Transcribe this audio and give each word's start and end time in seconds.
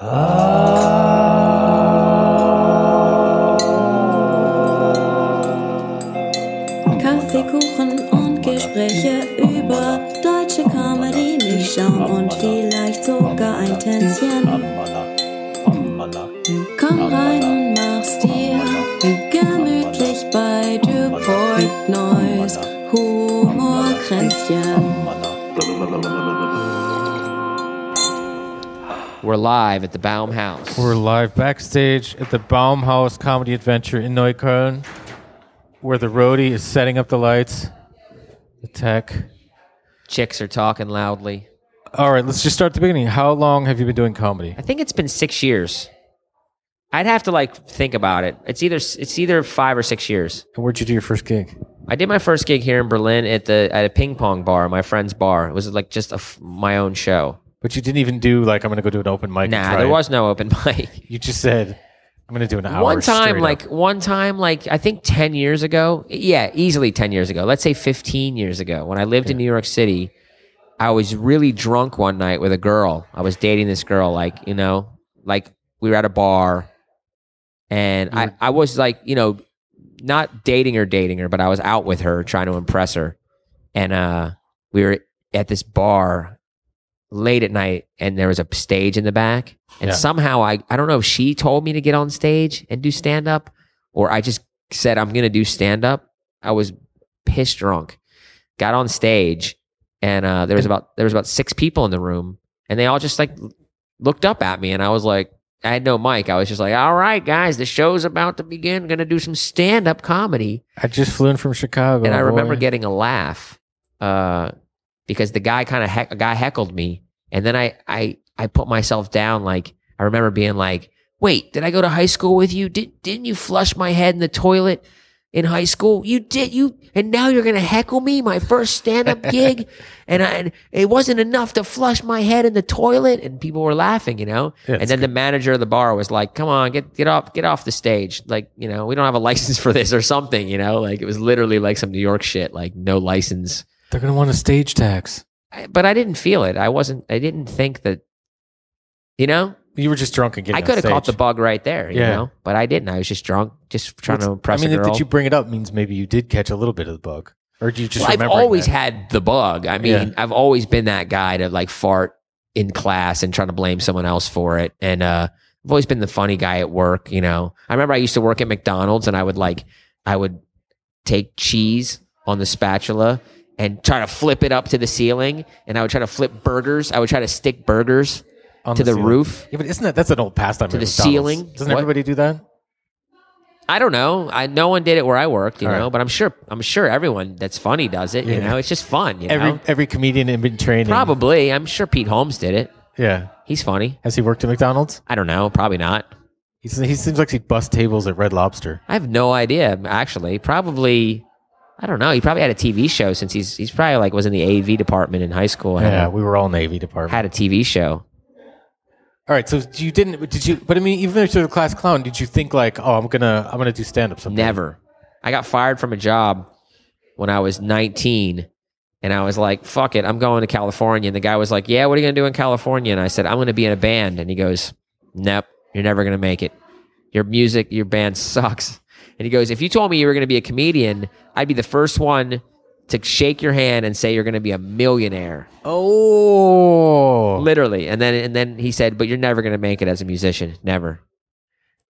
Kaffee, 0.00 0.49
live 29.40 29.84
at 29.84 29.92
the 29.92 29.98
Baumhaus. 29.98 30.78
We're 30.78 30.94
live 30.94 31.34
backstage 31.34 32.14
at 32.16 32.30
the 32.30 32.38
Baumhaus 32.38 33.18
Comedy 33.18 33.54
Adventure 33.54 33.98
in 33.98 34.14
Neukölln, 34.14 34.84
where 35.80 35.96
the 35.96 36.08
roadie 36.08 36.50
is 36.50 36.62
setting 36.62 36.98
up 36.98 37.08
the 37.08 37.16
lights, 37.16 37.68
the 38.60 38.68
tech. 38.68 39.14
Chicks 40.08 40.42
are 40.42 40.48
talking 40.48 40.90
loudly. 40.90 41.48
All 41.94 42.12
right, 42.12 42.24
let's 42.24 42.42
just 42.42 42.54
start 42.54 42.70
at 42.70 42.74
the 42.74 42.80
beginning. 42.82 43.06
How 43.06 43.32
long 43.32 43.64
have 43.64 43.80
you 43.80 43.86
been 43.86 43.94
doing 43.94 44.12
comedy? 44.12 44.54
I 44.58 44.62
think 44.62 44.78
it's 44.78 44.92
been 44.92 45.08
six 45.08 45.42
years. 45.42 45.88
I'd 46.92 47.06
have 47.06 47.22
to 47.22 47.32
like 47.32 47.54
think 47.66 47.94
about 47.94 48.24
it. 48.24 48.36
It's 48.46 48.62
either 48.62 48.76
it's 48.76 49.18
either 49.18 49.42
five 49.42 49.78
or 49.78 49.82
six 49.82 50.10
years. 50.10 50.44
And 50.54 50.62
where'd 50.62 50.78
you 50.80 50.86
do 50.86 50.92
your 50.92 51.02
first 51.02 51.24
gig? 51.24 51.56
I 51.88 51.96
did 51.96 52.08
my 52.08 52.18
first 52.18 52.46
gig 52.46 52.62
here 52.62 52.80
in 52.80 52.88
Berlin 52.88 53.24
at 53.24 53.46
the 53.46 53.70
at 53.72 53.86
a 53.86 53.88
ping 53.88 54.16
pong 54.16 54.42
bar, 54.42 54.68
my 54.68 54.82
friend's 54.82 55.14
bar. 55.14 55.48
It 55.48 55.54
was 55.54 55.72
like 55.72 55.88
just 55.88 56.12
a 56.12 56.20
my 56.40 56.76
own 56.76 56.94
show. 56.94 57.38
But 57.62 57.76
you 57.76 57.82
didn't 57.82 57.98
even 57.98 58.20
do 58.20 58.42
like 58.44 58.64
I'm 58.64 58.70
going 58.70 58.76
to 58.76 58.82
go 58.82 58.90
do 58.90 59.00
an 59.00 59.08
open 59.08 59.32
mic. 59.32 59.50
Nah, 59.50 59.76
there 59.76 59.86
it. 59.86 59.90
was 59.90 60.08
no 60.08 60.30
open 60.30 60.50
mic. 60.66 61.10
You 61.10 61.18
just 61.18 61.40
said 61.40 61.78
I'm 62.28 62.34
going 62.34 62.46
to 62.46 62.54
do 62.54 62.58
an 62.58 62.66
hour. 62.66 62.82
one 62.82 63.00
time, 63.00 63.38
like 63.38 63.64
up." 63.64 63.70
one 63.70 64.00
time, 64.00 64.38
like 64.38 64.66
I 64.68 64.78
think 64.78 65.00
ten 65.02 65.34
years 65.34 65.62
ago. 65.62 66.06
Yeah, 66.08 66.50
easily 66.54 66.92
ten 66.92 67.12
years 67.12 67.28
ago. 67.28 67.44
Let's 67.44 67.62
say 67.62 67.74
fifteen 67.74 68.36
years 68.36 68.60
ago, 68.60 68.86
when 68.86 68.98
I 68.98 69.04
lived 69.04 69.30
in 69.30 69.36
New 69.36 69.44
York 69.44 69.66
City, 69.66 70.10
I 70.78 70.90
was 70.90 71.14
really 71.14 71.52
drunk 71.52 71.98
one 71.98 72.16
night 72.16 72.40
with 72.40 72.52
a 72.52 72.58
girl. 72.58 73.06
I 73.12 73.20
was 73.20 73.36
dating 73.36 73.66
this 73.66 73.84
girl, 73.84 74.12
like 74.12 74.46
you 74.46 74.54
know, 74.54 74.88
like 75.24 75.52
we 75.80 75.90
were 75.90 75.96
at 75.96 76.06
a 76.06 76.10
bar, 76.10 76.70
and 77.68 78.10
I 78.14 78.32
I 78.40 78.50
was 78.50 78.78
like 78.78 79.00
you 79.04 79.16
know, 79.16 79.38
not 80.00 80.44
dating 80.44 80.76
her, 80.76 80.86
dating 80.86 81.18
her, 81.18 81.28
but 81.28 81.40
I 81.40 81.48
was 81.48 81.60
out 81.60 81.84
with 81.84 82.00
her, 82.00 82.24
trying 82.24 82.46
to 82.46 82.54
impress 82.54 82.94
her, 82.94 83.18
and 83.74 83.92
uh, 83.92 84.30
we 84.72 84.84
were 84.84 85.00
at 85.34 85.48
this 85.48 85.62
bar 85.62 86.39
late 87.10 87.42
at 87.42 87.50
night 87.50 87.86
and 87.98 88.16
there 88.18 88.28
was 88.28 88.38
a 88.38 88.46
stage 88.52 88.96
in 88.96 89.04
the 89.04 89.12
back 89.12 89.56
and 89.80 89.88
Yeah. 89.90 89.94
somehow 89.96 90.42
I 90.42 90.60
I 90.70 90.76
don't 90.76 90.86
know 90.88 90.98
if 90.98 91.04
she 91.04 91.34
told 91.34 91.64
me 91.64 91.72
to 91.72 91.80
get 91.80 91.94
on 91.94 92.08
stage 92.10 92.64
and 92.70 92.80
do 92.82 92.90
stand 92.90 93.26
up 93.28 93.50
or 93.92 94.10
I 94.12 94.20
just 94.20 94.40
said 94.70 94.96
I'm 94.98 95.08
going 95.12 95.24
to 95.24 95.28
do 95.28 95.44
stand 95.44 95.84
up. 95.84 96.10
I 96.42 96.52
was 96.52 96.72
pissed 97.26 97.58
drunk. 97.58 97.98
Got 98.58 98.74
on 98.74 98.86
stage 98.88 99.56
and 100.02 100.24
uh, 100.24 100.46
there 100.46 100.56
was 100.56 100.66
about 100.66 100.96
there 100.96 101.04
was 101.04 101.12
about 101.12 101.26
6 101.26 101.52
people 101.54 101.84
in 101.84 101.90
the 101.90 102.00
room 102.00 102.38
and 102.68 102.78
they 102.78 102.86
all 102.86 102.98
just 103.00 103.18
like 103.18 103.32
looked 103.98 104.24
up 104.24 104.42
at 104.42 104.60
me 104.60 104.70
and 104.72 104.82
I 104.82 104.90
was 104.90 105.04
like 105.04 105.32
I 105.62 105.68
had 105.72 105.84
no 105.84 105.98
mic. 105.98 106.30
I 106.30 106.36
was 106.36 106.48
just 106.48 106.58
like, 106.58 106.72
"All 106.72 106.94
right, 106.94 107.22
guys, 107.22 107.58
the 107.58 107.66
show's 107.66 108.06
about 108.06 108.38
to 108.38 108.42
begin. 108.42 108.86
Going 108.86 108.96
to 108.98 109.04
do 109.04 109.18
some 109.18 109.34
stand-up 109.34 110.00
comedy." 110.00 110.64
I 110.82 110.86
just 110.88 111.12
flew 111.14 111.28
in 111.28 111.36
from 111.36 111.52
Chicago. 111.52 112.06
and 112.06 112.14
I 112.14 112.20
remember 112.20 112.56
getting 112.56 112.82
a 112.82 112.88
laugh 112.88 113.58
uh, 114.00 114.52
because 115.10 115.32
the 115.32 115.40
guy 115.40 115.64
kind 115.64 115.82
of 115.82 115.90
heck, 115.90 116.12
a 116.12 116.14
guy 116.14 116.34
heckled 116.34 116.72
me, 116.72 117.02
and 117.32 117.44
then 117.44 117.56
I 117.56 117.76
I 117.88 118.18
I 118.38 118.46
put 118.46 118.68
myself 118.68 119.10
down. 119.10 119.42
Like 119.42 119.74
I 119.98 120.04
remember 120.04 120.30
being 120.30 120.54
like, 120.54 120.92
"Wait, 121.18 121.52
did 121.52 121.64
I 121.64 121.72
go 121.72 121.82
to 121.82 121.88
high 121.88 122.06
school 122.06 122.36
with 122.36 122.52
you? 122.52 122.68
Did 122.68 123.02
didn't 123.02 123.24
you 123.24 123.34
flush 123.34 123.74
my 123.74 123.90
head 123.90 124.14
in 124.14 124.20
the 124.20 124.28
toilet 124.28 124.84
in 125.32 125.46
high 125.46 125.64
school? 125.64 126.06
You 126.06 126.20
did 126.20 126.54
you, 126.54 126.78
and 126.94 127.10
now 127.10 127.26
you're 127.26 127.42
gonna 127.42 127.58
heckle 127.58 128.00
me 128.00 128.22
my 128.22 128.38
first 128.38 128.76
stand 128.76 129.08
up 129.08 129.20
gig, 129.32 129.66
and 130.06 130.22
I 130.22 130.30
and 130.30 130.52
it 130.70 130.88
wasn't 130.88 131.18
enough 131.18 131.54
to 131.54 131.64
flush 131.64 132.04
my 132.04 132.20
head 132.20 132.46
in 132.46 132.52
the 132.52 132.62
toilet." 132.62 133.18
And 133.20 133.40
people 133.40 133.62
were 133.62 133.74
laughing, 133.74 134.18
you 134.18 134.26
know. 134.26 134.54
Yeah, 134.68 134.76
and 134.76 134.88
then 134.88 135.00
the 135.00 135.08
manager 135.08 135.54
of 135.54 135.58
the 135.58 135.66
bar 135.66 135.96
was 135.96 136.12
like, 136.12 136.36
"Come 136.36 136.48
on, 136.48 136.70
get 136.70 136.94
get 136.94 137.08
off 137.08 137.32
get 137.32 137.44
off 137.44 137.64
the 137.64 137.72
stage. 137.72 138.22
Like, 138.26 138.52
you 138.56 138.68
know, 138.68 138.86
we 138.86 138.94
don't 138.94 139.06
have 139.06 139.16
a 139.16 139.18
license 139.30 139.58
for 139.58 139.72
this 139.72 139.92
or 139.92 140.02
something, 140.02 140.46
you 140.46 140.56
know? 140.56 140.80
Like 140.80 141.02
it 141.02 141.04
was 141.04 141.18
literally 141.18 141.58
like 141.58 141.78
some 141.78 141.90
New 141.90 141.98
York 141.98 142.22
shit, 142.22 142.54
like 142.54 142.76
no 142.76 142.98
license. 142.98 143.64
They're 143.90 144.00
going 144.00 144.12
to 144.12 144.16
want 144.16 144.30
a 144.30 144.34
stage 144.34 144.74
tax. 144.74 145.24
I, 145.52 145.66
but 145.66 145.84
I 145.84 145.94
didn't 145.94 146.14
feel 146.14 146.44
it. 146.44 146.56
I 146.56 146.68
wasn't 146.68 147.04
I 147.10 147.18
didn't 147.18 147.46
think 147.46 147.82
that 147.82 148.00
you 149.18 149.26
know, 149.26 149.54
You 149.76 149.90
were 149.90 149.96
just 149.96 150.14
drunk 150.14 150.36
and 150.38 150.46
getting 150.46 150.62
I 150.62 150.64
could 150.64 150.76
have 150.76 150.84
caught 150.84 151.04
the 151.04 151.12
bug 151.12 151.38
right 151.38 151.62
there, 151.62 151.90
you 151.90 152.00
Yeah. 152.00 152.16
know? 152.16 152.30
But 152.44 152.56
I 152.56 152.66
didn't. 152.66 152.88
I 152.88 152.98
was 152.98 153.08
just 153.08 153.24
drunk, 153.24 153.52
just 153.68 153.96
trying 153.98 154.20
to 154.20 154.30
impress 154.32 154.62
I 154.62 154.66
mean, 154.66 154.74
a 154.74 154.82
girl. 154.82 154.92
that 154.92 154.98
you 154.98 155.04
bring 155.04 155.26
it 155.26 155.34
up 155.34 155.48
means 155.48 155.72
maybe 155.72 155.94
you 155.94 156.06
did 156.06 156.28
catch 156.28 156.50
a 156.50 156.56
little 156.56 156.72
bit 156.72 156.86
of 156.88 156.94
the 156.94 157.00
bug, 157.00 157.32
or 157.60 157.70
do 157.70 157.82
you 157.82 157.88
just 157.88 158.04
Well, 158.04 158.12
I've 158.12 158.20
remember? 158.20 158.40
always 158.40 158.64
had 158.66 159.10
the 159.10 159.20
bug. 159.20 159.66
I 159.66 159.78
mean, 159.78 159.92
Yeah. 160.08 160.14
I've 160.16 160.32
always 160.32 160.64
been 160.66 160.86
that 160.86 161.08
guy 161.08 161.36
to 161.36 161.48
like 161.50 161.68
fart 161.70 162.14
in 162.54 162.70
class 162.70 163.22
and 163.22 163.34
trying 163.34 163.48
to 163.48 163.52
blame 163.54 163.80
someone 163.80 164.06
else 164.06 164.28
for 164.28 164.58
it. 164.58 164.72
And 164.80 165.02
uh, 165.02 165.28
I've 165.64 165.70
always 165.70 165.86
been 165.86 166.00
the 166.00 166.06
funny 166.06 166.36
guy 166.36 166.60
at 166.60 166.70
work. 166.70 167.12
You 167.12 167.20
know, 167.20 167.54
I 167.68 167.74
remember 167.74 167.94
I 167.94 167.98
used 167.98 168.14
to 168.14 168.20
work 168.20 168.40
at 168.40 168.48
McDonald's 168.48 169.06
and 169.08 169.16
I 169.16 169.22
would 169.22 169.36
like, 169.36 169.64
I 170.06 170.16
would 170.16 170.40
take 171.04 171.34
cheese 171.36 172.00
on 172.26 172.38
the 172.38 172.46
spatula 172.46 173.20
and 173.60 173.84
try 173.84 174.00
to 174.00 174.06
flip 174.06 174.42
it 174.42 174.52
up 174.52 174.68
to 174.68 174.78
the 174.78 174.86
ceiling. 174.86 175.44
And 175.66 175.76
I 175.78 175.82
would 175.82 175.90
try 175.90 176.00
to 176.00 176.06
flip 176.06 176.42
burgers. 176.42 176.90
I 176.92 176.98
would 176.98 177.08
try 177.10 177.20
to 177.20 177.28
stick 177.28 177.66
burgers 177.66 178.24
on 178.64 178.74
to 178.76 178.82
the 178.84 178.92
ceiling. 178.92 179.04
roof. 179.04 179.46
Yeah, 179.52 179.58
but 179.58 179.66
isn't 179.66 179.84
that 179.84 179.94
that's 179.94 180.10
an 180.10 180.18
old 180.20 180.34
pastime? 180.34 180.70
To 180.70 180.76
at 180.76 180.80
the 180.80 180.86
McDonald's. 180.86 181.02
ceiling? 181.12 181.52
Doesn't 181.52 181.68
What? 181.68 181.80
everybody 181.80 182.02
do 182.02 182.14
that? 182.16 182.40
I 183.68 183.78
don't 183.78 183.92
know. 183.92 184.28
I 184.32 184.46
no 184.48 184.68
one 184.68 184.82
did 184.82 184.98
it 184.98 185.06
where 185.06 185.16
I 185.16 185.28
worked, 185.28 185.62
you 185.62 185.68
All 185.68 185.74
know, 185.74 185.84
right. 185.84 185.92
but 185.92 186.00
I'm 186.00 186.08
sure 186.08 186.34
I'm 186.48 186.60
sure 186.60 186.88
everyone 186.88 187.36
that's 187.36 187.56
funny 187.58 187.86
does 187.86 188.14
it. 188.16 188.24
You 188.24 188.34
Yeah. 188.34 188.48
know, 188.50 188.56
it's 188.56 188.68
just 188.68 188.84
fun. 188.84 189.20
You 189.20 189.28
Every 189.28 189.52
know, 189.52 189.60
every 189.66 189.86
comedian 189.86 190.28
in 190.28 190.40
been 190.40 190.56
training. 190.56 190.86
probably. 190.86 191.52
I'm 191.52 191.66
sure 191.66 191.86
Pete 191.86 192.08
Holmes 192.08 192.38
did 192.38 192.54
it. 192.54 192.72
Yeah. 192.98 193.28
He's 193.46 193.62
funny. 193.62 194.00
Has 194.02 194.16
he 194.16 194.22
worked 194.22 194.42
at 194.42 194.50
McDonald's? 194.50 195.02
I 195.06 195.14
don't 195.14 195.26
know. 195.28 195.50
Probably 195.50 195.78
not. 195.78 196.04
He's, 196.60 196.76
he 196.76 196.94
seems 196.96 197.18
like 197.18 197.30
he 197.30 197.38
busts 197.38 197.74
tables 197.74 198.06
at 198.06 198.16
Red 198.18 198.32
Lobster. 198.32 198.80
I 198.88 198.92
have 198.94 199.08
no 199.08 199.32
idea. 199.32 199.78
Actually, 199.84 200.38
probably. 200.38 201.24
I 201.82 201.86
don't 201.86 201.98
know. 201.98 202.10
He 202.10 202.20
probably 202.20 202.42
had 202.42 202.50
a 202.50 202.54
TV 202.54 202.90
show 202.90 203.14
since 203.14 203.32
he's 203.32 203.56
he's 203.56 203.70
probably 203.70 203.96
like 203.96 204.12
was 204.12 204.26
in 204.26 204.32
the 204.32 204.58
AV 204.58 204.76
department 204.76 205.24
in 205.24 205.30
high 205.30 205.46
school. 205.46 205.80
Yeah, 205.80 206.06
a, 206.06 206.10
we 206.10 206.22
were 206.22 206.36
all 206.36 206.50
Navy 206.50 206.78
department. 206.78 207.12
had 207.12 207.24
a 207.24 207.30
TV 207.30 207.64
show. 207.64 208.04
all 209.26 209.34
right, 209.34 209.48
so 209.48 209.62
you 209.74 209.90
didn't? 209.90 210.28
Did 210.28 210.46
you? 210.46 210.56
But 210.56 210.76
I 210.76 210.80
mean, 210.80 210.98
even 210.98 211.14
though 211.14 211.22
you're 211.22 211.42
the 211.44 211.48
class 211.48 211.72
clown, 211.72 212.02
did 212.02 212.20
you 212.20 212.26
think 212.26 212.52
like, 212.52 212.78
oh, 212.78 212.98
I'm 212.98 213.06
gonna 213.06 213.48
I'm 213.50 213.56
gonna 213.56 213.72
do 213.72 213.82
stand 213.82 214.12
up 214.12 214.20
someday? 214.20 214.42
Never. 214.42 214.78
I 215.22 215.30
got 215.30 215.46
fired 215.46 215.80
from 215.80 215.92
a 215.94 215.96
job 215.96 216.50
when 217.16 217.30
I 217.30 217.40
was 217.40 217.60
19, 217.60 218.46
and 219.02 219.12
I 219.12 219.22
was 219.22 219.38
like, 219.38 219.64
"Fuck 219.64 219.96
it, 219.96 220.04
I'm 220.04 220.18
going 220.18 220.42
to 220.42 220.46
California." 220.46 221.08
And 221.08 221.16
the 221.16 221.20
guy 221.20 221.36
was 221.36 221.50
like, 221.50 221.66
"Yeah, 221.68 221.86
what 221.86 221.96
are 221.96 222.00
you 222.02 222.06
gonna 222.06 222.12
do 222.14 222.26
in 222.26 222.34
California?" 222.34 222.92
And 222.92 223.00
I 223.00 223.08
said, 223.08 223.24
"I'm 223.24 223.38
gonna 223.38 223.54
be 223.54 223.64
in 223.64 223.72
a 223.72 223.76
band." 223.76 224.20
And 224.20 224.28
he 224.28 224.36
goes, 224.36 224.74
"Nope, 225.14 225.46
you're 225.74 225.84
never 225.84 226.04
gonna 226.04 226.18
make 226.18 226.42
it. 226.42 226.52
Your 227.12 227.24
music, 227.24 227.68
your 227.70 227.86
band 227.86 228.18
sucks." 228.18 228.80
And 229.20 229.26
he 229.26 229.30
goes, 229.30 229.50
"If 229.50 229.60
you 229.60 229.68
told 229.68 229.90
me 229.90 229.98
you 229.98 230.06
were 230.06 230.14
gonna 230.14 230.26
be 230.26 230.38
a 230.38 230.40
comedian, 230.40 231.06
I'd 231.36 231.46
be 231.46 231.52
the 231.52 231.62
first 231.62 231.98
one 232.00 232.40
to 232.88 232.98
shake 233.04 233.42
your 233.42 233.52
hand 233.52 233.84
and 233.84 233.94
say 233.94 234.14
you're 234.14 234.24
gonna 234.24 234.40
be 234.40 234.52
a 234.52 234.56
millionaire." 234.58 235.46
Oh, 235.62 237.38
Literally. 237.40 237.86
And 237.86 238.00
then 238.00 238.14
and 238.14 238.34
then 238.34 238.58
he 238.58 238.72
said, 238.72 238.96
"But 238.96 239.08
you're 239.08 239.18
never 239.18 239.42
gonna 239.42 239.58
make 239.58 239.82
it 239.82 239.88
as 239.88 240.00
a 240.00 240.06
musician, 240.06 240.54
never." 240.62 241.00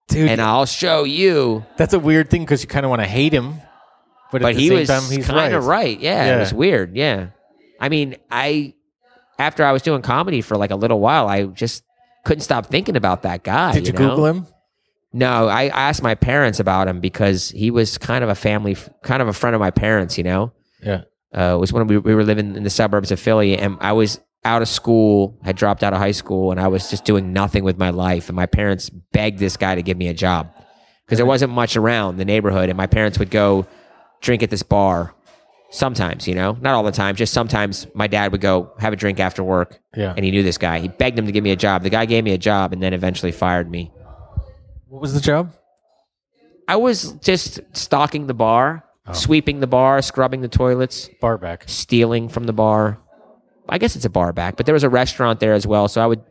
dude, 0.08 0.28
And 0.28 0.38
I'll 0.42 0.66
show 0.66 1.04
you. 1.04 1.64
that's 1.78 1.94
a 1.94 1.98
weird 1.98 2.28
thing 2.28 2.42
because 2.42 2.62
you 2.62 2.68
kind 2.68 2.84
of 2.84 2.90
want 2.90 3.00
to 3.00 3.08
hate 3.08 3.32
him, 3.32 3.54
but, 4.30 4.42
but 4.42 4.54
he 4.54 4.70
was 4.70 4.90
kind 5.26 5.54
of 5.54 5.64
right. 5.66 5.98
Yeah, 5.98 6.26
Yeah. 6.26 6.36
it 6.36 6.40
was 6.40 6.52
weird. 6.52 6.94
Yeah, 6.94 7.28
I 7.80 7.88
mean, 7.88 8.16
I 8.30 8.74
after 9.38 9.64
I 9.64 9.72
was 9.72 9.80
doing 9.80 10.02
comedy 10.02 10.42
for 10.42 10.58
like 10.58 10.70
a 10.70 10.76
little 10.76 11.00
while, 11.00 11.26
I 11.26 11.44
just 11.44 11.84
couldn't 12.26 12.42
stop 12.42 12.66
thinking 12.66 12.96
about 12.96 13.22
that 13.22 13.44
guy. 13.44 13.72
Did 13.72 13.86
you, 13.86 13.94
know? 13.94 14.10
Google 14.10 14.26
him? 14.26 14.46
No, 15.16 15.46
I 15.48 15.68
asked 15.68 16.02
my 16.02 16.14
parents 16.16 16.58
about 16.58 16.88
him 16.88 16.98
because 17.00 17.50
he 17.50 17.70
was 17.70 17.96
kind 17.98 18.24
of 18.24 18.28
a 18.30 18.34
family, 18.34 18.76
kind 19.02 19.22
of 19.22 19.28
a 19.28 19.32
friend 19.32 19.54
of 19.54 19.60
my 19.60 19.70
parents. 19.70 20.18
You 20.18 20.24
know, 20.24 20.52
Yeah. 20.82 21.02
uh, 21.32 21.54
it 21.54 21.60
was 21.60 21.72
when 21.72 21.86
we, 21.86 21.98
we 21.98 22.14
were 22.16 22.24
living 22.24 22.56
in 22.56 22.64
the 22.64 22.70
suburbs 22.70 23.12
of 23.12 23.20
Philly, 23.20 23.56
and 23.56 23.78
I 23.80 23.92
was 23.92 24.20
out 24.44 24.60
of 24.60 24.68
school, 24.68 25.38
had 25.44 25.56
dropped 25.56 25.82
out 25.84 25.92
of 25.92 26.00
high 26.00 26.10
school, 26.10 26.50
and 26.50 26.60
I 26.60 26.66
was 26.68 26.90
just 26.90 27.04
doing 27.04 27.32
nothing 27.32 27.62
with 27.64 27.78
my 27.78 27.90
life. 27.90 28.28
And 28.28 28.34
my 28.36 28.46
parents 28.46 28.90
begged 28.90 29.38
this 29.38 29.56
guy 29.56 29.74
to 29.76 29.82
give 29.82 29.96
me 29.96 30.08
a 30.08 30.14
job 30.14 30.50
because 31.06 31.16
there 31.18 31.24
wasn't 31.26 31.52
much 31.52 31.76
around 31.76 32.16
the 32.16 32.24
neighborhood, 32.24 32.68
and 32.68 32.76
my 32.76 32.86
parents 32.88 33.18
would 33.18 33.30
go 33.30 33.66
drink 34.20 34.42
at 34.42 34.50
this 34.50 34.62
bar. 34.64 35.14
Sometimes, 35.70 36.28
you 36.28 36.34
know, 36.36 36.56
not 36.60 36.74
all 36.74 36.82
the 36.84 36.92
time, 36.92 37.16
just 37.16 37.32
sometimes 37.32 37.86
my 37.94 38.06
dad 38.06 38.30
would 38.32 38.40
go 38.40 38.72
have 38.78 38.92
a 38.92 38.96
drink 38.96 39.18
after 39.18 39.42
work 39.42 39.80
Yeah. 39.96 40.12
and 40.16 40.24
he 40.24 40.30
knew 40.30 40.42
this 40.44 40.56
guy. 40.58 40.78
He 40.78 40.86
begged 40.88 41.18
him 41.18 41.26
to 41.26 41.32
give 41.32 41.42
me 41.42 41.50
a 41.50 41.56
job. 41.56 41.82
The 41.82 41.90
guy 41.90 42.04
gave 42.04 42.22
me 42.22 42.32
a 42.32 42.38
job 42.38 42.72
and 42.72 42.80
then 42.80 42.92
eventually 42.92 43.32
fired 43.32 43.68
me. 43.68 43.90
What 44.94 45.02
was 45.02 45.12
the 45.12 45.20
job? 45.20 45.50
I 46.68 46.76
was 46.76 47.14
just 47.14 47.58
stocking 47.72 48.28
the 48.28 48.34
bar, 48.34 48.84
Oh. 49.08 49.12
sweeping 49.12 49.58
the 49.58 49.66
bar, 49.66 50.00
scrubbing 50.02 50.40
the 50.40 50.46
toilets, 50.48 51.10
Bar 51.20 51.36
back. 51.36 51.64
stealing 51.66 52.28
from 52.28 52.44
the 52.44 52.52
bar. 52.52 52.98
I 53.68 53.78
guess 53.78 53.96
it's 53.96 54.04
a 54.04 54.08
bar 54.10 54.32
back, 54.32 54.56
but 54.56 54.66
there 54.66 54.72
was 54.72 54.84
a 54.84 54.88
restaurant 54.88 55.40
there 55.40 55.52
as 55.52 55.66
well. 55.66 55.88
So 55.88 56.00
I 56.00 56.06
would 56.06 56.22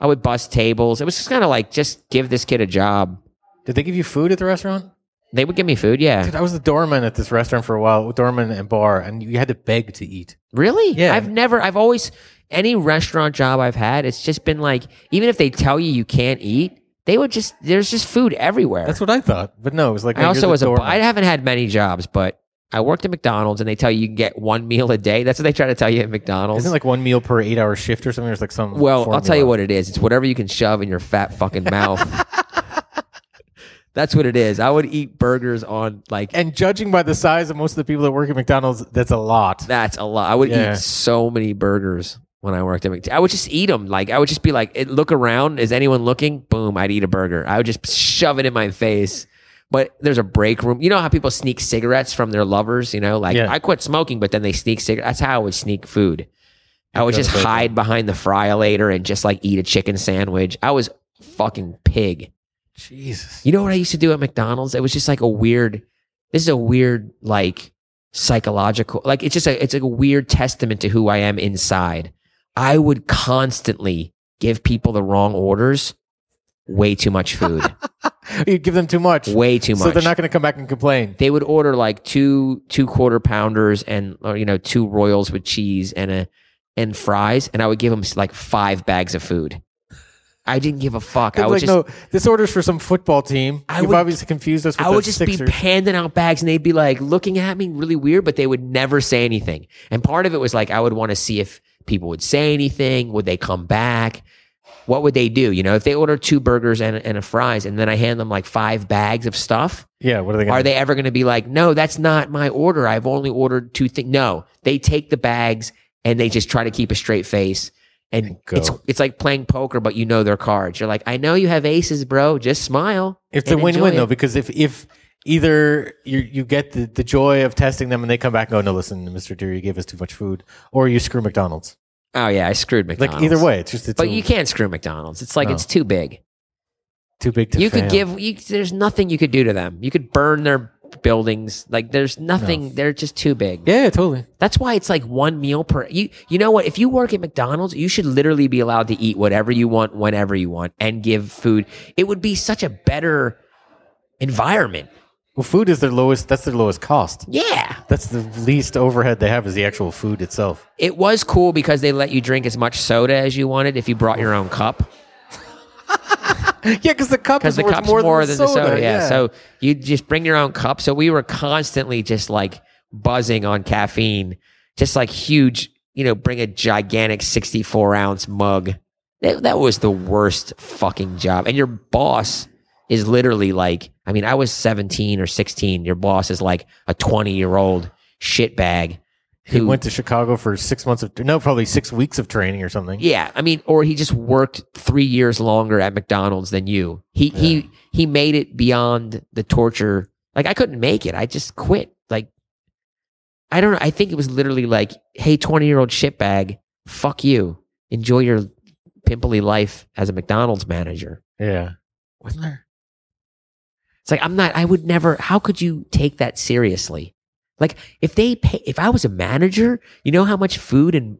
I 0.00 0.06
would 0.06 0.20
bust 0.22 0.52
tables. 0.52 1.00
It 1.00 1.04
was 1.06 1.16
just 1.16 1.30
kind 1.30 1.42
of 1.42 1.48
like 1.48 1.70
just 1.70 2.06
give 2.10 2.28
this 2.28 2.44
kid 2.44 2.60
a 2.60 2.66
job. 2.66 3.16
Did 3.64 3.74
they 3.74 3.82
give 3.82 3.94
you 3.96 4.04
food 4.04 4.32
at 4.32 4.38
the 4.38 4.44
restaurant? 4.44 4.84
They 5.32 5.46
would 5.46 5.56
give 5.56 5.64
me 5.64 5.74
food. 5.76 6.00
Yeah, 6.02 6.24
Dude, 6.24 6.34
I 6.34 6.42
was 6.42 6.52
the 6.52 6.58
doorman 6.60 7.04
at 7.04 7.14
this 7.14 7.32
restaurant 7.32 7.64
for 7.64 7.74
a 7.74 7.80
while, 7.80 8.12
doorman 8.12 8.50
and 8.50 8.68
bar, 8.68 9.00
and 9.00 9.22
you 9.22 9.38
had 9.38 9.48
to 9.48 9.54
beg 9.54 9.94
to 9.94 10.04
eat. 10.06 10.36
really. 10.52 10.92
Yeah. 10.92 11.14
I've 11.14 11.30
never. 11.30 11.62
I've 11.62 11.76
always 11.76 12.12
any 12.50 12.76
restaurant 12.76 13.34
job 13.34 13.60
I've 13.60 13.74
had. 13.76 14.04
It's 14.04 14.22
just 14.22 14.44
been 14.44 14.58
like 14.60 14.82
even 15.10 15.30
if 15.30 15.38
they 15.38 15.48
tell 15.48 15.80
you 15.80 15.90
you 15.90 16.04
can't 16.04 16.40
eat, 16.42 16.78
they 17.06 17.18
would 17.18 17.30
just 17.30 17.54
there's 17.62 17.90
just 17.90 18.06
food 18.06 18.32
everywhere. 18.34 18.86
That's 18.86 19.00
what 19.00 19.10
I 19.10 19.20
thought, 19.20 19.54
but 19.62 19.74
no, 19.74 19.90
it 19.90 19.92
was 19.92 20.04
like 20.04 20.18
I 20.18 20.24
oh, 20.24 20.28
also 20.28 20.50
was 20.50 20.62
a. 20.62 20.70
I 20.70 20.96
haven't 20.96 21.24
had 21.24 21.44
many 21.44 21.66
jobs, 21.66 22.06
but 22.06 22.40
I 22.72 22.80
worked 22.80 23.04
at 23.04 23.10
McDonald's, 23.10 23.60
and 23.60 23.68
they 23.68 23.76
tell 23.76 23.90
you 23.90 24.00
you 24.00 24.08
can 24.08 24.16
get 24.16 24.38
one 24.38 24.66
meal 24.66 24.90
a 24.90 24.98
day. 24.98 25.22
That's 25.22 25.38
what 25.38 25.44
they 25.44 25.52
try 25.52 25.66
to 25.66 25.74
tell 25.74 25.90
you 25.90 26.00
at 26.00 26.10
McDonald's. 26.10 26.62
Isn't 26.62 26.70
it 26.70 26.72
like 26.72 26.84
one 26.84 27.02
meal 27.02 27.20
per 27.20 27.40
eight 27.40 27.58
hour 27.58 27.76
shift 27.76 28.06
or 28.06 28.12
something? 28.12 28.26
There's 28.26 28.40
like 28.40 28.52
some. 28.52 28.78
well, 28.78 29.12
I'll 29.12 29.20
tell 29.20 29.36
you 29.36 29.46
what 29.46 29.60
it 29.60 29.70
is. 29.70 29.88
It's 29.88 29.98
whatever 29.98 30.24
you 30.24 30.34
can 30.34 30.46
shove 30.48 30.82
in 30.82 30.88
your 30.88 31.00
fat 31.00 31.34
fucking 31.34 31.64
mouth. 31.64 32.00
That's 33.94 34.12
what 34.12 34.26
it 34.26 34.34
is. 34.34 34.58
I 34.58 34.70
would 34.70 34.86
eat 34.86 35.18
burgers 35.20 35.62
on 35.62 36.02
like 36.10 36.30
And 36.34 36.54
judging 36.54 36.90
by 36.90 37.04
the 37.04 37.14
size 37.14 37.48
of 37.50 37.56
most 37.56 37.72
of 37.72 37.76
the 37.76 37.84
people 37.84 38.02
that 38.02 38.10
work 38.10 38.28
at 38.28 38.34
McDonald's, 38.34 38.84
that's 38.86 39.12
a 39.12 39.16
lot. 39.16 39.60
that's 39.68 39.96
a 39.98 40.02
lot. 40.02 40.28
I 40.28 40.34
would 40.34 40.50
Yeah. 40.50 40.72
eat 40.72 40.78
so 40.78 41.30
many 41.30 41.52
burgers 41.52 42.18
when 42.44 42.54
I 42.54 42.62
worked 42.62 42.84
at 42.84 42.92
McDonald's. 42.92 43.16
I 43.16 43.18
would 43.18 43.30
just 43.30 43.48
eat 43.50 43.66
them. 43.66 43.86
Like 43.86 44.10
I 44.10 44.18
would 44.18 44.28
just 44.28 44.42
be 44.42 44.52
like, 44.52 44.76
look 44.86 45.10
around. 45.10 45.58
Is 45.58 45.72
anyone 45.72 46.04
looking? 46.04 46.40
Boom! 46.40 46.76
I'd 46.76 46.90
eat 46.90 47.02
a 47.02 47.08
burger. 47.08 47.46
I 47.48 47.56
would 47.56 47.66
just 47.66 47.86
shove 47.90 48.38
it 48.38 48.46
in 48.46 48.52
my 48.52 48.70
face. 48.70 49.26
But 49.70 49.96
there's 50.00 50.18
a 50.18 50.22
break 50.22 50.62
room. 50.62 50.80
You 50.82 50.90
know 50.90 51.00
how 51.00 51.08
people 51.08 51.30
sneak 51.30 51.58
cigarettes 51.58 52.12
from 52.12 52.30
their 52.30 52.44
lovers. 52.44 52.94
You 52.94 53.00
know, 53.00 53.18
like 53.18 53.36
Yeah. 53.36 53.50
I 53.50 53.58
quit 53.58 53.80
smoking, 53.82 54.20
but 54.20 54.30
then 54.30 54.42
they 54.42 54.52
sneak 54.52 54.80
cigarettes. 54.80 55.18
That's 55.18 55.20
how 55.20 55.34
I 55.34 55.38
would 55.38 55.54
sneak 55.54 55.86
food. 55.86 56.28
I 56.94 57.02
would 57.02 57.14
just 57.14 57.30
break 57.30 57.42
room. 57.42 57.46
hide 57.46 57.74
behind 57.74 58.08
the 58.08 58.12
fryolator 58.12 58.94
and 58.94 59.04
just 59.04 59.24
like 59.24 59.40
eat 59.42 59.58
a 59.58 59.64
chicken 59.64 59.96
sandwich. 59.96 60.56
I 60.62 60.70
was 60.70 60.90
fucking 61.22 61.78
pig. 61.84 62.30
Jesus. 62.74 63.44
You 63.44 63.52
know 63.52 63.62
what 63.62 63.72
I 63.72 63.76
used 63.76 63.90
to 63.92 63.98
do 63.98 64.12
at 64.12 64.20
McDonald's? 64.20 64.74
It 64.74 64.82
was 64.82 64.92
just 64.92 65.08
like 65.08 65.20
a 65.22 65.28
weird. 65.28 65.82
This 66.30 66.42
is 66.42 66.48
a 66.48 66.56
weird 66.56 67.12
like 67.22 67.72
psychological. 68.12 69.02
Like 69.04 69.22
it's 69.22 69.32
just 69.34 69.46
a 69.46 69.60
it's 69.62 69.74
like 69.74 69.82
a 69.82 69.88
weird 69.88 70.28
testament 70.28 70.80
to 70.82 70.88
who 70.88 71.08
I 71.08 71.18
am 71.18 71.38
inside. 71.38 72.12
I 72.56 72.78
would 72.78 73.06
constantly 73.06 74.12
give 74.40 74.62
people 74.62 74.92
the 74.92 75.02
wrong 75.02 75.34
orders. 75.34 75.94
Way 76.66 76.94
too 76.94 77.10
much 77.10 77.34
food. 77.36 77.62
You'd 78.46 78.62
give 78.62 78.72
them 78.72 78.86
too 78.86 78.98
much. 79.00 79.28
Way 79.28 79.58
too 79.58 79.74
much. 79.74 79.82
So 79.82 79.90
they're 79.90 80.02
not 80.02 80.16
going 80.16 80.22
to 80.28 80.32
come 80.32 80.40
back 80.40 80.56
and 80.56 80.66
complain. 80.66 81.14
they 81.18 81.30
would 81.30 81.42
order 81.42 81.76
like 81.76 82.02
two 82.04 82.62
two 82.70 82.86
quarter 82.86 83.20
pounders 83.20 83.82
and 83.82 84.16
or, 84.22 84.34
you 84.36 84.46
know 84.46 84.56
two 84.56 84.86
royals 84.86 85.30
with 85.30 85.44
cheese 85.44 85.92
and 85.92 86.10
a 86.10 86.28
and 86.76 86.96
fries, 86.96 87.48
and 87.52 87.62
I 87.62 87.66
would 87.66 87.78
give 87.78 87.90
them 87.90 88.02
like 88.16 88.32
five 88.32 88.86
bags 88.86 89.14
of 89.14 89.22
food. 89.22 89.60
I 90.46 90.58
didn't 90.58 90.80
give 90.80 90.94
a 90.94 91.00
fuck. 91.00 91.38
I 91.38 91.42
They'd 91.42 91.46
would 91.46 91.52
like, 91.52 91.60
just 91.60 91.68
no, 91.72 91.84
this 92.10 92.26
order's 92.26 92.50
for 92.52 92.62
some 92.62 92.78
football 92.78 93.22
team. 93.22 93.62
I 93.68 93.80
You've 93.80 93.88
would- 93.90 93.96
obviously 93.96 94.26
confused 94.26 94.66
us 94.66 94.76
with 94.78 94.86
I 94.86 94.90
would 94.90 95.04
just 95.04 95.18
Sixers. 95.18 95.40
be 95.42 95.52
handing 95.52 95.94
out 95.94 96.14
bags 96.14 96.42
and 96.42 96.48
they'd 96.48 96.62
be 96.62 96.72
like 96.72 97.00
looking 97.00 97.38
at 97.38 97.56
me 97.56 97.68
really 97.68 97.96
weird, 97.96 98.24
but 98.24 98.36
they 98.36 98.46
would 98.46 98.62
never 98.62 99.00
say 99.00 99.24
anything. 99.24 99.66
And 99.90 100.02
part 100.02 100.26
of 100.26 100.34
it 100.34 100.38
was 100.38 100.52
like 100.54 100.70
I 100.70 100.80
would 100.80 100.92
want 100.94 101.10
to 101.10 101.16
see 101.16 101.40
if 101.40 101.60
people 101.86 102.08
would 102.08 102.22
say 102.22 102.54
anything. 102.54 103.12
Would 103.12 103.26
they 103.26 103.36
come 103.36 103.66
back? 103.66 104.22
What 104.86 105.02
would 105.02 105.14
they 105.14 105.28
do? 105.28 105.50
You 105.50 105.62
know, 105.62 105.74
if 105.74 105.84
they 105.84 105.94
order 105.94 106.16
two 106.16 106.40
burgers 106.40 106.80
and, 106.80 106.96
and 106.96 107.16
a 107.16 107.22
fries 107.22 107.64
and 107.64 107.78
then 107.78 107.88
I 107.88 107.96
hand 107.96 108.20
them 108.20 108.28
like 108.28 108.44
five 108.44 108.86
bags 108.86 109.26
of 109.26 109.34
stuff, 109.34 109.86
yeah, 110.00 110.20
what 110.20 110.34
are 110.34 110.38
they 110.38 110.44
gonna 110.44 110.58
are 110.58 110.62
they 110.62 110.74
ever 110.74 110.94
going 110.94 111.06
to 111.06 111.10
be 111.10 111.24
like, 111.24 111.46
no, 111.46 111.72
that's 111.72 111.98
not 111.98 112.30
my 112.30 112.50
order. 112.50 112.86
I've 112.86 113.06
only 113.06 113.30
ordered 113.30 113.72
two 113.72 113.88
things. 113.88 114.08
No, 114.08 114.44
they 114.62 114.78
take 114.78 115.08
the 115.08 115.16
bags 115.16 115.72
and 116.04 116.20
they 116.20 116.28
just 116.28 116.50
try 116.50 116.64
to 116.64 116.70
keep 116.70 116.90
a 116.90 116.94
straight 116.94 117.26
face. 117.26 117.70
And 118.12 118.36
go. 118.44 118.58
it's 118.58 118.70
it's 118.86 119.00
like 119.00 119.18
playing 119.18 119.46
poker, 119.46 119.80
but 119.80 119.96
you 119.96 120.04
know 120.04 120.22
their 120.22 120.36
cards. 120.36 120.78
You're 120.78 120.88
like, 120.88 121.02
I 121.06 121.16
know 121.16 121.34
you 121.34 121.48
have 121.48 121.64
aces, 121.64 122.04
bro. 122.04 122.38
Just 122.38 122.62
smile. 122.62 123.20
It's 123.32 123.50
a 123.50 123.56
win-win 123.56 123.76
enjoy 123.76 123.96
though 123.96 124.06
because 124.06 124.36
if 124.36 124.50
if 124.50 124.86
either 125.24 125.92
you 126.04 126.18
you 126.18 126.44
get 126.44 126.72
the, 126.72 126.86
the 126.86 127.04
joy 127.04 127.44
of 127.44 127.54
testing 127.54 127.88
them 127.88 128.02
and 128.02 128.10
they 128.10 128.18
come 128.18 128.32
back 128.32 128.48
and 128.48 128.52
go 128.52 128.60
no 128.60 128.72
listen 128.72 129.08
Mr. 129.08 129.36
Deere 129.36 129.52
you 129.54 129.60
gave 129.60 129.78
us 129.78 129.86
too 129.86 129.96
much 129.98 130.12
food 130.14 130.44
or 130.72 130.88
you 130.88 130.98
screw 131.00 131.20
McDonald's 131.22 131.76
Oh 132.16 132.28
yeah, 132.28 132.46
I 132.46 132.52
screwed 132.52 132.86
McDonald's. 132.86 133.22
like 133.22 133.24
either 133.24 133.42
way 133.44 133.58
it's 133.60 133.72
just 133.72 133.88
it's 133.88 133.96
But 133.98 134.06
a- 134.06 134.10
you 134.10 134.22
can't 134.22 134.46
screw 134.46 134.68
McDonald's. 134.68 135.20
It's 135.22 135.34
like 135.36 135.48
No. 135.48 135.54
it's 135.54 135.64
oh. 135.66 135.68
too 135.68 135.84
big. 135.84 136.20
too 137.20 137.32
big 137.32 137.50
to 137.52 137.60
You 137.60 137.70
could 137.70 137.90
give. 137.90 138.20
You, 138.20 138.34
there's 138.34 138.72
nothing 138.72 139.10
you 139.10 139.18
could 139.18 139.30
do 139.32 139.44
to 139.44 139.52
them. 139.52 139.78
You 139.80 139.90
could 139.90 140.12
burn 140.12 140.44
their 140.44 140.70
buildings. 141.02 141.66
Like 141.68 141.90
there's 141.90 142.20
nothing. 142.20 142.74
They're 142.74 142.92
just 142.92 143.16
too 143.16 143.34
big. 143.34 143.66
yeah 143.66 143.90
totally 143.90 144.26
That's 144.38 144.58
why 144.58 144.74
it's 144.74 144.88
like 144.88 145.02
one 145.04 145.40
meal 145.40 145.64
per. 145.64 145.88
You 145.88 146.08
you 146.28 146.38
know 146.38 146.52
what? 146.52 146.66
If 146.66 146.78
you 146.78 146.88
work 146.88 147.12
at 147.12 147.20
McDonald's, 147.20 147.74
you 147.74 147.88
should 147.88 148.06
literally 148.06 148.46
be 148.46 148.60
allowed 148.60 148.86
to 148.88 148.94
eat 149.00 149.16
whatever 149.16 149.50
you 149.50 149.66
want, 149.66 149.96
whenever 149.96 150.36
you 150.36 150.50
want, 150.50 150.72
and 150.78 151.02
give 151.02 151.32
food. 151.32 151.66
It 151.96 152.06
would 152.06 152.20
be 152.20 152.36
such 152.36 152.62
a 152.62 152.68
better 152.68 153.40
environment. 154.20 154.88
Well 155.36 155.44
food 155.44 155.68
is 155.68 155.80
their 155.80 155.90
lowest 155.90 156.28
that's 156.28 156.44
their 156.44 156.54
lowest 156.54 156.80
cost 156.80 157.24
Yeah. 157.28 157.76
that's 157.88 158.06
the 158.06 158.20
least 158.42 158.76
overhead 158.76 159.20
they 159.20 159.28
have 159.28 159.46
is 159.46 159.54
the 159.54 159.64
actual 159.64 159.90
food 159.92 160.22
itself 160.22 160.68
It 160.78 160.96
was 160.96 161.24
cool 161.24 161.52
because 161.52 161.80
they 161.80 161.92
let 161.92 162.10
you 162.10 162.20
drink 162.20 162.46
as 162.46 162.56
much 162.56 162.80
soda 162.80 163.16
as 163.16 163.36
you 163.36 163.48
wanted 163.48 163.76
if 163.76 163.88
you 163.88 163.94
brought 163.94 164.18
your 164.18 164.34
own 164.34 164.48
cup. 164.48 164.90
yeah 166.64 166.92
because 166.92 167.08
the 167.08 167.18
cup 167.18 167.42
because 167.42 167.54
is 167.54 167.56
the 167.56 167.64
worth 167.64 167.74
cup's 167.74 167.88
more, 167.88 168.02
more, 168.02 168.26
than, 168.26 168.38
than, 168.38 168.46
the 168.46 168.52
soda. 168.52 168.80
Yeah. 168.80 169.08
So 169.08 169.30
you 169.60 169.74
just 169.74 170.06
bring 170.08 170.24
your 170.24 170.36
own 170.36 170.52
cup. 170.52 170.80
So 170.80 170.94
we 170.94 171.10
were 171.10 171.22
constantly 171.22 172.02
just 172.02 172.30
like 172.30 172.62
buzzing 172.92 173.44
on 173.44 173.64
caffeine, 173.64 174.38
just 174.76 174.96
like 174.96 175.10
huge. 175.10 175.70
You 175.92 176.04
know, 176.04 176.14
bring 176.14 176.40
a 176.40 176.46
gigantic 176.46 177.22
sixty-four 177.22 177.94
ounce 177.94 178.26
mug. 178.26 178.74
That, 179.20 179.42
that 179.42 179.58
was 179.58 179.78
the 179.78 179.90
worst 179.90 180.54
fucking 180.56 181.18
job. 181.18 181.46
And 181.46 181.56
your 181.56 181.66
boss 181.66 182.48
is 182.88 183.08
literally 183.08 183.52
like, 183.52 183.90
I 184.06 184.12
mean, 184.12 184.24
I 184.24 184.34
was 184.34 184.52
seventeen 184.52 185.20
or 185.20 185.26
sixteen. 185.26 185.84
Your 185.84 185.94
boss 185.94 186.30
is 186.30 186.40
like 186.42 186.66
a 186.86 186.94
twenty-year-old 186.94 187.90
shitbag 188.20 188.98
he 189.44 189.58
who 189.58 189.66
went 189.66 189.82
to 189.82 189.90
Chicago 189.90 190.38
for 190.38 190.56
six 190.56 190.86
months 190.86 191.02
of 191.02 191.18
no 191.18 191.38
probably 191.38 191.66
six 191.66 191.92
weeks 191.92 192.18
of 192.18 192.28
training 192.28 192.62
or 192.62 192.70
something 192.70 192.98
Yeah, 193.00 193.30
I 193.34 193.42
mean, 193.42 193.62
or 193.66 193.84
he 193.84 193.94
just 193.94 194.12
worked 194.12 194.62
three 194.74 195.04
years 195.04 195.38
longer 195.38 195.80
at 195.80 195.92
McDonald's 195.92 196.50
than 196.50 196.66
you. 196.66 197.02
He 197.12 197.28
he 197.28 197.70
he 197.92 198.06
made 198.06 198.34
it 198.34 198.56
beyond 198.56 199.24
the 199.34 199.42
torture. 199.42 200.08
Like 200.34 200.46
I 200.46 200.54
couldn't 200.54 200.80
make 200.80 201.04
it. 201.04 201.14
I 201.14 201.26
just 201.26 201.56
quit. 201.56 201.94
Like 202.08 202.30
I 203.50 203.60
don't 203.60 203.72
know. 203.72 203.78
I 203.82 203.90
think 203.90 204.12
it 204.12 204.16
was 204.16 204.30
literally 204.30 204.64
like, 204.64 204.92
"Hey, 205.12 205.36
twenty 205.36 205.66
year 205.66 205.78
old 205.78 205.90
shitbag, 205.90 206.58
fuck 206.86 207.22
you. 207.22 207.58
Enjoy 207.90 208.20
your 208.20 208.40
pimply 209.04 209.42
life 209.42 209.86
as 209.94 210.08
a 210.08 210.14
McDonald's 210.14 210.66
manager." 210.66 211.22
yeah 211.38 211.72
wasn't 212.20 212.42
there 212.42 212.63
It's 214.04 214.10
like 214.10 214.22
I'm 214.22 214.36
not. 214.36 214.54
I 214.54 214.64
would 214.64 214.84
never. 214.84 215.16
How 215.16 215.38
could 215.38 215.60
you 215.60 215.86
take 215.90 216.18
that 216.18 216.38
seriously? 216.38 217.14
Like 217.58 217.76
if 218.00 218.14
they 218.14 218.36
pay, 218.36 218.62
if 218.66 218.78
I 218.78 218.90
was 218.90 219.04
a 219.04 219.08
manager, 219.08 219.80
you 220.04 220.12
know 220.12 220.24
how 220.24 220.36
much 220.36 220.58
food 220.58 220.94
and 220.94 221.18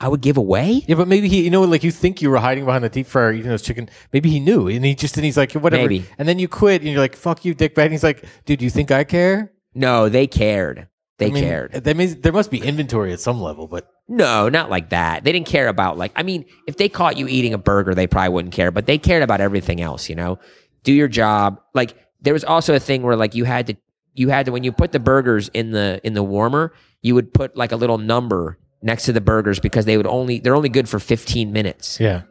I 0.00 0.08
would 0.08 0.20
give 0.20 0.36
away. 0.36 0.84
Yeah, 0.86 0.94
but 0.94 1.08
maybe 1.08 1.28
he, 1.28 1.44
you 1.44 1.50
know, 1.50 1.62
like 1.62 1.82
you 1.82 1.90
think 1.90 2.22
you 2.22 2.30
were 2.30 2.38
hiding 2.38 2.64
behind 2.64 2.84
the 2.84 2.88
deep 2.88 3.06
fryer 3.06 3.32
eating 3.32 3.48
those 3.48 3.62
chicken. 3.62 3.88
Maybe 4.12 4.30
he 4.30 4.40
knew, 4.40 4.68
and 4.68 4.84
he 4.84 4.94
just, 4.94 5.16
and 5.16 5.24
he's 5.24 5.36
like, 5.36 5.52
whatever. 5.52 5.82
Maybe. 5.82 6.04
And 6.18 6.28
then 6.28 6.38
you 6.38 6.48
quit, 6.48 6.82
and 6.82 6.90
you're 6.90 7.00
like, 7.00 7.16
fuck 7.16 7.44
you, 7.44 7.54
dickbag. 7.54 7.84
And 7.84 7.92
he's 7.92 8.04
like, 8.04 8.24
dude, 8.44 8.62
you 8.62 8.70
think 8.70 8.90
I 8.90 9.04
care? 9.04 9.52
No, 9.74 10.08
they 10.08 10.26
cared. 10.26 10.88
They 11.18 11.26
I 11.26 11.30
mean, 11.30 11.42
cared. 11.42 11.72
That 11.72 11.96
means 11.96 12.16
there 12.16 12.32
must 12.32 12.50
be 12.50 12.58
inventory 12.58 13.12
at 13.12 13.18
some 13.20 13.40
level, 13.40 13.66
but 13.66 13.88
No, 14.08 14.48
not 14.48 14.70
like 14.70 14.90
that. 14.90 15.24
They 15.24 15.32
didn't 15.32 15.46
care 15.46 15.68
about 15.68 15.98
like 15.98 16.12
I 16.16 16.22
mean, 16.22 16.46
if 16.66 16.76
they 16.76 16.88
caught 16.88 17.18
you 17.18 17.28
eating 17.28 17.52
a 17.52 17.58
burger, 17.58 17.94
they 17.94 18.06
probably 18.06 18.30
wouldn't 18.30 18.54
care, 18.54 18.70
but 18.70 18.86
they 18.86 18.98
cared 18.98 19.22
about 19.22 19.40
everything 19.40 19.80
else, 19.80 20.08
you 20.08 20.14
know? 20.14 20.38
Do 20.82 20.92
your 20.92 21.08
job. 21.08 21.60
Like 21.74 21.94
there 22.20 22.32
was 22.32 22.44
also 22.44 22.74
a 22.74 22.80
thing 22.80 23.02
where 23.02 23.16
like 23.16 23.34
you 23.34 23.44
had 23.44 23.66
to 23.68 23.74
you 24.14 24.28
had 24.28 24.46
to 24.46 24.52
when 24.52 24.64
you 24.64 24.72
put 24.72 24.92
the 24.92 24.98
burgers 25.00 25.48
in 25.54 25.70
the 25.70 26.00
in 26.04 26.14
the 26.14 26.22
warmer, 26.22 26.72
you 27.02 27.14
would 27.14 27.32
put 27.32 27.56
like 27.56 27.72
a 27.72 27.76
little 27.76 27.98
number 27.98 28.58
next 28.82 29.04
to 29.04 29.12
the 29.12 29.20
burgers 29.20 29.60
because 29.60 29.84
they 29.84 29.96
would 29.96 30.06
only 30.06 30.40
they're 30.40 30.56
only 30.56 30.68
good 30.68 30.88
for 30.88 30.98
15 30.98 31.52
minutes. 31.52 31.98
yeah, 32.00 32.22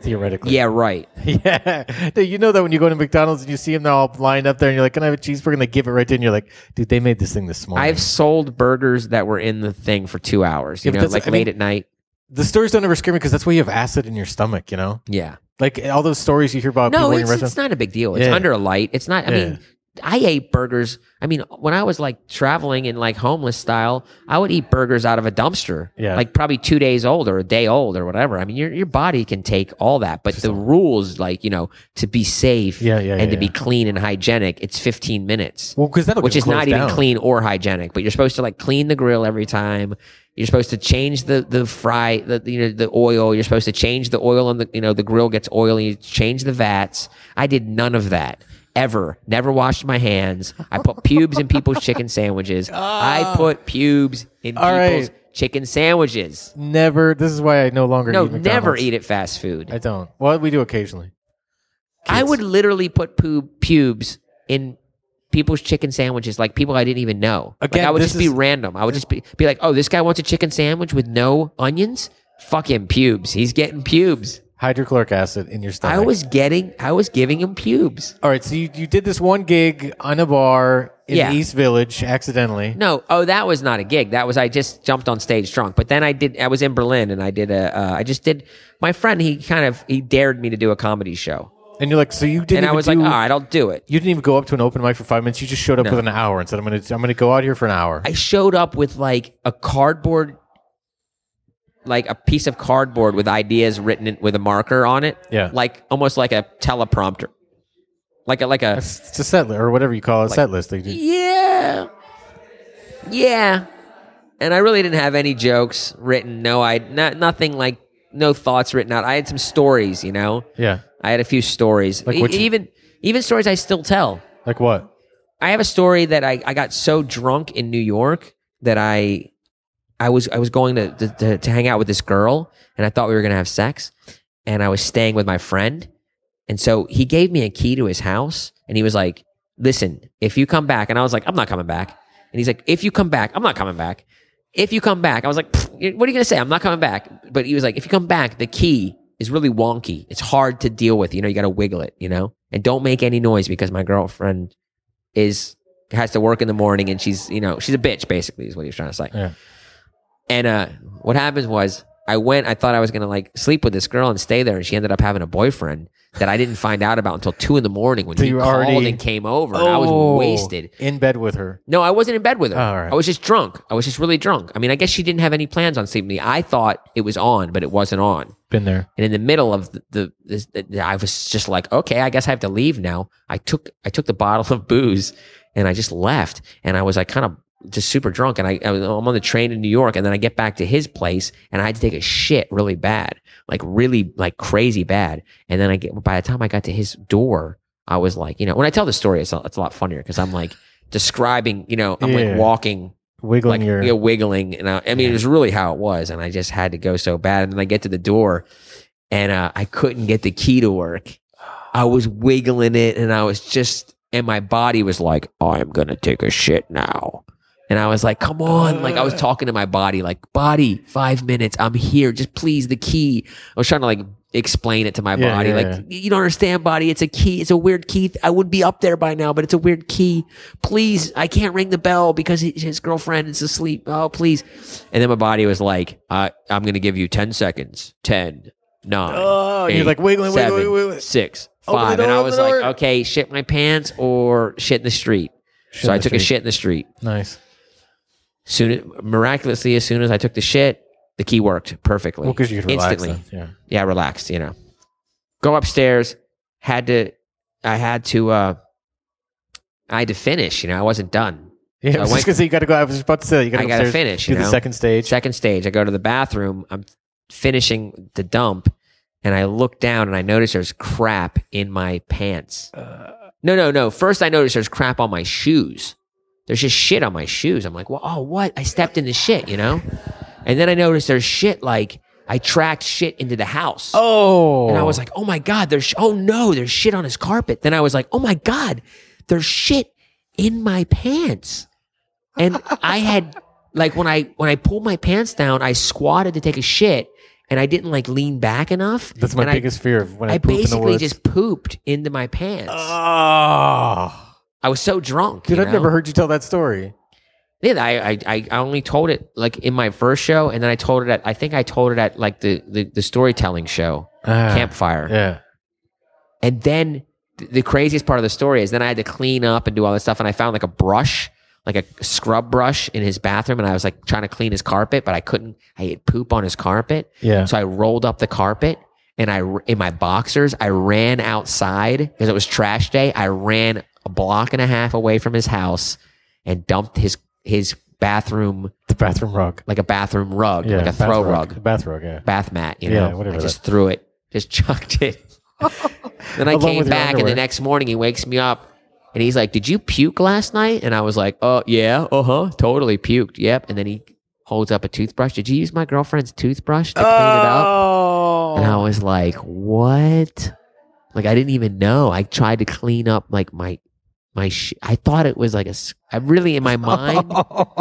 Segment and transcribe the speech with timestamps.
[0.00, 0.52] theoretically.
[0.52, 1.08] Yeah, right.
[1.24, 1.84] Yeah.
[2.14, 4.14] Dude, you know that when you go to McDonald's and you see them they're all
[4.18, 5.52] lined up there and you're like, can I have a cheeseburger?
[5.54, 7.46] And they give it right to you and you're like, dude, they made this thing
[7.46, 7.84] this morning.
[7.88, 11.22] I've sold burgers that were in the thing for 2 hours, you Yeah, know, like
[11.28, 11.86] I mean- late at night.
[12.30, 14.70] the stories don't ever scare me because that's why you have acid in your stomach,
[14.70, 15.00] you know?
[15.06, 15.36] Yeah.
[15.60, 18.16] Like all those stories you hear about No, it's, it's not a big deal.
[18.16, 18.34] It's Yeah.
[18.34, 18.90] under a light.
[18.92, 19.28] It's not.
[19.28, 19.44] I Yeah.
[19.50, 19.58] mean,
[20.02, 20.98] I ate burgers.
[21.20, 25.04] I mean, when I was like traveling in like homeless style, I would eat burgers
[25.04, 25.90] out of a dumpster.
[25.98, 26.16] Yeah.
[26.16, 28.38] Like probably two days old or a day old or whatever.
[28.38, 31.68] I mean, your your body can take all that, but the rules, like you know,
[31.96, 33.52] to be safe Yeah, yeah, and to yeah, be yeah.
[33.52, 36.80] clean and hygienic, it's 15 minutes Well, because that'll which get is not closed even
[36.80, 36.90] down.
[36.90, 37.92] clean or hygienic.
[37.92, 39.94] But you're supposed to like clean the grill every time.
[40.36, 43.34] You're supposed to change the the fry the you know the oil.
[43.34, 45.84] You're supposed to change the oil on the you know the grill gets oily.
[45.88, 47.10] You change the vats.
[47.36, 48.42] I did none of that
[48.74, 49.18] ever.
[49.26, 50.54] Never washed my hands.
[50.70, 52.70] I put pubes in people's chicken sandwiches.
[52.70, 53.34] I ah.
[53.36, 55.34] put pubes in people's right.
[55.34, 56.52] chicken sandwiches.
[56.56, 57.14] Never.
[57.14, 59.70] This is why I no longer No, never eat at fast food.
[59.70, 60.10] I don't.
[60.18, 61.12] Well, we do occasionally.
[62.08, 64.76] I would literally put pub- pubes in
[65.30, 67.56] people's chicken sandwiches, like people I didn't even know.
[67.60, 68.76] Again, like I would just be random.
[68.76, 71.52] I would just be, be like, oh, this guy wants a chicken sandwich with no
[71.58, 72.10] onions.
[72.40, 73.32] Fuck him, pubes.
[73.32, 74.40] He's getting pubes.
[74.62, 75.96] Hydrochloric acid in your stomach.
[75.98, 78.14] I was getting, I was giving him pubes.
[78.22, 81.30] All right, so you, you did this one gig on a bar in Yeah.
[81.32, 82.72] the East Village accidentally.
[82.76, 84.12] No, oh, that was not a gig.
[84.12, 85.74] That was I just jumped on stage drunk.
[85.74, 86.38] But then I did.
[86.38, 87.76] I was in Berlin and I did a.
[87.76, 88.44] Uh, I just did.
[88.80, 91.50] My friend, he kind of he dared me to do a comedy show,
[91.80, 93.40] And you're like, so you didn't and I even was do, like, all right, I'll
[93.40, 93.82] do it.
[93.88, 95.42] you didn't even go up to an open mic for five minutes.
[95.42, 97.42] You just showed up with an hour and said, I'm gonna I'm gonna go out
[97.42, 98.00] here for an hour.
[98.04, 100.36] I showed up with like a cardboard,
[101.84, 105.16] like a piece of cardboard with ideas written in, with a marker on it.
[105.30, 105.50] Yeah.
[105.52, 107.28] Like almost like a teleprompter.
[108.26, 110.70] Like a like a it's, a set li- or whatever you call it, set list.
[110.70, 111.88] Like, yeah,
[113.10, 113.66] yeah.
[114.40, 116.42] And I really didn't have any jokes written.
[116.42, 117.78] No, I not nothing like
[118.12, 119.04] no thoughts written out.
[119.04, 120.44] I had some stories, you know.
[120.56, 122.68] yeah, I had a few stories, Like E- even
[123.02, 124.20] even stories I still tell.
[124.46, 124.88] like what?
[125.40, 129.30] I have a story that I, I got so drunk in New York that I
[130.02, 132.90] I was I was going to, to, to, hang out with this girl and I
[132.90, 133.92] thought we were gonna have sex
[134.46, 135.88] and I was staying with my friend
[136.48, 139.24] and so he gave me a key to his house and he was like,
[139.58, 141.90] "Listen, if you come back," and I was like, "I'm not coming back,"
[142.32, 144.04] and he's like, "If you come back, I'm not coming back."
[144.52, 146.38] If you come back, I was like, "What are you gonna say?
[146.38, 149.30] I'm not coming back." But he was like, "If you come back, the key is
[149.30, 150.06] really wonky.
[150.10, 151.14] It's hard to deal with.
[151.14, 151.94] You know, you got to wiggle it.
[151.98, 154.56] You know, and don't make any noise because my girlfriend
[155.14, 155.54] is
[155.92, 158.56] has to work in the morning and she's you know she's a bitch basically is
[158.56, 159.32] what he was trying to say Yeah.
[160.28, 160.66] And uh
[161.00, 164.08] what happened was i went i thought i was gonna like sleep with this girl
[164.10, 165.88] and stay there and she ended up having a boyfriend
[166.18, 168.42] that i didn't find out about until two in the morning when So he called
[168.42, 171.60] already- and came over and i Oh, was wasted in bed with her.
[171.66, 172.92] no i wasn't in bed with her Oh, right.
[172.92, 175.20] i was just drunk i was just really drunk i mean i guess she didn't
[175.20, 178.00] have any plans on sleeping with me i thought it was on but it wasn't
[178.00, 178.88] on Been there.
[178.96, 182.10] and in the middle of the, the, this, the I was just like, okay, I
[182.10, 183.08] guess I have to leave now.
[183.30, 185.14] I took I took the bottle of booze
[185.56, 186.42] and I just left.
[186.62, 187.36] And I was like kind of
[187.70, 188.38] just super drunk.
[188.38, 189.96] And I, I'm on the train in New York.
[189.96, 192.48] And then I get back to his place and I had to take a shit
[192.50, 195.22] really bad, like really like crazy bad.
[195.48, 198.38] And then I get by the time I got to his door, I was like,
[198.40, 200.32] you know, when I tell the story, it's a, it's a lot funnier because I'm
[200.32, 200.54] like
[200.90, 202.30] describing, you know, I'm Yeah.
[202.30, 202.92] like walking
[203.22, 204.56] Wiggling like your you know, wiggling.
[204.56, 206.10] And I, I mean, it was really how it was.
[206.10, 207.44] And I just had to go so bad.
[207.44, 208.44] And then I get to the door
[209.12, 211.18] and uh, I couldn't get the key to work.
[211.72, 215.86] I was wiggling it and I was just, and my body was like, I'm going
[215.88, 217.24] to take a shit now.
[217.72, 218.82] And I was like, come on.
[218.82, 221.56] Like I was talking to my body, like, body, five minutes.
[221.58, 222.12] I'm here.
[222.12, 223.24] Just please the key.
[223.26, 224.00] I was trying to like
[224.34, 225.48] explain it to my Yeah, body.
[225.48, 225.98] yeah, like, yeah.
[225.98, 226.90] you don't understand, body.
[226.90, 227.40] It's a key.
[227.40, 228.12] It's a weird key.
[228.22, 230.26] I would be up there by now, but it's a weird key.
[230.60, 233.84] Please, I can't ring the bell because his girlfriend is asleep.
[233.86, 234.44] Oh, please.
[234.92, 237.94] And then my body was like, uh, I'm going to give you 10 seconds.
[238.02, 238.52] 10,
[238.84, 239.14] 9.
[239.16, 241.00] Oh, you're like wiggling, wiggling, seven, wiggling.
[241.00, 241.96] six, five.
[241.96, 245.30] door, and I was like, okay, shit my pants or shit in the street.
[245.70, 246.86] Shit so I took a shit in the street.
[247.00, 247.38] Nice.
[248.44, 250.82] Soon, miraculously, as soon as I took the shit,
[251.16, 252.24] the key worked perfectly.
[252.24, 252.92] Well, because you could relax.
[252.94, 253.22] instantly.
[253.30, 253.38] Then.
[253.68, 253.78] Yeah.
[253.80, 254.30] Yeah, relaxed.
[254.30, 254.54] You know,
[255.42, 256.16] go upstairs.
[256.58, 257.12] Had to.
[257.64, 258.30] I had to.
[258.30, 258.54] uh
[259.88, 260.62] I had to finish.
[260.64, 261.50] You know, I wasn't done.
[261.82, 262.74] Yeah, So I went- just you got to go.
[262.74, 264.50] I was about to say you got to finish, Do you the know?
[264.50, 265.06] second stage.
[265.06, 266.64] Second stage, I go to the bathroom.
[266.70, 266.84] I'm
[267.30, 268.72] finishing the dump,
[269.24, 272.70] and I look down and I notice there's crap in my pants.
[273.44, 273.90] No, no, no.
[273.90, 275.96] First, I notice there's crap on my shoes.
[276.46, 277.64] There's just shit on my shoes.
[277.64, 278.52] I'm like, well, oh, what?
[278.56, 279.80] I stepped in the shit, you know?
[280.44, 283.92] And then I noticed there's shit like I tracked shit into the house.
[283.94, 287.04] Oh, And I was like, oh my God, there's, sh- oh no, there's shit on
[287.04, 287.62] his carpet.
[287.62, 288.82] Then I was like, oh my God,
[289.28, 289.92] there's shit
[290.36, 291.66] in my pants.
[292.38, 293.36] And I had,
[293.74, 297.08] like, when I, when I pulled my pants down, I squatted to take a shit
[297.50, 299.12] and I didn't like lean back enough.
[299.14, 301.22] that's my and I- biggest fear of when I, I poop in the basically just
[301.22, 302.72] pooped into my pants.
[302.74, 304.31] Oh,
[304.62, 305.44] I was so drunk.
[305.44, 305.74] dude, you I've know?
[305.74, 306.94] never heard you tell that story.
[307.62, 310.70] Yeah, I, I I I only told it like in my first show, and then
[310.70, 313.66] I told it at I think I told it at like the the, the storytelling
[313.66, 315.38] show, Ah, campfire, Yeah.
[316.42, 317.02] and then
[317.38, 319.76] th- the craziest part of the story is then I had to clean up and
[319.76, 321.30] do all this stuff, and I found like a brush,
[321.64, 324.62] like a scrub brush in his bathroom, and I was like trying to clean his
[324.62, 325.56] carpet, but I couldn't.
[325.78, 327.44] I had poop on his carpet, Yeah.
[327.44, 328.78] so I rolled up the carpet.
[329.18, 333.12] And I, in my boxers, I ran outside because it was trash day.
[333.12, 335.98] I ran a block and a half away from his house
[336.44, 339.62] and dumped his his bathroom the bathroom rug.
[339.66, 340.78] like a bathroom rug, Yeah.
[340.78, 341.52] like a throw rug.
[341.52, 342.02] rug, Bath rug.
[342.02, 342.18] Yeah.
[342.20, 342.76] bath mat.
[342.80, 345.24] You Yeah, know, whatever I just that- threw it, just chucked it.
[346.36, 348.66] then I Along came back, and the next morning he wakes me up,
[349.14, 352.22] and he's like, "Did you puke last night?" And I was like, "Oh yeah, uh
[352.24, 353.38] huh, totally puked.
[353.38, 354.02] Yep." And then he
[354.46, 355.34] holds up a toothbrush.
[355.34, 357.64] Did you use my girlfriend's toothbrush to clean it up?
[357.68, 358.54] Oh.
[358.56, 360.52] And I was like, "What?"
[361.14, 362.10] Like I didn't even know.
[362.10, 363.78] I tried to clean up like my
[364.34, 364.48] my.
[364.48, 365.74] Sh- I thought it was like a.
[366.12, 367.32] I really in my mind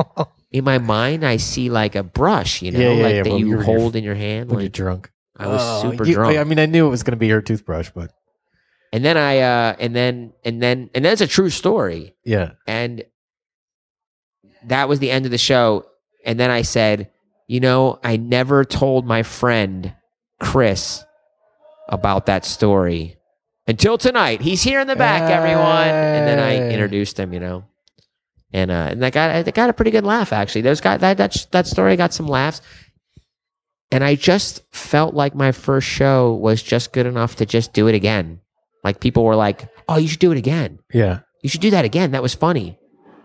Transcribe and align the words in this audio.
in 0.52 0.64
my 0.64 0.78
mind, 0.78 1.26
I 1.26 1.38
see 1.38 1.70
like 1.70 1.96
a 1.96 2.04
brush, 2.04 2.62
you 2.62 2.72
know, 2.72 2.80
Yeah, 2.80 2.92
yeah, 2.94 3.04
like 3.04 3.16
yeah, 3.16 3.24
that 3.24 3.40
you 3.40 3.48
you're- 3.48 3.64
hold 3.66 3.96
in 3.96 4.04
your 4.04 4.16
hand. 4.16 4.50
when 4.50 4.60
you're 4.60 4.66
Like 4.66 4.74
drunk. 4.74 5.12
I 5.38 5.48
was 5.48 5.62
Oh, 5.64 5.90
super 5.92 6.06
you- 6.06 6.14
drunk, 6.16 6.38
I 6.38 6.44
mean, 6.44 6.60
I 6.60 6.66
knew 6.66 6.86
it 6.86 6.90
was 6.90 7.04
going 7.04 7.14
to 7.14 7.18
be 7.18 7.30
her 7.30 7.42
toothbrush, 7.42 7.90
but 7.96 8.12
and 8.94 9.04
then 9.06 9.16
I, 9.18 9.40
uh, 9.40 9.76
and 9.80 9.96
then, 9.96 10.34
and 10.44 10.62
then, 10.62 10.90
and 10.94 11.06
that's 11.06 11.22
a 11.22 11.28
true 11.28 11.50
story. 11.50 12.14
yeah. 12.26 12.52
And 12.68 13.06
that 14.66 14.90
was 14.90 15.00
the 15.00 15.10
end 15.12 15.26
of 15.26 15.32
the 15.32 15.38
show. 15.38 15.86
And 16.26 16.40
then 16.40 16.52
I 16.52 16.62
said, 16.62 17.10
you 17.48 17.60
know, 17.60 18.00
I 18.04 18.18
never 18.18 18.64
told 18.66 19.06
my 19.06 19.24
friend 19.24 19.96
Chris 20.40 21.04
about 21.90 22.26
that 22.28 22.46
story 22.46 23.18
until 23.68 23.98
tonight. 23.98 24.42
He's 24.42 24.64
here 24.64 24.80
in 24.80 24.88
the 24.88 24.96
back, 24.96 25.30
everyone. 25.30 25.88
And 25.88 26.28
then 26.28 26.40
I 26.40 26.70
introduced 26.70 27.20
him, 27.20 27.34
you 27.34 27.40
know. 27.40 27.66
And 28.54 28.70
uh, 28.70 28.90
and 28.92 29.02
that 29.02 29.14
got 29.14 29.46
that 29.46 29.54
got 29.56 29.70
a 29.70 29.74
pretty 29.74 29.92
good 29.92 30.04
laugh 30.04 30.34
actually. 30.34 30.62
Those 30.62 30.82
got 30.82 31.00
that 31.00 31.18
that 31.18 31.48
that 31.52 31.68
story 31.68 31.96
got 31.96 32.14
some 32.14 32.28
laughs. 32.28 32.62
And 33.94 34.04
I 34.04 34.16
just 34.16 34.62
felt 34.72 35.14
like 35.14 35.36
my 35.36 35.52
first 35.52 35.88
show 35.88 36.34
was 36.34 36.62
just 36.64 36.94
good 36.94 37.06
enough 37.06 37.36
to 37.38 37.46
just 37.46 37.74
do 37.74 37.88
it 37.88 37.96
again. 37.96 38.40
Like 38.84 39.00
people 39.00 39.24
were 39.24 39.36
like, 39.36 39.70
"Oh, 39.88 39.98
you 39.98 40.08
should 40.08 40.20
do 40.20 40.32
it 40.32 40.38
again. 40.38 40.80
Yeah. 40.94 41.20
You 41.44 41.50
should 41.50 41.62
do 41.62 41.72
that 41.72 41.86
again. 41.86 42.12
That 42.12 42.22
was 42.22 42.34
funny." 42.34 42.78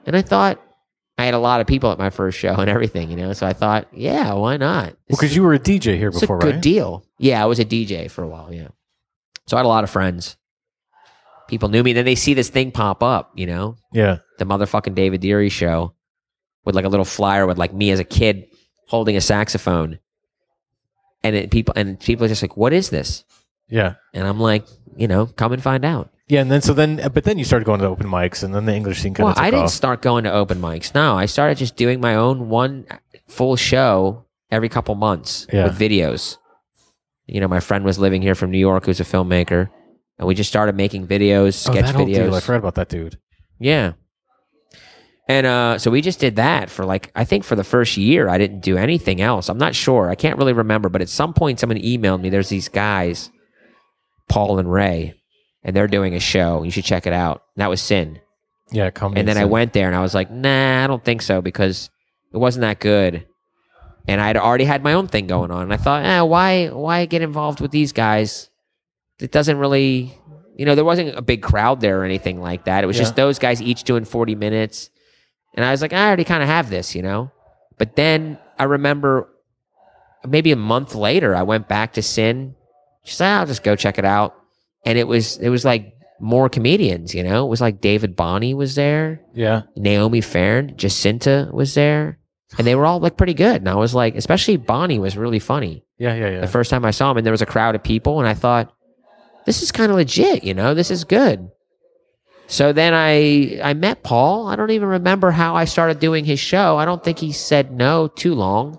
And 0.06 0.16
I 0.16 0.22
thought 0.22 0.60
I 1.18 1.24
had 1.24 1.34
a 1.34 1.38
lot 1.38 1.60
of 1.60 1.66
people 1.66 1.90
at 1.90 1.98
my 1.98 2.10
first 2.10 2.38
show 2.38 2.54
and 2.54 2.68
everything, 2.68 3.10
you 3.10 3.16
know. 3.16 3.32
So 3.32 3.46
I 3.46 3.52
thought, 3.52 3.88
yeah, 3.92 4.32
why 4.34 4.56
not? 4.56 4.88
Well, 4.88 4.96
because 5.08 5.34
you 5.34 5.42
were 5.42 5.54
a 5.54 5.58
DJ 5.58 5.96
here 5.96 6.08
it's 6.08 6.20
before, 6.20 6.36
a 6.36 6.40
good 6.40 6.54
right? 6.56 6.62
deal. 6.62 7.04
Yeah, 7.18 7.42
I 7.42 7.46
was 7.46 7.58
a 7.58 7.64
DJ 7.64 8.10
for 8.10 8.22
a 8.22 8.28
while. 8.28 8.52
Yeah, 8.52 8.68
so 9.46 9.56
I 9.56 9.60
had 9.60 9.66
a 9.66 9.68
lot 9.68 9.84
of 9.84 9.90
friends. 9.90 10.36
People 11.48 11.68
knew 11.68 11.82
me. 11.82 11.92
Then 11.92 12.04
they 12.04 12.16
see 12.16 12.34
this 12.34 12.48
thing 12.48 12.72
pop 12.72 13.02
up, 13.02 13.30
you 13.36 13.46
know, 13.46 13.76
yeah. 13.92 14.18
the 14.38 14.44
motherfucking 14.44 14.94
David 14.94 15.20
Deary 15.20 15.48
show 15.48 15.94
with 16.64 16.74
like 16.74 16.84
a 16.84 16.88
little 16.88 17.04
flyer 17.04 17.46
with 17.46 17.56
like 17.58 17.72
me 17.72 17.90
as 17.90 18.00
a 18.00 18.04
kid 18.04 18.46
holding 18.88 19.16
a 19.16 19.20
saxophone, 19.20 19.98
and 21.22 21.36
it, 21.36 21.50
people 21.50 21.72
and 21.76 21.98
people 22.00 22.24
are 22.24 22.28
just 22.28 22.42
like, 22.42 22.56
"What 22.56 22.72
is 22.72 22.90
this?" 22.90 23.24
Yeah. 23.68 23.94
And 24.14 24.26
I'm 24.26 24.38
like, 24.40 24.64
you 24.96 25.08
know, 25.08 25.26
come 25.26 25.52
and 25.52 25.62
find 25.62 25.84
out. 25.84 26.10
Yeah. 26.28 26.40
And 26.40 26.50
then, 26.50 26.62
so 26.62 26.72
then, 26.72 27.00
but 27.12 27.24
then 27.24 27.36
you 27.38 27.44
started 27.44 27.64
going 27.64 27.80
to 27.80 27.86
open 27.86 28.06
mics 28.06 28.42
and 28.44 28.54
then 28.54 28.64
the 28.64 28.72
English 28.74 29.00
scene 29.00 29.12
kind 29.14 29.24
Well, 29.24 29.32
of 29.32 29.38
I 29.38 29.50
didn't 29.50 29.64
off. 29.66 29.70
start 29.70 30.02
going 30.02 30.22
to 30.24 30.32
open 30.32 30.60
mics. 30.60 30.94
No, 30.94 31.16
I 31.16 31.26
started 31.26 31.58
just 31.58 31.74
doing 31.76 32.00
my 32.00 32.14
own 32.14 32.48
one 32.48 32.86
full 33.28 33.56
show 33.56 34.24
every 34.52 34.68
couple 34.68 34.94
months 34.94 35.46
Yeah. 35.52 35.64
with 35.64 35.78
videos. 35.78 36.38
You 37.26 37.40
know, 37.40 37.48
my 37.48 37.60
friend 37.60 37.84
was 37.84 37.98
living 37.98 38.22
here 38.22 38.34
from 38.34 38.50
New 38.50 38.58
York, 38.58 38.86
who's 38.86 39.00
a 39.00 39.04
filmmaker, 39.04 39.68
and 40.18 40.28
we 40.28 40.34
just 40.34 40.48
started 40.48 40.76
making 40.76 41.06
videos, 41.06 41.68
oh, 41.68 41.72
sketch 41.72 41.94
whole 41.94 42.06
videos. 42.06 42.32
I 42.32 42.40
forgot 42.40 42.58
about 42.58 42.74
that 42.76 42.88
dude. 42.88 43.18
Yeah. 43.58 43.92
And 45.28 45.46
uh, 45.46 45.78
so 45.78 45.90
we 45.90 46.02
just 46.02 46.20
did 46.20 46.36
that 46.36 46.70
for 46.70 46.84
like, 46.84 47.10
I 47.16 47.24
think 47.24 47.42
for 47.42 47.56
the 47.56 47.64
first 47.64 47.96
year, 47.96 48.28
I 48.28 48.38
didn't 48.38 48.60
do 48.60 48.76
anything 48.76 49.20
else. 49.20 49.48
I'm 49.48 49.58
not 49.58 49.74
sure. 49.74 50.08
I 50.08 50.14
can't 50.14 50.38
really 50.38 50.52
remember, 50.52 50.88
but 50.88 51.02
at 51.02 51.08
some 51.08 51.34
point, 51.34 51.58
someone 51.58 51.78
emailed 51.78 52.20
me. 52.20 52.30
There's 52.30 52.48
these 52.48 52.68
guys, 52.68 53.30
Paul 54.28 54.60
and 54.60 54.72
Ray, 54.72 55.14
and 55.64 55.74
they're 55.74 55.88
doing 55.88 56.14
a 56.14 56.20
show. 56.20 56.62
You 56.62 56.70
should 56.70 56.84
check 56.84 57.08
it 57.08 57.12
out. 57.12 57.42
And 57.56 57.62
that 57.62 57.70
was 57.70 57.80
Sin. 57.80 58.20
Yeah. 58.70 58.90
Comedy 58.90 59.20
And 59.20 59.28
then 59.28 59.36
I 59.36 59.44
went 59.46 59.72
there 59.72 59.88
and 59.88 59.96
I 59.96 60.00
was 60.00 60.14
like, 60.14 60.30
nah, 60.30 60.84
I 60.84 60.86
don't 60.86 61.04
think 61.04 61.22
so 61.22 61.40
because 61.40 61.90
it 62.32 62.38
wasn't 62.38 62.62
that 62.62 62.78
good. 62.80 63.26
And 64.08 64.20
I'd 64.20 64.36
already 64.36 64.64
had 64.64 64.82
my 64.84 64.92
own 64.92 65.08
thing 65.08 65.26
going 65.26 65.50
on. 65.50 65.62
And 65.62 65.72
I 65.72 65.76
thought, 65.76 66.04
eh, 66.04 66.20
why, 66.20 66.68
why 66.68 67.06
get 67.06 67.22
involved 67.22 67.60
with 67.60 67.70
these 67.72 67.92
guys? 67.92 68.50
It 69.18 69.32
doesn't 69.32 69.58
really, 69.58 70.16
you 70.56 70.64
know, 70.64 70.74
there 70.74 70.84
wasn't 70.84 71.16
a 71.16 71.22
big 71.22 71.42
crowd 71.42 71.80
there 71.80 72.00
or 72.00 72.04
anything 72.04 72.40
like 72.40 72.64
that. 72.66 72.84
It 72.84 72.86
was 72.86 72.96
Yeah. 72.96 73.02
just 73.02 73.16
those 73.16 73.38
guys 73.38 73.60
each 73.60 73.82
doing 73.84 74.04
40 74.04 74.34
minutes. 74.36 74.90
And 75.54 75.64
I 75.64 75.70
was 75.72 75.82
like, 75.82 75.92
I 75.92 76.06
already 76.06 76.24
kind 76.24 76.42
of 76.42 76.48
have 76.48 76.70
this, 76.70 76.94
you 76.94 77.02
know? 77.02 77.30
But 77.78 77.96
then 77.96 78.38
I 78.58 78.64
remember 78.64 79.28
maybe 80.26 80.52
a 80.52 80.56
month 80.56 80.94
later, 80.94 81.34
I 81.34 81.42
went 81.42 81.66
back 81.68 81.94
to 81.94 82.02
Sin. 82.02 82.54
She 83.04 83.14
said, 83.14 83.28
I'll 83.38 83.46
just 83.46 83.62
go 83.62 83.74
check 83.76 83.98
it 83.98 84.04
out. 84.04 84.34
And 84.84 84.98
it 84.98 85.08
was, 85.08 85.36
it 85.38 85.48
was 85.48 85.64
like 85.64 85.94
more 86.20 86.48
comedians, 86.48 87.14
you 87.14 87.22
know? 87.22 87.44
It 87.46 87.48
was 87.48 87.60
like 87.60 87.80
David 87.80 88.14
Bonney 88.16 88.54
was 88.54 88.74
there. 88.76 89.20
Yeah. 89.34 89.62
Naomi 89.76 90.20
Farron, 90.20 90.74
Jacinta 90.76 91.48
was 91.52 91.74
there, 91.74 92.18
and 92.58 92.66
they 92.66 92.74
were 92.74 92.86
all 92.86 93.00
like 93.00 93.16
pretty 93.16 93.34
good. 93.34 93.56
And 93.56 93.68
I 93.68 93.74
was 93.74 93.94
like, 93.94 94.14
especially 94.16 94.56
Bonney 94.56 94.98
was 94.98 95.16
really 95.16 95.38
funny 95.40 95.84
Yeah. 95.98 96.14
Yeah. 96.14 96.30
Yeah. 96.30 96.40
the 96.40 96.46
first 96.48 96.70
time 96.70 96.84
I 96.84 96.90
saw 96.92 97.10
him, 97.10 97.16
and 97.18 97.26
there 97.26 97.32
was 97.32 97.42
a 97.42 97.46
crowd 97.46 97.74
of 97.74 97.82
people, 97.82 98.18
and 98.20 98.28
I 98.28 98.34
thought, 98.34 98.72
this 99.46 99.62
is 99.62 99.70
kind 99.72 99.90
of 99.90 99.96
legit, 99.96 100.42
you 100.44 100.54
know, 100.54 100.74
this 100.74 100.90
is 100.90 101.04
good. 101.04 101.50
So 102.48 102.72
then 102.72 102.94
I 102.94 103.58
I 103.62 103.74
met 103.74 104.02
Paul. 104.04 104.46
I 104.46 104.54
don't 104.56 104.70
even 104.70 104.88
remember 104.88 105.30
how 105.32 105.56
I 105.56 105.64
started 105.64 105.98
doing 105.98 106.24
his 106.24 106.38
show. 106.38 106.76
I 106.76 106.84
don't 106.84 107.02
think 107.02 107.18
he 107.18 107.32
said 107.32 107.72
no 107.72 108.06
too 108.08 108.34
long. 108.34 108.78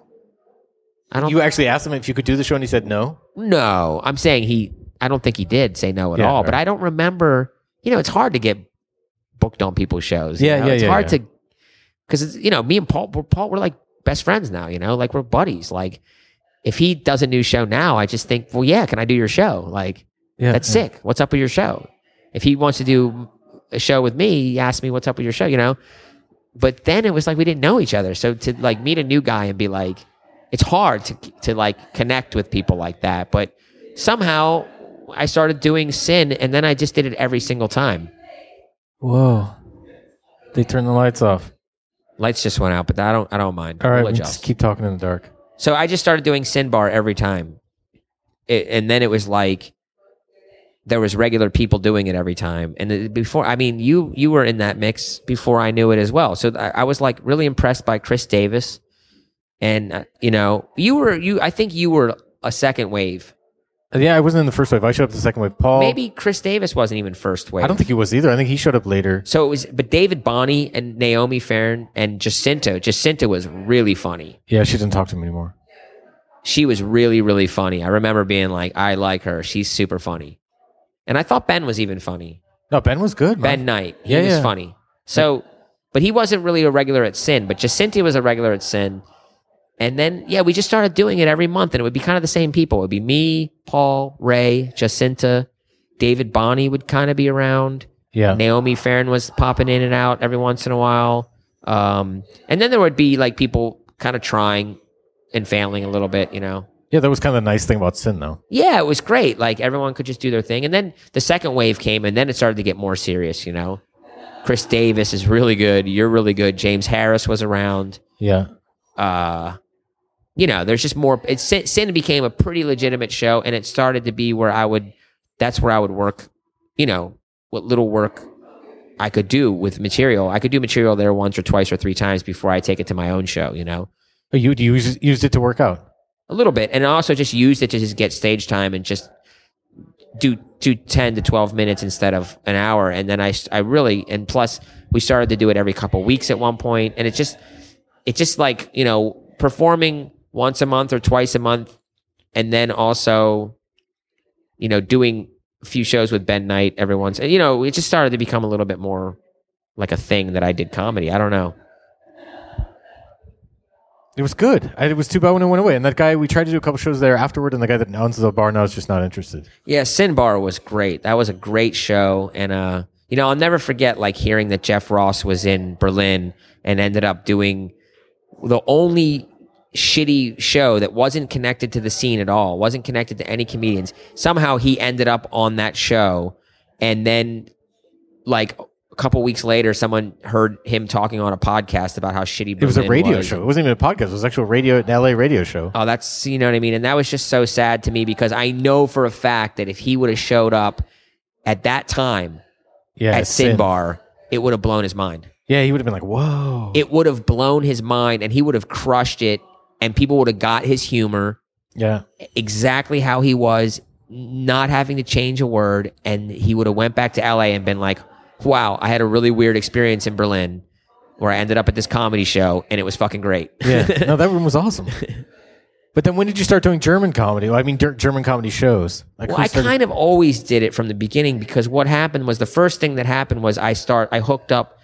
I 1.12 1.20
don't 1.20 1.30
You 1.30 1.42
actually 1.42 1.68
asked 1.68 1.86
him 1.88 1.94
if 1.94 2.08
you 2.08 2.14
could 2.14 2.26
do 2.26 2.36
the 2.38 2.44
show 2.44 2.56
and 2.56 2.64
he 2.64 2.68
said 2.68 2.86
no. 2.86 3.20
no, 3.36 4.00
I'm 4.04 4.18
saying 4.18 4.44
he. 4.44 4.72
I 5.00 5.08
don't 5.10 5.22
think 5.22 5.38
he 5.38 5.46
did 5.46 5.78
say 5.78 5.92
no 5.92 6.14
at 6.14 6.20
Yeah, 6.20 6.30
all. 6.32 6.44
But. 6.44 6.54
I 6.54 6.64
don't 6.64 6.82
remember. 6.82 7.54
You 7.84 7.92
know, 7.92 8.00
it's 8.00 8.10
hard 8.10 8.34
to 8.34 8.40
get 8.40 8.58
booked 9.40 9.62
on 9.62 9.76
people's 9.76 10.04
shows. 10.04 10.42
you 10.42 10.48
Yeah, 10.48 10.60
know? 10.60 10.68
yeah, 10.68 10.74
It's 10.74 10.84
yeah, 10.84 10.90
hard 10.90 11.12
yeah. 11.12 11.18
to 11.20 11.26
because 12.08 12.38
you 12.38 12.50
know 12.50 12.64
me 12.64 12.78
and 12.78 12.88
Paul. 12.88 13.10
We're, 13.14 13.24
Paul, 13.24 13.50
we're 13.50 13.58
like 13.58 13.76
best 14.06 14.24
friends 14.24 14.50
now. 14.52 14.68
You 14.68 14.80
know, 14.80 14.96
like 14.96 15.14
we're 15.14 15.24
buddies. 15.24 15.72
Like 15.72 16.02
if 16.64 16.78
he 16.78 16.96
does 16.96 17.22
a 17.22 17.28
new 17.28 17.44
show 17.44 17.66
now, 17.66 17.98
I 17.98 18.06
just 18.06 18.28
think, 18.28 18.48
well, 18.54 18.64
yeah, 18.64 18.86
can 18.86 19.00
I 19.00 19.06
do 19.06 19.14
your 19.14 19.28
show? 19.28 19.66
Like 19.68 20.06
Yeah. 20.38 20.52
that's 20.52 20.68
sick. 20.68 21.00
What's 21.04 21.22
up 21.22 21.32
with 21.32 21.40
your 21.40 21.50
show? 21.50 21.88
If 22.34 22.44
he 22.44 22.56
wants 22.56 22.78
to 22.80 22.84
do 22.84 23.30
a 23.72 23.80
show 23.80 24.02
with 24.02 24.16
me, 24.16 24.52
he 24.52 24.60
asked 24.60 24.84
me 24.84 24.92
what's 24.92 25.08
up 25.08 25.18
with 25.18 25.24
your 25.24 25.34
show. 25.34 25.46
You 25.46 25.58
know, 25.58 25.78
but 26.56 26.86
then 26.86 27.06
it 27.06 27.14
was 27.14 27.28
like 27.28 27.38
we 27.38 27.46
didn't 27.46 27.62
know 27.62 27.80
each 27.80 27.94
other. 27.94 28.16
So 28.16 28.34
to 28.34 28.54
like 28.60 28.82
meet 28.82 28.98
a 28.98 29.04
new 29.04 29.22
guy 29.22 29.46
and 29.46 29.58
be 29.58 29.68
like, 29.68 29.98
it's 30.52 30.64
hard 30.64 31.06
to 31.06 31.14
to 31.44 31.56
like 31.56 31.94
connect 31.94 32.36
with 32.36 32.50
people 32.52 32.78
like 32.78 33.02
that. 33.02 33.32
But 33.32 33.54
somehow 33.96 34.66
I 35.14 35.26
started 35.26 35.60
doing 35.62 35.92
sin, 35.92 36.32
and 36.34 36.54
then 36.54 36.66
I 36.66 36.74
just 36.74 36.94
did 36.96 37.06
it 37.06 37.14
every 37.14 37.40
single 37.40 37.68
time. 37.68 38.10
Whoa. 39.00 39.52
They 40.54 40.64
turned 40.64 40.88
the 40.88 40.92
lights 40.92 41.22
off. 41.22 41.52
Lights 42.20 42.42
just 42.44 42.60
went 42.60 42.74
out, 42.74 42.88
but 42.88 42.98
I 43.00 43.12
don't 43.12 43.32
I 43.32 43.38
don't 43.38 43.56
mind. 43.56 43.84
All 43.84 43.92
right. 43.92 44.04
We'll 44.04 44.14
just 44.14 44.44
keep 44.44 44.58
talking 44.58 44.86
in 44.86 44.94
the 44.94 45.00
dark. 45.00 45.30
So 45.58 45.74
I 45.76 45.88
just 45.88 46.04
started 46.04 46.24
doing 46.24 46.46
sin 46.46 46.70
bar 46.70 46.90
every 46.90 47.16
time, 47.16 47.60
it, 48.48 48.68
and 48.70 48.90
then 48.90 49.02
it 49.04 49.10
was 49.10 49.28
like 49.28 49.74
there 50.86 51.00
was 51.00 51.16
regular 51.16 51.50
people 51.50 51.80
doing 51.80 52.08
it 52.08 52.16
every 52.16 52.36
time. 52.36 52.74
And 52.78 52.92
it- 52.92 53.14
before, 53.14 53.46
I 53.46 53.56
mean, 53.56 53.80
you 53.80 54.14
you 54.16 54.32
were 54.32 54.44
in 54.46 54.58
that 54.58 54.78
mix 54.78 55.20
before 55.20 55.60
I 55.60 55.72
knew 55.72 55.92
it 55.92 56.00
as 56.00 56.12
well. 56.12 56.36
So 56.36 56.52
I, 56.56 56.70
I 56.70 56.84
was 56.86 57.02
like 57.02 57.20
really 57.24 57.46
impressed 57.46 57.86
by 57.86 57.98
Chris 58.00 58.26
Davis, 58.26 58.80
and 59.62 59.94
uh, 59.94 60.04
you 60.22 60.32
know, 60.32 60.70
you 60.78 60.96
were 60.96 61.14
you. 61.16 61.42
I 61.42 61.50
think 61.50 61.74
you 61.74 61.90
were 61.92 62.18
a 62.44 62.52
second 62.52 62.90
wave. 62.90 63.34
Uh, 63.96 64.00
Yeah, 64.00 64.16
I 64.16 64.20
wasn't 64.20 64.42
in 64.42 64.46
the 64.46 64.52
first 64.52 64.72
wave. 64.72 64.84
I 64.84 64.92
showed 64.92 65.06
up 65.06 65.12
the 65.12 65.18
second 65.18 65.42
wave. 65.42 65.58
Paul. 65.58 65.80
Maybe 65.80 66.10
Chris 66.10 66.42
Davis 66.42 66.76
wasn't 66.76 67.00
even 67.00 67.14
first 67.14 67.52
wave. 67.52 67.64
I 67.64 67.68
don't 67.68 67.78
think 67.78 67.88
he 67.88 67.94
was 67.94 68.14
either. 68.14 68.30
I 68.30 68.36
think 68.36 68.50
he 68.50 68.58
showed 68.58 68.76
up 68.76 68.86
later. 68.86 69.22
so. 69.26 69.46
It 69.46 69.50
was, 69.50 69.66
but 69.68 69.90
David 69.90 70.24
Bonney 70.24 70.74
and 70.74 70.98
Naomi 70.98 71.40
Farron 71.40 71.88
and 71.96 72.20
Jacinta. 72.20 72.80
Jacinta 72.80 73.28
was 73.30 73.48
really 73.48 73.96
funny. 73.96 74.40
Yeah, 74.48 74.64
she 74.64 74.78
didn't 74.78 74.92
talk 74.94 75.08
to 75.10 75.16
him 75.16 75.24
anymore. 75.24 75.56
she 76.44 76.66
was 76.66 76.82
really 76.82 77.20
really 77.22 77.48
funny 77.48 77.84
i 77.84 77.88
remember 77.88 78.24
being 78.24 78.50
like 78.50 78.72
i 78.78 78.96
like 78.96 79.24
her 79.24 79.44
she's 79.44 79.70
super 79.70 80.00
funny 80.00 80.40
and 81.06 81.18
i 81.18 81.24
thought 81.24 81.46
ben 81.46 81.66
was 81.66 81.78
even 81.78 82.00
funny 82.00 82.42
No, 82.72 82.80
Ben 82.80 83.02
was 83.02 83.14
good. 83.16 83.42
ben 83.42 83.66
knight 83.66 83.98
he 84.06 84.14
Yeah, 84.14 84.22
was 84.24 84.34
yeah. 84.36 84.42
funny 84.42 84.74
so 85.06 85.44
but 85.92 86.02
he 86.02 86.12
wasn't 86.12 86.46
really 86.46 86.64
a 86.64 86.72
regular 86.72 87.04
at 87.04 87.18
sin 87.18 87.48
but 87.48 87.58
jacinta 87.58 88.02
was 88.02 88.16
a 88.16 88.22
regular 88.22 88.54
at 88.54 88.64
sin 88.64 89.02
and 89.80 89.98
then 90.00 90.24
yeah 90.28 90.42
we 90.42 90.54
just 90.54 90.68
started 90.68 90.94
doing 90.94 91.20
it 91.20 91.28
every 91.28 91.48
month 91.48 91.74
and 91.74 91.80
it 91.80 91.84
would 91.84 91.94
be 91.94 92.00
kind 92.00 92.16
of 92.16 92.22
the 92.22 92.28
same 92.28 92.52
people 92.52 92.80
it 92.80 92.82
would 92.82 92.90
be 92.90 93.00
me 93.00 93.52
paul 93.66 94.16
ray 94.20 94.72
jacinta 94.76 95.48
David 95.98 96.32
Bonney 96.32 96.70
would 96.70 96.88
kind 96.88 97.10
of 97.10 97.18
be 97.18 97.30
around. 97.30 97.86
Yeah. 98.14 98.34
Naomi 98.34 98.76
Farron 98.76 99.10
was 99.10 99.30
popping 99.32 99.70
in 99.70 99.82
and 99.82 99.94
out 99.94 100.22
every 100.22 100.38
once 100.38 100.66
in 100.66 100.72
a 100.72 100.78
while. 100.78 101.32
Um, 101.66 102.24
and 102.48 102.62
then 102.62 102.72
there 102.72 102.80
would 102.80 102.96
be 102.96 103.18
like 103.18 103.38
people 103.38 103.82
kind 103.98 104.16
of 104.16 104.22
trying 104.22 104.80
and 105.34 105.48
failing 105.48 105.84
a 105.84 105.90
little 105.90 106.08
bit, 106.08 106.34
you 106.34 106.40
know. 106.40 106.66
Yeah, 106.92 107.02
that 107.02 107.10
was 107.10 107.20
kind 107.20 107.36
of 107.36 107.44
the 107.44 107.50
nice 107.50 107.66
thing 107.66 107.78
about 107.78 107.98
Sin, 107.98 108.20
though. 108.20 108.42
Yeah, 108.50 108.80
it 108.80 108.86
was 108.86 109.02
great. 109.02 109.38
Like 109.38 109.60
everyone 109.60 109.94
could 109.94 110.06
just 110.06 110.22
do 110.22 110.32
their 110.32 110.42
thing. 110.42 110.64
And 110.64 110.74
then 110.74 110.94
the 111.12 111.20
second 111.20 111.54
wave 111.54 111.80
came 111.80 112.06
and 112.06 112.16
then 112.16 112.30
it 112.30 112.36
started 112.36 112.56
to 112.58 112.64
get 112.64 112.78
more 112.78 112.96
serious, 112.96 113.46
you 113.46 113.52
know. 113.52 113.82
Chris 114.46 114.66
Davis 114.66 115.14
is 115.14 115.28
really 115.28 115.56
good. 115.56 115.90
You're 115.90 116.08
really 116.08 116.34
good. 116.34 116.58
James 116.58 116.88
Harris 116.88 117.28
was 117.28 117.44
around. 117.44 118.00
Yeah. 118.20 118.48
Uh 118.96 119.58
you 120.38 120.46
know, 120.46 120.64
there's 120.64 120.82
just 120.82 120.96
more 120.96 121.20
it's 121.26 121.44
Sin 121.44 121.94
became 121.94 122.24
a 122.24 122.30
pretty 122.30 122.64
legitimate 122.64 123.12
show 123.12 123.42
and 123.42 123.56
it 123.56 123.66
started 123.66 124.06
to 124.06 124.12
be 124.12 124.34
where 124.34 124.52
I 124.52 124.66
would 124.66 124.94
that's 125.40 125.60
where 125.60 125.72
I 125.72 125.80
would 125.80 125.92
work, 125.92 126.30
you 126.78 126.86
know, 126.86 127.18
what 127.50 127.64
little 127.64 127.90
work 127.90 128.24
I 129.00 129.10
could 129.10 129.28
do 129.28 129.52
with 129.52 129.80
material. 129.80 130.30
I 130.30 130.40
could 130.40 130.52
do 130.52 130.60
material 130.60 130.96
there 130.96 131.14
once 131.14 131.38
or 131.38 131.42
twice 131.42 131.72
or 131.72 131.78
three 131.78 131.94
times 131.94 132.24
before 132.24 132.52
I 132.52 132.60
take 132.60 132.80
it 132.80 132.88
to 132.88 132.94
my 132.94 133.10
own 133.10 133.26
show, 133.26 133.54
you 133.54 133.66
know. 133.66 133.90
But 134.32 134.42
you 134.42 134.54
used, 134.58 135.04
used 135.04 135.24
it 135.24 135.32
to 135.34 135.40
work 135.40 135.60
out. 135.60 135.94
A 136.30 136.36
little 136.36 136.52
bit. 136.52 136.70
And 136.74 136.86
I 136.86 136.90
also 136.90 137.14
just 137.14 137.34
used 137.34 137.64
it 137.64 137.70
to 137.72 137.80
just 137.80 137.96
get 137.96 138.12
stage 138.12 138.48
time 138.48 138.74
and 138.74 138.84
just 138.84 139.10
do 140.20 140.36
do 140.60 140.74
10 140.74 141.16
to 141.16 141.22
12 141.22 141.54
minutes 141.54 141.84
instead 141.84 142.16
of 142.16 142.40
an 142.48 142.56
hour 142.56 142.90
and 142.90 143.08
then 143.08 143.22
I 143.22 143.34
I 143.52 143.60
really 143.60 144.04
and 144.10 144.28
plus 144.28 144.60
we 144.92 145.00
started 145.00 145.30
to 145.30 145.36
do 145.36 145.50
it 145.50 145.58
every 145.58 145.74
couple 145.74 146.04
weeks 146.04 146.32
at 146.32 146.40
one 146.40 146.58
point 146.58 146.96
and 146.98 147.08
it's 147.08 147.18
just 147.18 147.38
it's 148.08 148.18
just 148.18 148.40
like, 148.40 148.72
you 148.74 148.84
know, 148.84 149.22
performing 149.38 150.12
once 150.38 150.62
a 150.62 150.66
month 150.66 150.94
or 150.94 151.00
twice 151.00 151.36
a 151.36 151.40
month 151.40 151.78
and 152.34 152.54
then 152.54 152.72
also 152.72 153.58
you 154.58 154.70
know, 154.70 154.82
doing 154.82 155.30
a 155.62 155.66
few 155.66 155.84
shows 155.84 156.12
with 156.12 156.26
Ben 156.26 156.48
Knight 156.48 156.74
every 156.78 156.96
once. 156.96 157.20
You 157.20 157.40
know, 157.40 157.64
it 157.64 157.72
just 157.72 157.88
started 157.88 158.12
to 158.12 158.18
become 158.18 158.44
a 158.44 158.48
little 158.48 158.66
bit 158.66 158.80
more 158.80 159.18
like 159.76 159.92
a 159.92 159.98
thing 159.98 160.34
that 160.34 160.44
I 160.44 160.52
did 160.52 160.72
comedy. 160.72 161.12
I 161.12 161.18
don't 161.18 161.32
know. 161.32 161.56
It 164.18 164.24
was 164.24 164.34
good. 164.34 164.74
I, 164.76 164.88
it 164.88 164.98
was 164.98 165.08
too 165.08 165.20
bad 165.20 165.32
when 165.32 165.44
it 165.44 165.46
went 165.46 165.60
away. 165.60 165.76
And 165.76 165.86
that 165.86 165.96
guy, 165.96 166.16
we 166.16 166.28
tried 166.28 166.46
to 166.46 166.52
do 166.52 166.58
a 166.58 166.60
couple 166.60 166.80
shows 166.80 167.00
there 167.00 167.16
afterward, 167.16 167.54
and 167.54 167.62
the 167.62 167.68
guy 167.68 167.78
that 167.78 167.94
owns 167.94 168.18
the 168.18 168.32
bar 168.32 168.52
now 168.52 168.64
is 168.64 168.74
just 168.74 168.90
not 168.90 169.04
interested. 169.04 169.48
Yeah, 169.66 169.84
Sin 169.84 170.16
Bar 170.16 170.40
was 170.40 170.58
great. 170.58 171.04
That 171.04 171.14
was 171.14 171.30
a 171.30 171.34
great 171.34 171.76
show, 171.76 172.32
and 172.34 172.52
uh, 172.52 172.84
you 173.10 173.18
know, 173.18 173.30
I'll 173.30 173.36
never 173.36 173.60
forget 173.60 174.00
like 174.00 174.18
hearing 174.18 174.48
that 174.48 174.64
Jeff 174.64 174.90
Ross 174.90 175.24
was 175.24 175.46
in 175.46 175.76
Berlin 175.76 176.34
and 176.64 176.80
ended 176.80 177.04
up 177.04 177.26
doing 177.26 177.74
the 178.42 178.60
only 178.66 179.30
shitty 179.76 180.40
show 180.42 180.80
that 180.80 180.94
wasn't 180.94 181.30
connected 181.30 181.72
to 181.74 181.82
the 181.82 181.90
scene 181.90 182.20
at 182.20 182.30
all, 182.30 182.58
wasn't 182.58 182.86
connected 182.86 183.18
to 183.20 183.28
any 183.28 183.46
comedians. 183.46 183.94
Somehow 184.16 184.58
he 184.58 184.80
ended 184.80 185.08
up 185.08 185.28
on 185.32 185.58
that 185.58 185.76
show, 185.76 186.36
and 186.80 187.06
then 187.06 187.50
like 188.26 188.58
a 188.92 188.96
couple 188.96 189.22
weeks 189.24 189.44
later, 189.44 189.74
someone 189.74 190.14
heard 190.24 190.58
him 190.66 190.88
talking 190.88 191.20
on 191.20 191.32
a 191.32 191.38
podcast 191.38 191.98
about 191.98 192.14
how 192.14 192.24
shitty 192.24 192.60
It 192.60 192.66
was 192.66 192.78
a 192.78 192.84
radio 192.88 193.18
was. 193.18 193.28
show. 193.28 193.42
It 193.42 193.46
wasn't 193.46 193.66
even 193.66 193.72
a 193.74 193.76
podcast. 193.76 194.08
It 194.08 194.12
was 194.14 194.26
actual 194.26 194.46
radio, 194.46 194.80
an 194.80 194.88
LA 194.88 195.10
radio 195.10 195.44
show. 195.44 195.72
Oh, 195.76 195.86
that's 195.86 196.26
you 196.26 196.40
know 196.40 196.48
what 196.48 196.56
I 196.56 196.60
mean, 196.60 196.74
and 196.74 196.84
that 196.86 196.96
was 196.96 197.10
just 197.10 197.28
so 197.28 197.46
sad 197.46 197.84
to 197.84 197.92
me 197.92 198.06
because 198.06 198.32
I 198.32 198.52
know 198.52 198.88
for 198.88 199.06
a 199.06 199.12
fact 199.12 199.58
that 199.58 199.68
if 199.70 199.78
he 199.80 199.96
would 199.98 200.10
have 200.10 200.20
showed 200.20 200.54
up 200.54 200.82
at 201.46 201.64
that 201.64 201.88
time 201.88 202.42
Yeah. 202.96 203.12
at 203.16 203.28
Sin 203.28 203.52
Sin. 203.52 203.58
Bar, 203.58 204.02
it 204.32 204.40
would 204.40 204.54
have 204.54 204.62
blown 204.62 204.84
his 204.84 204.96
mind. 204.96 205.28
Yeah, 205.48 205.64
he 205.64 205.72
would 205.72 205.80
have 205.80 205.86
been 205.86 205.94
like, 205.94 206.04
whoa. 206.04 206.72
It 206.76 206.92
would 206.92 207.06
have 207.06 207.26
blown 207.26 207.64
his 207.64 207.82
mind, 207.82 208.22
and 208.24 208.34
he 208.34 208.42
would 208.42 208.56
have 208.56 208.68
crushed 208.68 209.22
it, 209.22 209.40
and 209.82 209.96
people 209.96 210.18
would 210.18 210.28
have 210.28 210.40
got 210.40 210.66
his 210.66 210.84
humor 210.84 211.40
yeah. 211.76 212.02
exactly 212.36 213.00
how 213.00 213.22
he 213.22 213.34
was, 213.34 213.82
not 214.10 214.70
having 214.70 214.98
to 214.98 215.04
change 215.04 215.42
a 215.42 215.48
word, 215.48 215.94
and 216.04 216.30
he 216.32 216.56
would 216.56 216.68
have 216.68 216.76
went 216.76 216.96
back 216.96 217.14
to 217.14 217.22
LA 217.22 217.54
and 217.54 217.66
been 217.66 217.80
like, 217.80 218.00
"Wow, 218.44 218.78
I 218.82 218.88
had 218.90 219.02
a 219.02 219.06
really 219.06 219.32
weird 219.32 219.58
experience 219.58 220.08
in 220.08 220.16
Berlin." 220.16 220.64
Where 221.18 221.32
I 221.32 221.38
ended 221.38 221.58
up 221.58 221.68
at 221.68 221.74
this 221.74 221.88
comedy 221.88 222.26
show 222.26 222.64
and 222.70 222.80
it 222.80 222.84
was 222.84 222.96
fucking 222.96 223.22
great. 223.22 223.50
Yeah. 223.66 223.88
no, 224.06 224.16
that 224.18 224.30
room 224.30 224.44
was 224.44 224.56
awesome. 224.56 224.86
But 225.96 226.04
then 226.04 226.16
when 226.16 226.28
did 226.28 226.38
you 226.38 226.46
start 226.46 226.62
doing 226.62 226.80
German 226.80 227.12
comedy? 227.12 227.50
Well, 227.50 227.58
I 227.58 227.64
mean, 227.64 227.80
German 227.80 228.22
comedy 228.22 228.52
shows. 228.52 229.04
Like, 229.18 229.30
Well, 229.30 229.40
I 229.40 229.48
kind 229.48 229.82
of 229.82 229.90
always 229.90 230.44
did 230.44 230.62
it 230.62 230.76
from 230.76 230.90
the 230.90 230.94
beginning 230.94 231.40
because 231.40 231.68
what 231.68 231.88
happened 231.88 232.28
was 232.28 232.38
the 232.38 232.46
first 232.46 232.80
thing 232.80 232.96
that 232.96 233.08
happened 233.08 233.42
was 233.42 233.58
I 233.58 233.74
start 233.74 234.10
I 234.12 234.20
hooked 234.20 234.52
up 234.52 234.78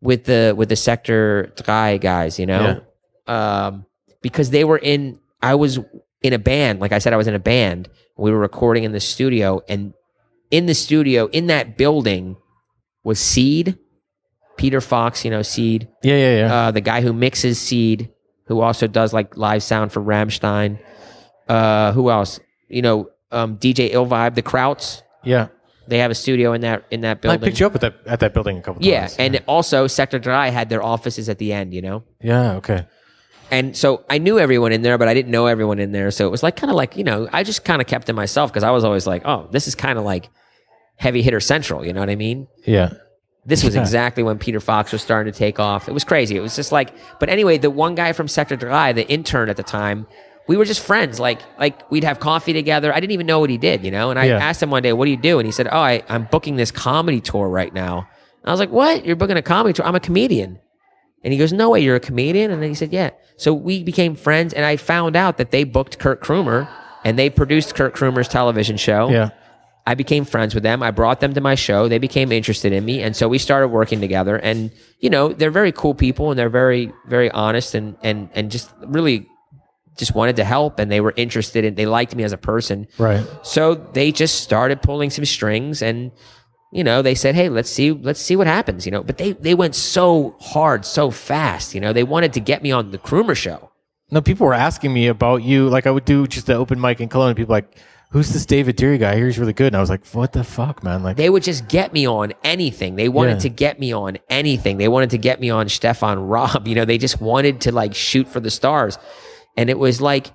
with 0.00 0.22
the 0.22 0.54
with 0.56 0.68
the 0.68 0.76
sector 0.76 1.52
Drei 1.56 1.98
guys, 1.98 2.38
you 2.38 2.46
know, 2.46 2.80
um, 3.26 3.86
because 4.22 4.50
they 4.50 4.64
were 4.64 4.78
in. 4.78 5.18
I 5.42 5.54
was 5.56 5.78
in 6.22 6.32
a 6.32 6.38
band, 6.38 6.80
like 6.80 6.92
I 6.92 6.98
said, 6.98 7.12
I 7.12 7.16
was 7.16 7.26
in 7.26 7.34
a 7.34 7.40
band. 7.40 7.88
We 8.16 8.30
were 8.30 8.38
recording 8.38 8.84
in 8.84 8.92
the 8.92 9.00
studio, 9.00 9.60
and 9.68 9.92
in 10.50 10.66
the 10.66 10.74
studio 10.74 11.26
in 11.26 11.46
that 11.48 11.76
building 11.76 12.36
was 13.02 13.18
Seeed, 13.18 13.78
Peter 14.56 14.80
Fox, 14.80 15.24
you 15.24 15.30
know, 15.30 15.42
Seeed, 15.42 15.88
Yeah, 16.02 16.16
yeah, 16.16 16.36
yeah. 16.36 16.54
uh, 16.54 16.70
the 16.70 16.80
guy 16.80 17.00
who 17.00 17.12
mixes 17.12 17.58
Seeed, 17.58 18.10
who 18.46 18.60
also 18.60 18.86
does 18.86 19.12
like 19.12 19.36
live 19.36 19.62
sound 19.62 19.92
for 19.92 20.00
Rammstein. 20.00 20.78
Uh, 21.48 21.92
who 21.92 22.10
else? 22.10 22.38
You 22.68 22.82
know, 22.82 23.10
um, 23.32 23.56
DJ 23.56 23.92
Illvibe, 23.92 24.34
the 24.34 24.42
Krauts. 24.42 25.02
yeah. 25.24 25.48
They 25.88 25.98
have 25.98 26.12
a 26.12 26.14
studio 26.14 26.52
in 26.52 26.60
that 26.60 26.84
in 26.92 27.00
that 27.00 27.20
building. 27.20 27.42
I 27.42 27.44
picked 27.44 27.58
you 27.58 27.66
up 27.66 27.74
at 27.74 27.80
that 27.80 27.94
at 28.06 28.20
that 28.20 28.32
building 28.32 28.56
a 28.56 28.62
couple 28.62 28.84
yeah, 28.84 29.00
times. 29.00 29.16
and 29.18 29.42
also 29.48 29.88
Sector 29.88 30.20
Drei 30.20 30.48
had 30.50 30.68
their 30.68 30.80
offices 30.82 31.28
at 31.28 31.38
the 31.38 31.52
end. 31.52 31.74
You 31.74 31.82
know, 31.82 32.04
yeah, 32.22 32.52
okay. 32.52 32.86
And 33.52 33.76
so 33.76 34.04
I 34.10 34.16
knew 34.18 34.38
everyone 34.38 34.72
in 34.72 34.80
there, 34.82 34.96
but 34.98 35.06
I 35.08 35.14
didn't 35.14 35.30
know 35.30 35.46
everyone 35.46 35.78
in 35.78 35.92
there. 35.92 36.10
So 36.10 36.26
it 36.26 36.30
was 36.30 36.42
like 36.42 36.56
kind 36.56 36.70
of 36.70 36.76
like 36.76 36.96
you 36.96 37.04
know, 37.04 37.28
I 37.32 37.44
just 37.44 37.64
kind 37.64 37.80
of 37.80 37.86
kept 37.86 38.06
to 38.06 38.12
myself 38.14 38.50
because 38.50 38.64
I 38.64 38.70
was 38.70 38.82
always 38.82 39.06
like, 39.06 39.22
oh, 39.26 39.46
this 39.52 39.68
is 39.68 39.74
kind 39.74 39.98
of 39.98 40.04
like 40.04 40.30
heavy 40.96 41.22
hitter 41.22 41.38
central. 41.40 41.84
You 41.86 41.92
know 41.92 42.00
what 42.00 42.10
I 42.10 42.16
mean? 42.16 42.48
Yeah. 42.66 42.94
This 43.44 43.62
was 43.64 43.74
exactly 43.74 44.22
when 44.22 44.38
Peter 44.38 44.60
Fox 44.60 44.92
was 44.92 45.02
starting 45.02 45.32
to 45.32 45.36
take 45.38 45.58
off. 45.58 45.88
It 45.88 45.92
was 45.92 46.04
crazy. 46.04 46.36
It 46.36 46.40
was 46.40 46.54
just 46.54 46.70
like, 46.72 46.94
but 47.18 47.28
anyway, 47.28 47.58
the 47.58 47.70
one 47.70 47.94
guy 47.96 48.12
from 48.12 48.28
Sector 48.28 48.54
Drei, 48.56 48.92
the 48.92 49.06
intern 49.08 49.48
at 49.50 49.56
the 49.56 49.64
time, 49.64 50.06
we 50.46 50.56
were 50.56 50.64
just 50.64 50.80
friends. 50.80 51.18
Like, 51.20 51.40
like 51.58 51.90
we'd 51.90 52.04
have 52.04 52.20
coffee 52.20 52.52
together. 52.52 52.92
I 52.94 53.00
didn't 53.00 53.12
even 53.12 53.26
know 53.26 53.40
what 53.40 53.50
he 53.50 53.58
did, 53.58 53.84
you 53.84 53.90
know. 53.90 54.10
And 54.10 54.18
I 54.18 54.26
Yeah. 54.26 54.38
asked 54.38 54.62
him 54.62 54.70
one 54.70 54.82
day, 54.82 54.92
"What 54.92 55.04
do 55.06 55.10
you 55.10 55.16
do?" 55.16 55.38
And 55.40 55.46
he 55.46 55.52
said, 55.52 55.66
"Oh, 55.70 55.78
I, 55.78 56.02
I'm 56.08 56.28
booking 56.30 56.54
this 56.56 56.70
comedy 56.70 57.20
tour 57.20 57.48
right 57.48 57.74
now." 57.74 57.98
And 58.42 58.48
I 58.48 58.50
was 58.52 58.60
like, 58.60 58.70
"What? 58.70 59.04
You're 59.04 59.16
booking 59.16 59.36
a 59.36 59.42
comedy 59.42 59.72
tour? 59.74 59.86
I'm 59.86 59.94
a 59.96 60.00
comedian." 60.00 60.58
And 61.24 61.32
he 61.32 61.38
goes, 61.38 61.52
"No 61.52 61.70
way, 61.70 61.80
you're 61.80 61.96
a 61.96 62.00
comedian." 62.00 62.50
And 62.50 62.60
then 62.62 62.68
he 62.68 62.74
said, 62.74 62.92
"Yeah." 62.92 63.10
So 63.36 63.52
we 63.54 63.82
became 63.82 64.14
friends, 64.14 64.52
and 64.52 64.64
I 64.64 64.76
found 64.76 65.16
out 65.16 65.36
that 65.38 65.50
they 65.50 65.64
booked 65.64 65.98
Kurt 65.98 66.20
Krömer, 66.20 66.68
and 67.04 67.18
they 67.18 67.30
produced 67.30 67.74
Kurt 67.74 67.94
Krömer's 67.94 68.28
television 68.28 68.76
show. 68.76 69.08
Yeah. 69.08 69.30
I 69.84 69.94
became 69.94 70.24
friends 70.24 70.54
with 70.54 70.62
them. 70.62 70.80
I 70.82 70.92
brought 70.92 71.18
them 71.18 71.34
to 71.34 71.40
my 71.40 71.56
show. 71.56 71.88
They 71.88 71.98
became 71.98 72.30
interested 72.30 72.72
in 72.72 72.84
me, 72.84 73.02
and 73.02 73.16
so 73.16 73.26
we 73.28 73.38
started 73.38 73.68
working 73.68 74.00
together. 74.00 74.36
And 74.36 74.70
you 75.00 75.10
know, 75.10 75.32
they're 75.32 75.50
very 75.50 75.72
cool 75.72 75.94
people, 75.94 76.30
and 76.30 76.38
they're 76.38 76.48
very, 76.48 76.92
very 77.06 77.30
honest, 77.32 77.74
and 77.74 77.96
and 78.02 78.28
and 78.34 78.50
just 78.50 78.70
really 78.84 79.26
just 79.98 80.14
wanted 80.14 80.36
to 80.36 80.44
help, 80.44 80.78
and 80.78 80.90
they 80.90 81.00
were 81.00 81.12
interested, 81.16 81.64
and 81.64 81.76
they 81.76 81.86
liked 81.86 82.14
me 82.14 82.22
as 82.22 82.32
a 82.32 82.38
person. 82.38 82.86
Right. 82.96 83.26
So 83.42 83.74
they 83.74 84.12
just 84.12 84.40
started 84.40 84.82
pulling 84.82 85.10
some 85.10 85.24
strings, 85.24 85.82
and 85.82 86.12
you 86.72 86.82
know, 86.82 87.02
they 87.02 87.14
said, 87.14 87.34
"Hey, 87.34 87.48
let's 87.48 87.70
see, 87.70 87.92
let's 87.92 88.20
see 88.20 88.34
what 88.34 88.46
happens." 88.46 88.86
You 88.86 88.92
know, 88.92 89.02
but 89.02 89.18
they 89.18 89.32
they 89.32 89.54
went 89.54 89.74
so 89.74 90.34
hard, 90.40 90.84
so 90.84 91.10
fast. 91.10 91.74
You 91.74 91.80
know, 91.80 91.92
they 91.92 92.02
wanted 92.04 92.32
to 92.32 92.40
get 92.40 92.62
me 92.62 92.72
on 92.72 92.90
the 92.90 92.98
Krömer 92.98 93.36
show. 93.36 93.70
No, 94.10 94.20
people 94.20 94.46
were 94.46 94.54
asking 94.54 94.92
me 94.92 95.06
about 95.06 95.42
you. 95.42 95.68
Like 95.68 95.86
I 95.86 95.90
would 95.90 96.04
do 96.04 96.26
just 96.26 96.46
the 96.46 96.54
open 96.54 96.80
mic 96.80 97.00
in 97.00 97.08
Cologne. 97.08 97.28
And 97.28 97.36
people 97.36 97.52
like, 97.54 97.78
who's 98.10 98.30
this 98.30 98.44
David 98.44 98.76
Deary 98.76 98.98
guy? 98.98 99.16
He's 99.18 99.38
really 99.38 99.54
good. 99.54 99.68
And 99.68 99.76
I 99.76 99.80
was 99.80 99.88
like, 99.88 100.04
what 100.08 100.32
the 100.32 100.44
fuck, 100.44 100.82
man? 100.84 101.02
Like, 101.02 101.16
They 101.16 101.30
would 101.30 101.42
just 101.42 101.66
get 101.68 101.94
me 101.94 102.06
on 102.06 102.34
anything. 102.44 102.96
They 102.96 103.08
wanted 103.08 103.34
Yeah. 103.36 103.38
to 103.40 103.48
get 103.48 103.80
me 103.80 103.90
on 103.92 104.18
anything. 104.28 104.76
They 104.76 104.88
wanted 104.88 105.10
to 105.10 105.18
get 105.18 105.40
me 105.40 105.48
on 105.48 105.68
Stefan 105.70 106.18
Raab. 106.28 106.68
You 106.72 106.74
know, 106.74 106.84
they 106.84 106.98
just 106.98 107.22
wanted 107.22 107.62
to 107.62 107.72
like 107.72 107.94
shoot 107.94 108.28
for 108.28 108.38
the 108.40 108.50
stars. 108.50 108.98
And 109.56 109.70
it 109.70 109.78
was 109.78 110.02
like, 110.02 110.30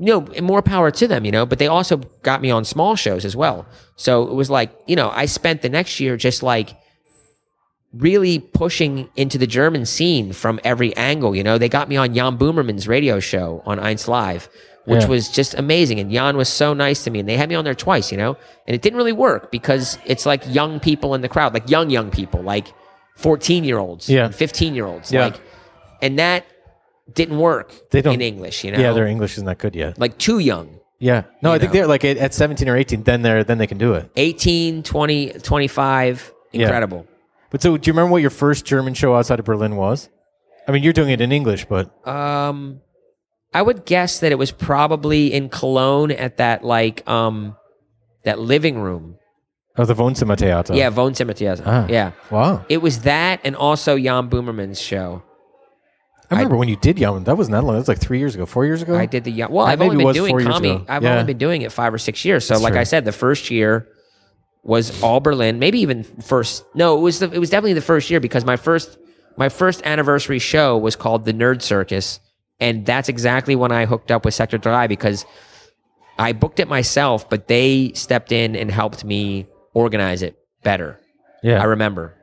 you 0.00 0.06
know, 0.06 0.26
and 0.36 0.44
more 0.44 0.60
power 0.62 0.90
to 0.90 1.06
them, 1.06 1.24
you 1.24 1.30
know, 1.32 1.46
but 1.46 1.58
they 1.58 1.66
also 1.68 1.98
got 2.22 2.42
me 2.42 2.50
on 2.50 2.64
small 2.64 2.96
shows 2.96 3.24
as 3.24 3.36
well. 3.36 3.64
So 3.96 4.22
it 4.28 4.34
was 4.34 4.50
like, 4.50 4.70
you 4.86 4.96
know, 4.96 5.10
I 5.10 5.26
spent 5.26 5.62
the 5.62 5.68
next 5.68 6.00
year 6.00 6.16
just 6.16 6.42
like 6.42 6.76
really 7.92 8.40
pushing 8.40 9.08
into 9.14 9.38
the 9.38 9.46
German 9.46 9.86
scene 9.86 10.32
from 10.32 10.58
every 10.64 10.94
angle. 10.96 11.34
You 11.36 11.44
know, 11.44 11.58
they 11.58 11.68
got 11.68 11.88
me 11.88 11.96
on 11.96 12.12
Jan 12.14 12.36
Böhmermann's 12.36 12.88
radio 12.88 13.20
show 13.20 13.62
on 13.64 13.78
Eins 13.78 14.08
Live, 14.08 14.48
which 14.84 15.02
Yeah. 15.02 15.08
was 15.08 15.28
just 15.28 15.54
amazing. 15.54 16.00
And 16.00 16.10
Jan 16.10 16.36
was 16.36 16.48
so 16.48 16.74
nice 16.74 17.04
to 17.04 17.10
me, 17.10 17.20
and 17.20 17.28
they 17.28 17.36
had 17.36 17.48
me 17.48 17.54
on 17.54 17.64
there 17.64 17.74
twice. 17.74 18.10
You 18.10 18.18
know, 18.18 18.36
and 18.66 18.74
it 18.74 18.82
didn't 18.82 18.96
really 18.96 19.12
work 19.12 19.52
because 19.52 19.96
it's 20.04 20.26
like 20.26 20.42
young 20.52 20.80
people 20.80 21.14
in 21.14 21.20
the 21.20 21.28
crowd, 21.28 21.54
like 21.54 21.70
young 21.70 21.88
young 21.90 22.10
people, 22.10 22.42
like 22.42 22.66
fourteen 23.16 23.62
year 23.62 23.78
olds, 23.78 24.08
Yeah. 24.08 24.28
fifteen 24.30 24.74
year 24.74 24.86
olds, 24.86 25.12
Yeah. 25.12 25.26
like, 25.26 25.40
and 26.02 26.18
that 26.18 26.44
didn't 27.12 27.38
work. 27.38 27.72
They 27.90 28.02
don't- 28.02 28.14
in 28.14 28.20
English. 28.20 28.64
You 28.64 28.72
know, 28.72 28.78
yeah, 28.78 28.92
their 28.92 29.06
English 29.06 29.32
isn't 29.34 29.46
that 29.46 29.58
good 29.58 29.74
yet. 29.74 29.98
like 29.98 30.18
too 30.18 30.38
young. 30.38 30.80
Yeah. 30.98 31.24
No, 31.42 31.52
I 31.52 31.58
think 31.58 31.72
know. 31.74 31.80
they're 31.80 31.86
like 31.88 32.04
at, 32.04 32.16
at 32.16 32.32
17 32.32 32.68
or 32.68 32.76
18, 32.76 33.02
then 33.02 33.22
they're, 33.22 33.44
then 33.44 33.58
they 33.58 33.66
can 33.66 33.78
do 33.78 33.92
it. 33.94 34.10
18, 34.16 34.82
20, 34.82 35.32
25, 35.42 36.32
Yeah. 36.52 36.62
incredible. 36.62 37.06
But 37.50 37.60
so 37.62 37.76
do 37.76 37.88
you 37.88 37.92
remember 37.92 38.12
what 38.12 38.22
your 38.22 38.30
first 38.30 38.64
German 38.64 38.94
show 38.94 39.14
outside 39.14 39.38
of 39.38 39.44
Berlin 39.44 39.76
was? 39.76 40.08
I 40.66 40.72
mean, 40.72 40.82
you're 40.82 40.92
doing 40.94 41.10
it 41.10 41.20
in 41.20 41.30
English, 41.30 41.66
but 41.66 41.90
Um, 42.08 42.80
I 43.52 43.60
would 43.60 43.84
guess 43.84 44.18
that 44.20 44.32
it 44.32 44.38
was 44.38 44.50
probably 44.50 45.32
in 45.32 45.48
Cologne 45.50 46.10
at 46.10 46.38
that 46.38 46.64
like 46.64 47.06
um 47.08 47.56
that 48.24 48.38
living 48.38 48.78
room 48.78 49.16
Oh, 49.76 49.84
the 49.84 49.94
Wohnzimmer 49.94 50.38
Theater. 50.38 50.72
Yeah, 50.74 50.90
Wohnzimmer 50.90 51.34
Theater. 51.36 51.62
Ah. 51.66 51.86
Yeah. 51.88 52.12
Wow. 52.30 52.64
It 52.68 52.78
was 52.80 53.00
that 53.00 53.40
and 53.44 53.54
also 53.56 53.98
Jan 53.98 54.30
Böhmermann's 54.30 54.80
show. 54.80 55.22
I 56.34 56.38
remember 56.40 56.56
when 56.56 56.68
you 56.68 56.76
did 56.76 56.98
Yaman. 56.98 57.24
That 57.24 57.36
wasn't 57.36 57.52
that 57.52 57.62
long. 57.64 57.74
That 57.74 57.80
was 57.80 57.88
like 57.88 57.98
three 58.00 58.18
years 58.18 58.34
ago, 58.34 58.46
four 58.46 58.64
years 58.66 58.82
ago. 58.82 58.96
I 58.96 59.06
did 59.06 59.24
the 59.24 59.32
Jan- 59.32 59.50
well. 59.50 59.66
Uh, 59.66 59.70
I've 59.70 59.80
only 59.80 59.96
been 59.96 60.06
was 60.06 60.16
doing 60.16 60.30
four 60.30 60.40
years 60.40 60.52
comedy. 60.52 60.70
ago. 60.74 60.84
I've 60.88 61.02
Yeah. 61.02 61.12
only 61.12 61.24
been 61.24 61.38
doing 61.38 61.62
it 61.62 61.72
five 61.72 61.92
or 61.94 61.98
six 61.98 62.24
years. 62.24 62.44
So, 62.46 62.54
That's 62.54 62.62
like 62.64 62.72
true. 62.74 62.80
I 62.80 62.84
said, 62.84 63.04
the 63.04 63.12
first 63.12 63.50
year 63.50 63.88
was 64.62 65.02
all 65.02 65.20
Berlin. 65.20 65.58
Maybe 65.58 65.80
even 65.80 66.04
first. 66.04 66.64
No, 66.74 66.96
it 66.98 67.00
was 67.00 67.18
the, 67.20 67.30
it 67.30 67.38
was 67.38 67.50
definitely 67.50 67.74
the 67.74 67.80
first 67.82 68.10
year 68.10 68.20
because 68.20 68.44
my 68.44 68.56
first 68.56 68.98
my 69.36 69.48
first 69.48 69.82
anniversary 69.84 70.38
show 70.38 70.78
was 70.78 70.96
called 70.96 71.24
the 71.24 71.32
Nerd 71.32 71.60
Circus, 71.62 72.20
and 72.60 72.86
that's 72.86 73.08
exactly 73.08 73.56
when 73.56 73.72
I 73.72 73.84
hooked 73.86 74.10
up 74.10 74.24
with 74.24 74.34
Sector 74.34 74.58
Drive 74.58 74.88
because 74.88 75.26
I 76.18 76.32
booked 76.32 76.60
it 76.60 76.68
myself, 76.68 77.28
but 77.28 77.48
they 77.48 77.90
stepped 77.94 78.30
in 78.30 78.54
and 78.54 78.70
helped 78.70 79.04
me 79.04 79.46
organize 79.74 80.22
it 80.22 80.36
better. 80.62 81.00
Yeah. 81.42 81.60
I 81.60 81.64
remember. 81.64 82.14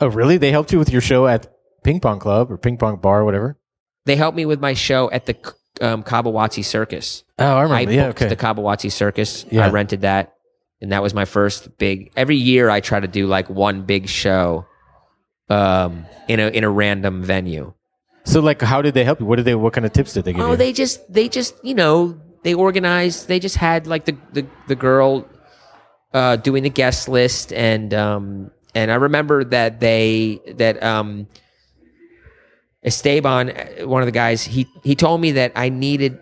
oh, 0.00 0.06
really? 0.06 0.36
They 0.38 0.52
helped 0.52 0.72
you 0.72 0.78
with 0.78 0.90
your 0.90 1.00
show 1.00 1.26
at 1.26 1.52
Ping 1.84 2.00
Pong 2.00 2.18
Club 2.18 2.50
or 2.50 2.58
Ping 2.58 2.76
Pong 2.78 2.96
Bar, 2.96 3.24
whatever. 3.24 3.58
They 4.06 4.16
helped 4.16 4.36
me 4.36 4.46
with 4.46 4.60
my 4.60 4.74
show 4.74 5.10
at 5.10 5.26
the 5.26 5.36
um, 5.80 6.02
Kabawatsi 6.02 6.64
Circus. 6.64 7.24
Oh, 7.38 7.44
I 7.44 7.48
I 7.58 7.62
remember. 7.62 7.84
booked 7.84 7.92
yeah. 7.94 8.06
Okay. 8.08 8.28
the 8.28 8.36
Kabawatsi 8.36 8.90
Circus. 8.90 9.44
Yeah. 9.50 9.66
I 9.66 9.70
rented 9.70 10.00
that, 10.02 10.34
and 10.80 10.92
that 10.92 11.02
was 11.02 11.14
my 11.14 11.24
first 11.24 11.76
big. 11.78 12.10
Every 12.16 12.36
year, 12.36 12.70
I 12.70 12.80
try 12.80 13.00
to 13.00 13.06
do 13.08 13.26
like 13.26 13.48
one 13.50 13.82
big 13.82 14.08
show, 14.08 14.66
um, 15.48 16.06
in 16.26 16.40
a 16.40 16.48
in 16.48 16.64
a 16.64 16.70
random 16.70 17.22
venue. 17.22 17.74
so, 18.24 18.40
like, 18.40 18.60
how 18.62 18.82
did 18.82 18.94
they 18.94 19.04
help 19.04 19.20
you? 19.20 19.26
What 19.26 19.36
did 19.36 19.44
they? 19.44 19.54
What 19.54 19.72
kind 19.72 19.86
of 19.86 19.92
tips 19.92 20.12
did 20.14 20.24
they 20.24 20.32
give 20.32 20.42
Oh, 20.42 20.52
you? 20.52 20.56
they 20.56 20.72
just 20.72 21.10
they 21.12 21.28
just 21.28 21.54
you 21.62 21.74
know 21.74 22.18
they 22.44 22.54
organized. 22.54 23.28
They 23.28 23.38
just 23.40 23.56
had 23.56 23.86
like 23.86 24.04
the 24.06 24.16
the 24.32 24.46
the 24.68 24.74
girl 24.76 25.28
uh, 26.14 26.36
doing 26.36 26.62
the 26.62 26.70
guest 26.70 27.08
list, 27.08 27.52
and 27.52 27.92
um 27.94 28.50
and 28.74 28.90
I 28.90 28.94
remember 28.96 29.44
that 29.44 29.80
they 29.80 30.40
that 30.56 30.82
um 30.82 31.28
Esteban, 32.84 33.50
uh, 33.50 33.86
one 33.88 34.02
of 34.02 34.06
the 34.06 34.12
guys, 34.12 34.44
he 34.44 34.66
he 34.84 34.94
told 34.94 35.20
me 35.20 35.32
that 35.32 35.52
I 35.56 35.68
needed 35.68 36.18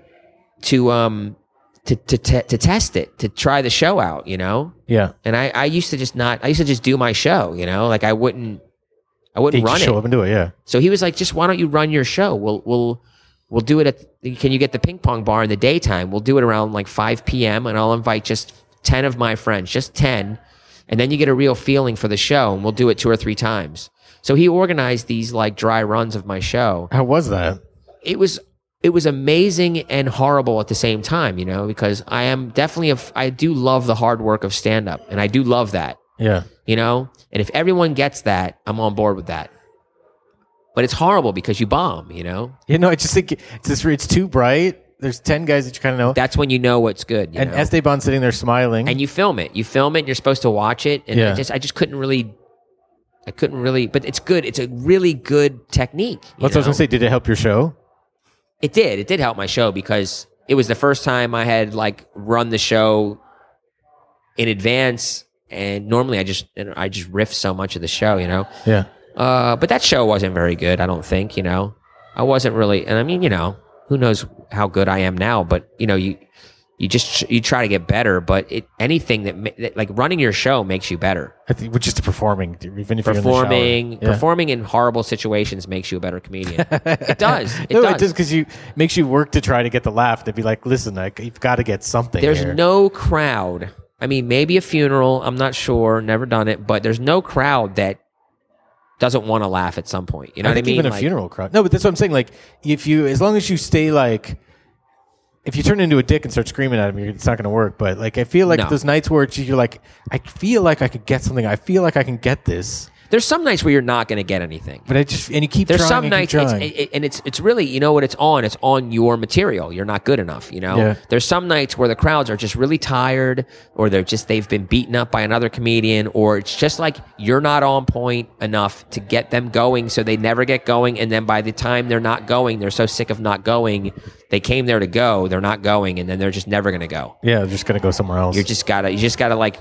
to 0.63 0.91
um 0.91 1.37
to 1.85 1.97
to 1.97 2.19
te- 2.19 2.43
to 2.43 2.59
test 2.59 2.97
it 2.97 3.19
to 3.19 3.29
try 3.29 3.63
the 3.63 3.71
show 3.71 4.01
out, 4.01 4.27
you 4.27 4.37
know. 4.37 4.73
yeah. 4.87 5.13
And 5.25 5.37
I 5.37 5.51
I 5.55 5.65
used 5.67 5.91
to 5.91 5.97
just 5.97 6.17
not 6.17 6.41
I 6.43 6.49
used 6.49 6.61
to 6.61 6.65
just 6.67 6.83
do 6.83 6.97
my 6.97 7.13
show, 7.13 7.53
you 7.55 7.67
know, 7.67 7.89
like 7.89 8.05
I 8.05 8.13
wouldn't 8.13 8.63
I 9.35 9.41
wouldn't 9.41 9.63
run 9.65 9.79
show 9.79 9.95
it. 9.95 9.99
up 9.99 10.05
and 10.05 10.11
do 10.13 10.23
it. 10.23 10.31
Yeah. 10.31 10.51
So 10.65 10.81
he 10.81 10.89
was 10.91 11.03
like, 11.03 11.15
just 11.15 11.35
why 11.35 11.47
don't 11.47 11.59
you 11.59 11.67
run 11.69 11.91
your 11.91 12.05
show? 12.05 12.35
We'll 12.35 12.63
we'll 12.65 13.03
we'll 13.51 13.61
do 13.61 13.79
it 13.81 13.87
at 13.87 14.39
can 14.41 14.51
you 14.51 14.59
get 14.59 14.73
the 14.73 14.79
ping 14.79 14.99
pong 14.99 15.25
bar 15.25 15.43
in 15.43 15.51
the 15.51 15.57
daytime? 15.57 16.11
We'll 16.11 16.21
do 16.21 16.39
it 16.39 16.43
around 16.45 16.73
like 16.73 16.89
five 16.89 17.25
PM 17.27 17.67
and 17.67 17.77
I'll 17.79 17.93
invite 17.93 18.25
just 18.25 18.55
ten 18.83 19.05
of 19.05 19.19
my 19.19 19.37
friends, 19.37 19.71
just 19.71 19.95
ten, 19.95 20.39
and 20.89 20.99
then 20.99 21.11
you 21.11 21.19
get 21.19 21.29
a 21.29 21.35
real 21.35 21.55
feeling 21.55 21.97
for 21.97 22.09
the 22.09 22.17
show 22.17 22.55
and 22.55 22.63
we'll 22.63 22.73
do 22.73 22.89
it 22.89 22.97
two 22.99 23.11
or 23.11 23.17
three 23.17 23.35
times. 23.35 23.91
So 24.27 24.35
he 24.35 24.49
organized 24.49 25.07
these 25.07 25.33
like 25.33 25.55
dry 25.57 25.85
runs 25.85 26.17
of 26.17 26.27
my 26.27 26.41
show. 26.41 26.89
How 26.91 27.05
was 27.05 27.29
that? 27.29 27.61
It 28.03 28.19
was 28.19 28.41
it 28.83 28.91
was 28.91 29.07
amazing 29.07 29.83
and 29.83 30.09
horrible 30.09 30.59
at 30.59 30.67
the 30.67 30.75
same 30.75 31.01
time, 31.01 31.39
you 31.39 31.45
know, 31.45 31.69
because 31.69 32.03
I 32.09 32.25
am 32.25 32.49
definitely 32.51 32.91
a 32.91 32.99
I 33.15 33.31
do 33.31 33.55
love 33.55 33.87
the 33.87 33.95
hard 33.95 34.21
work 34.21 34.43
of 34.43 34.53
stand 34.53 34.89
up 34.89 35.01
and 35.11 35.21
I 35.21 35.29
do 35.29 35.45
love 35.45 35.71
that 35.73 35.97
Yeah. 36.19 36.43
you 36.67 36.75
know? 36.75 37.09
And 37.31 37.41
if 37.41 37.51
everyone 37.55 37.95
gets 37.95 38.23
that, 38.23 38.59
I'm 38.67 38.81
on 38.81 38.97
board 38.97 39.15
with 39.15 39.27
that. 39.27 39.49
But 40.75 40.83
it's 40.83 40.93
horrible 40.93 41.33
because 41.33 41.61
you 41.61 41.67
bomb, 41.69 42.11
you 42.11 42.25
know? 42.25 42.53
You 42.67 42.79
know, 42.79 42.89
I 42.91 42.97
just 42.97 43.15
think 43.15 43.31
it's 43.33 43.69
just, 43.69 43.85
it's 43.85 44.09
too 44.09 44.27
bright. 44.27 44.83
There's 44.99 45.21
ten 45.21 45.45
guys 45.45 45.67
that 45.67 45.77
you 45.77 45.81
kind 45.81 45.95
of 45.95 45.99
know, 46.01 46.13
That's 46.15 46.37
when 46.37 46.51
you 46.51 46.59
know 46.59 46.81
what's 46.81 47.05
good. 47.05 47.33
You 47.33 47.41
and 47.43 47.51
know? 47.53 47.57
Esteban 47.59 48.01
sitting 48.01 48.21
there 48.21 48.33
smiling. 48.33 48.89
and 48.89 49.01
you 49.01 49.07
film 49.07 49.39
it. 49.39 49.55
You 49.55 49.63
film 49.63 49.95
it 49.95 50.01
and 50.01 50.09
you're 50.09 50.15
supposed 50.17 50.43
to 50.43 50.51
watch 50.51 50.85
it. 50.85 51.05
And 51.07 51.21
I 51.21 51.35
just 51.35 51.53
I 51.53 51.59
just 51.59 51.75
couldn't 51.77 51.97
really 51.97 52.35
I 53.27 53.31
couldn't 53.33 53.59
really 53.59 53.87
but 53.87 54.05
it's 54.05 54.21
good. 54.21 54.45
It's 54.45 54.59
a 54.59 54.69
really 54.69 55.15
good 55.15 55.69
technique. 55.71 56.21
you 56.23 56.43
What's 56.43 56.57
I 56.57 56.61
was 56.61 56.67
gonna 56.67 56.75
say? 56.75 56.87
Did 56.87 57.03
it 57.03 57.09
help 57.09 57.27
your 57.27 57.37
show? 57.37 57.75
It 58.63 58.73
did. 58.73 58.99
It 58.99 59.07
did 59.07 59.21
help 59.21 59.37
my 59.37 59.47
show 59.47 59.73
because 59.73 60.27
it 60.49 60.55
was 60.55 60.69
the 60.69 60.75
first 60.75 61.05
time 61.05 61.35
I 61.35 61.45
had 61.45 61.75
like 61.75 62.07
run 62.15 62.51
the 62.51 62.59
show 62.59 63.21
in 64.37 64.49
advance. 64.49 65.25
And 65.51 65.87
normally 65.87 66.19
I 66.19 66.25
just 66.25 66.47
I 66.77 66.89
just 66.89 67.09
riff 67.11 67.33
so 67.33 67.55
much 67.55 67.77
of 67.77 67.83
the 67.83 67.89
show, 67.89 68.17
you 68.17 68.27
know. 68.27 68.49
Yeah. 68.65 68.87
Uh, 69.17 69.57
but 69.57 69.69
that 69.69 69.83
show 69.83 70.05
wasn't 70.05 70.35
very 70.35 70.57
good. 70.57 70.81
I 70.81 70.87
don't 70.87 71.05
think. 71.05 71.37
You 71.37 71.43
know, 71.43 71.75
I 72.17 72.23
wasn't 72.23 72.57
really. 72.57 72.87
And 72.87 72.99
I 72.99 73.03
mean, 73.03 73.23
you 73.23 73.29
know, 73.29 73.57
who 73.87 73.97
knows 73.97 74.27
how 74.51 74.67
good 74.67 74.89
I 74.89 74.99
am 74.99 75.17
now? 75.17 75.45
But 75.45 75.69
you 75.79 75.87
know, 75.87 75.95
you 75.95 76.19
you 76.79 76.89
just 76.89 77.29
you 77.31 77.41
try 77.41 77.63
to 77.63 77.69
get 77.69 77.87
better. 77.87 78.21
But 78.21 78.51
it 78.53 78.69
anything 78.79 79.23
that, 79.23 79.57
that 79.59 79.77
like 79.77 79.89
running 79.93 80.19
your 80.19 80.33
show 80.33 80.63
makes 80.63 80.91
you 80.91 80.99
better. 80.99 81.35
I 81.49 81.53
think 81.55 81.73
with 81.73 81.83
just 81.83 81.97
the 81.97 82.03
performing, 82.03 82.57
even 82.79 82.99
if 82.99 83.07
you're 83.07 83.15
Performing 83.15 83.95
in 83.95 84.01
shower. 84.01 84.13
performing 84.13 84.49
in 84.51 84.63
horrible 84.65 85.03
situations 85.03 85.67
makes 85.69 85.91
you 85.91 85.99
a 85.99 86.01
better 86.01 86.21
comedian. 86.21 86.67
it 86.71 87.19
does. 87.19 87.59
It 87.61 87.71
no, 87.71 87.83
does. 87.83 87.95
it 87.95 87.99
does 87.99 88.13
because 88.13 88.33
you 88.33 88.47
makes 88.75 88.97
you 88.97 89.07
work 89.07 89.33
to 89.33 89.41
try 89.41 89.63
to 89.63 89.71
get 89.71 89.85
the 89.85 89.91
laugh. 89.93 90.25
To 90.25 90.33
be 90.33 90.43
like, 90.43 90.67
listen, 90.67 90.95
like 90.95 91.19
you've 91.19 91.41
got 91.41 91.57
to 91.57 91.63
get 91.63 91.83
something. 91.83 92.21
There's 92.21 92.41
here. 92.41 92.53
no 92.55 92.91
crowd. 92.91 93.71
I 94.01 94.07
mean, 94.07 94.29
maybe 94.29 94.59
a 94.59 94.61
funeral. 94.61 95.23
I'm 95.23 95.37
not 95.37 95.55
sure. 95.55 96.03
Never 96.03 96.27
done 96.27 96.49
it. 96.49 96.67
But 96.67 96.83
there's 96.83 97.01
no 97.01 97.23
crowd 97.23 97.77
that 97.77 97.99
doesn't 98.99 99.27
want 99.27 99.45
to 99.45 99.49
laugh 99.49 99.79
at 99.79 99.89
some 99.89 100.07
point. 100.07 100.37
You 100.37 100.43
know 100.43 100.51
I 100.51 100.53
what 100.53 100.59
I 100.59 100.63
mean? 100.63 100.75
even 100.75 100.87
a 100.87 100.91
Like- 100.91 101.01
funeral 101.01 101.29
crowd. 101.29 101.53
No, 101.53 101.63
but 101.63 101.73
that's 101.73 101.85
what 101.85 101.89
I'm 101.91 101.97
saying. 101.97 102.13
Like, 102.13 102.31
if 102.63 102.87
you, 102.87 103.07
as 103.07 103.21
long 103.21 103.37
as 103.37 103.49
you 103.49 103.57
stay 103.57 103.93
like, 103.93 104.39
if 105.47 105.57
you 105.57 105.63
turn 105.63 105.81
into 105.81 105.99
a 105.99 106.03
dick 106.03 106.25
and 106.25 106.33
start 106.33 106.49
screaming 106.49 106.79
at 106.79 106.91
him, 106.91 106.99
you're- 106.99 107.11
it's 107.11 107.25
not 107.25 107.37
going 107.39 107.45
to 107.45 107.51
work. 107.51 107.79
But 107.79 107.99
like, 107.99 108.19
I 108.19 108.25
feel 108.25 108.47
like 108.49 108.59
No. 108.59 108.69
those 108.69 108.85
nights 108.85 109.09
where 109.11 109.23
it's, 109.23 109.39
you're 109.39 109.57
like, 109.57 109.81
I 110.11 110.19
feel 110.19 110.63
like 110.63 110.83
I 110.83 110.89
could 110.89 111.07
get 111.07 111.23
something. 111.23 111.47
I 111.47 111.57
feel 111.57 111.83
like 111.83 111.97
I 111.97 112.03
can 112.03 112.17
get 112.17 112.45
this, 112.45 112.91
There's 113.11 113.25
some 113.25 113.45
nights 113.45 113.63
where 113.65 113.73
you're 113.73 113.83
not 113.83 114.09
going 114.09 114.19
to 114.19 114.25
get 114.25 114.43
anything. 114.43 114.83
but 114.87 114.97
I 114.97 115.05
just 115.05 115.31
and 115.31 115.43
you 115.43 115.49
keep. 115.49 115.69
There's 115.69 115.81
trying 115.81 115.89
some 115.89 116.05
and 116.05 116.11
nights, 116.11 116.35
it's, 116.35 116.53
it, 116.53 116.91
and 116.93 117.05
it's 117.05 117.23
it's 117.25 117.41
really 117.41 117.65
you 117.65 117.81
know 117.81 117.93
what 117.93 118.05
it's 118.05 118.15
on. 118.17 118.45
It's 118.45 118.57
on 118.61 118.93
your 118.93 119.17
material. 119.17 119.73
You're 119.73 119.85
not 119.85 120.05
good 120.05 120.19
enough. 120.19 120.53
You 120.53 120.61
know. 120.61 120.77
Yeah. 120.77 120.97
There's 121.09 121.25
some 121.25 121.49
nights 121.49 121.77
where 121.79 121.89
the 121.89 121.97
crowds 121.97 122.31
are 122.31 122.37
just 122.37 122.55
really 122.55 122.79
tired, 122.79 123.47
or 123.75 123.89
they're 123.91 124.03
just 124.03 124.29
they've 124.29 124.49
been 124.49 124.65
beaten 124.65 124.97
up 124.97 125.11
by 125.11 125.23
another 125.23 125.49
comedian, 125.49 126.09
or 126.09 126.39
it's 126.39 126.57
just 126.57 126.79
like 126.79 126.97
you're 127.19 127.41
not 127.41 127.63
on 127.63 127.87
point 127.87 128.29
enough 128.41 128.89
to 128.91 129.01
get 129.01 129.31
them 129.31 129.51
going, 129.51 129.89
so 129.89 130.03
they 130.03 130.17
never 130.17 130.45
get 130.45 130.67
going. 130.67 130.99
And 130.99 131.11
then 131.11 131.25
by 131.25 131.43
the 131.43 131.53
time 131.53 131.89
they're 131.89 132.01
not 132.01 132.27
going, 132.27 132.59
they're 132.59 132.71
so 132.71 132.87
sick 132.87 133.11
of 133.11 133.21
not 133.21 133.45
going. 133.45 133.93
They 134.29 134.41
came 134.41 134.67
there 134.67 134.81
to 134.81 134.89
go, 134.89 135.29
they're 135.29 135.41
not 135.41 135.63
going, 135.63 136.01
and 136.01 136.09
then 136.09 136.19
they're 136.19 136.33
just 136.33 136.49
never 136.49 136.73
gonna 136.73 136.89
go. 136.89 137.17
yeah, 137.23 137.39
they're 137.39 137.47
just 137.47 137.65
gonna 137.67 137.79
go 137.81 137.93
somewhere 137.93 138.19
else. 138.19 138.35
You're 138.35 138.45
just 138.45 138.67
gotta 138.67 138.91
you 138.91 138.99
just 138.99 139.19
gotta 139.19 139.37
like 139.37 139.59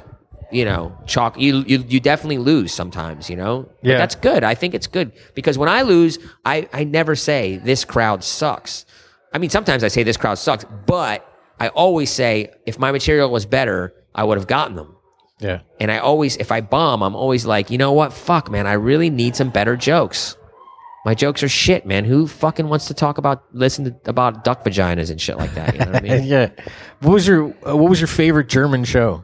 you 0.51 0.65
know 0.65 0.95
chalk 1.05 1.39
you 1.39 1.63
you, 1.67 1.83
you 1.87 1.99
definitely 1.99 2.37
lose 2.37 2.73
sometimes 2.73 3.29
you 3.29 3.35
know? 3.35 3.63
But 3.81 3.89
Yeah. 3.91 3.97
that's 3.97 4.15
good. 4.15 4.43
I 4.43 4.55
think 4.55 4.73
it's 4.73 4.87
good. 4.87 5.11
Because 5.33 5.57
when 5.57 5.69
i 5.69 5.81
lose 5.81 6.19
i 6.45 6.67
i 6.73 6.83
never 6.83 7.15
say 7.15 7.57
this 7.57 7.85
crowd 7.85 8.23
sucks. 8.23 8.85
I 9.33 9.37
mean 9.37 9.49
sometimes 9.49 9.83
i 9.83 9.87
say 9.89 10.03
this 10.03 10.17
crowd 10.17 10.37
sucks 10.37 10.65
but 10.85 11.25
i 11.59 11.67
always 11.69 12.09
say 12.09 12.51
if 12.65 12.77
my 12.79 12.91
material 12.91 13.29
was 13.29 13.45
better 13.45 13.93
i 14.13 14.23
would 14.23 14.37
have 14.37 14.47
gotten 14.47 14.75
them. 14.75 14.95
Yeah, 15.39 15.59
and 15.81 15.91
i 15.91 15.97
always 15.97 16.37
if 16.37 16.51
i 16.51 16.61
bomb 16.61 17.01
i'm 17.03 17.15
always 17.15 17.45
like 17.45 17.69
you 17.69 17.77
know 17.77 17.91
what? 17.91 18.13
Fuck 18.13 18.49
man 18.49 18.65
i 18.67 18.73
really 18.73 19.09
need 19.09 19.35
some 19.35 19.49
better 19.49 19.75
jokes. 19.75 20.37
My 21.05 21.13
jokes 21.13 21.43
are 21.43 21.49
shit 21.49 21.85
man. 21.85 22.03
Who 22.05 22.25
fucking 22.25 22.67
wants 22.67 22.87
to 22.87 22.95
talk 22.95 23.19
about 23.19 23.43
listen 23.53 23.85
to, 23.85 24.09
about 24.09 24.43
duck 24.43 24.63
vaginas 24.65 25.11
and 25.11 25.21
shit 25.21 25.37
like 25.37 25.53
that 25.53 25.73
you 25.73 25.79
know 25.81 25.91
what 25.91 25.97
i 25.97 26.01
mean? 26.17 26.23
Yeah. 26.23 26.49
What 27.01 27.11
was 27.13 27.27
your 27.27 27.53
uh, 27.67 27.75
What 27.77 27.89
was 27.91 27.99
your 28.01 28.07
favorite 28.07 28.47
German 28.49 28.83
show 28.85 29.23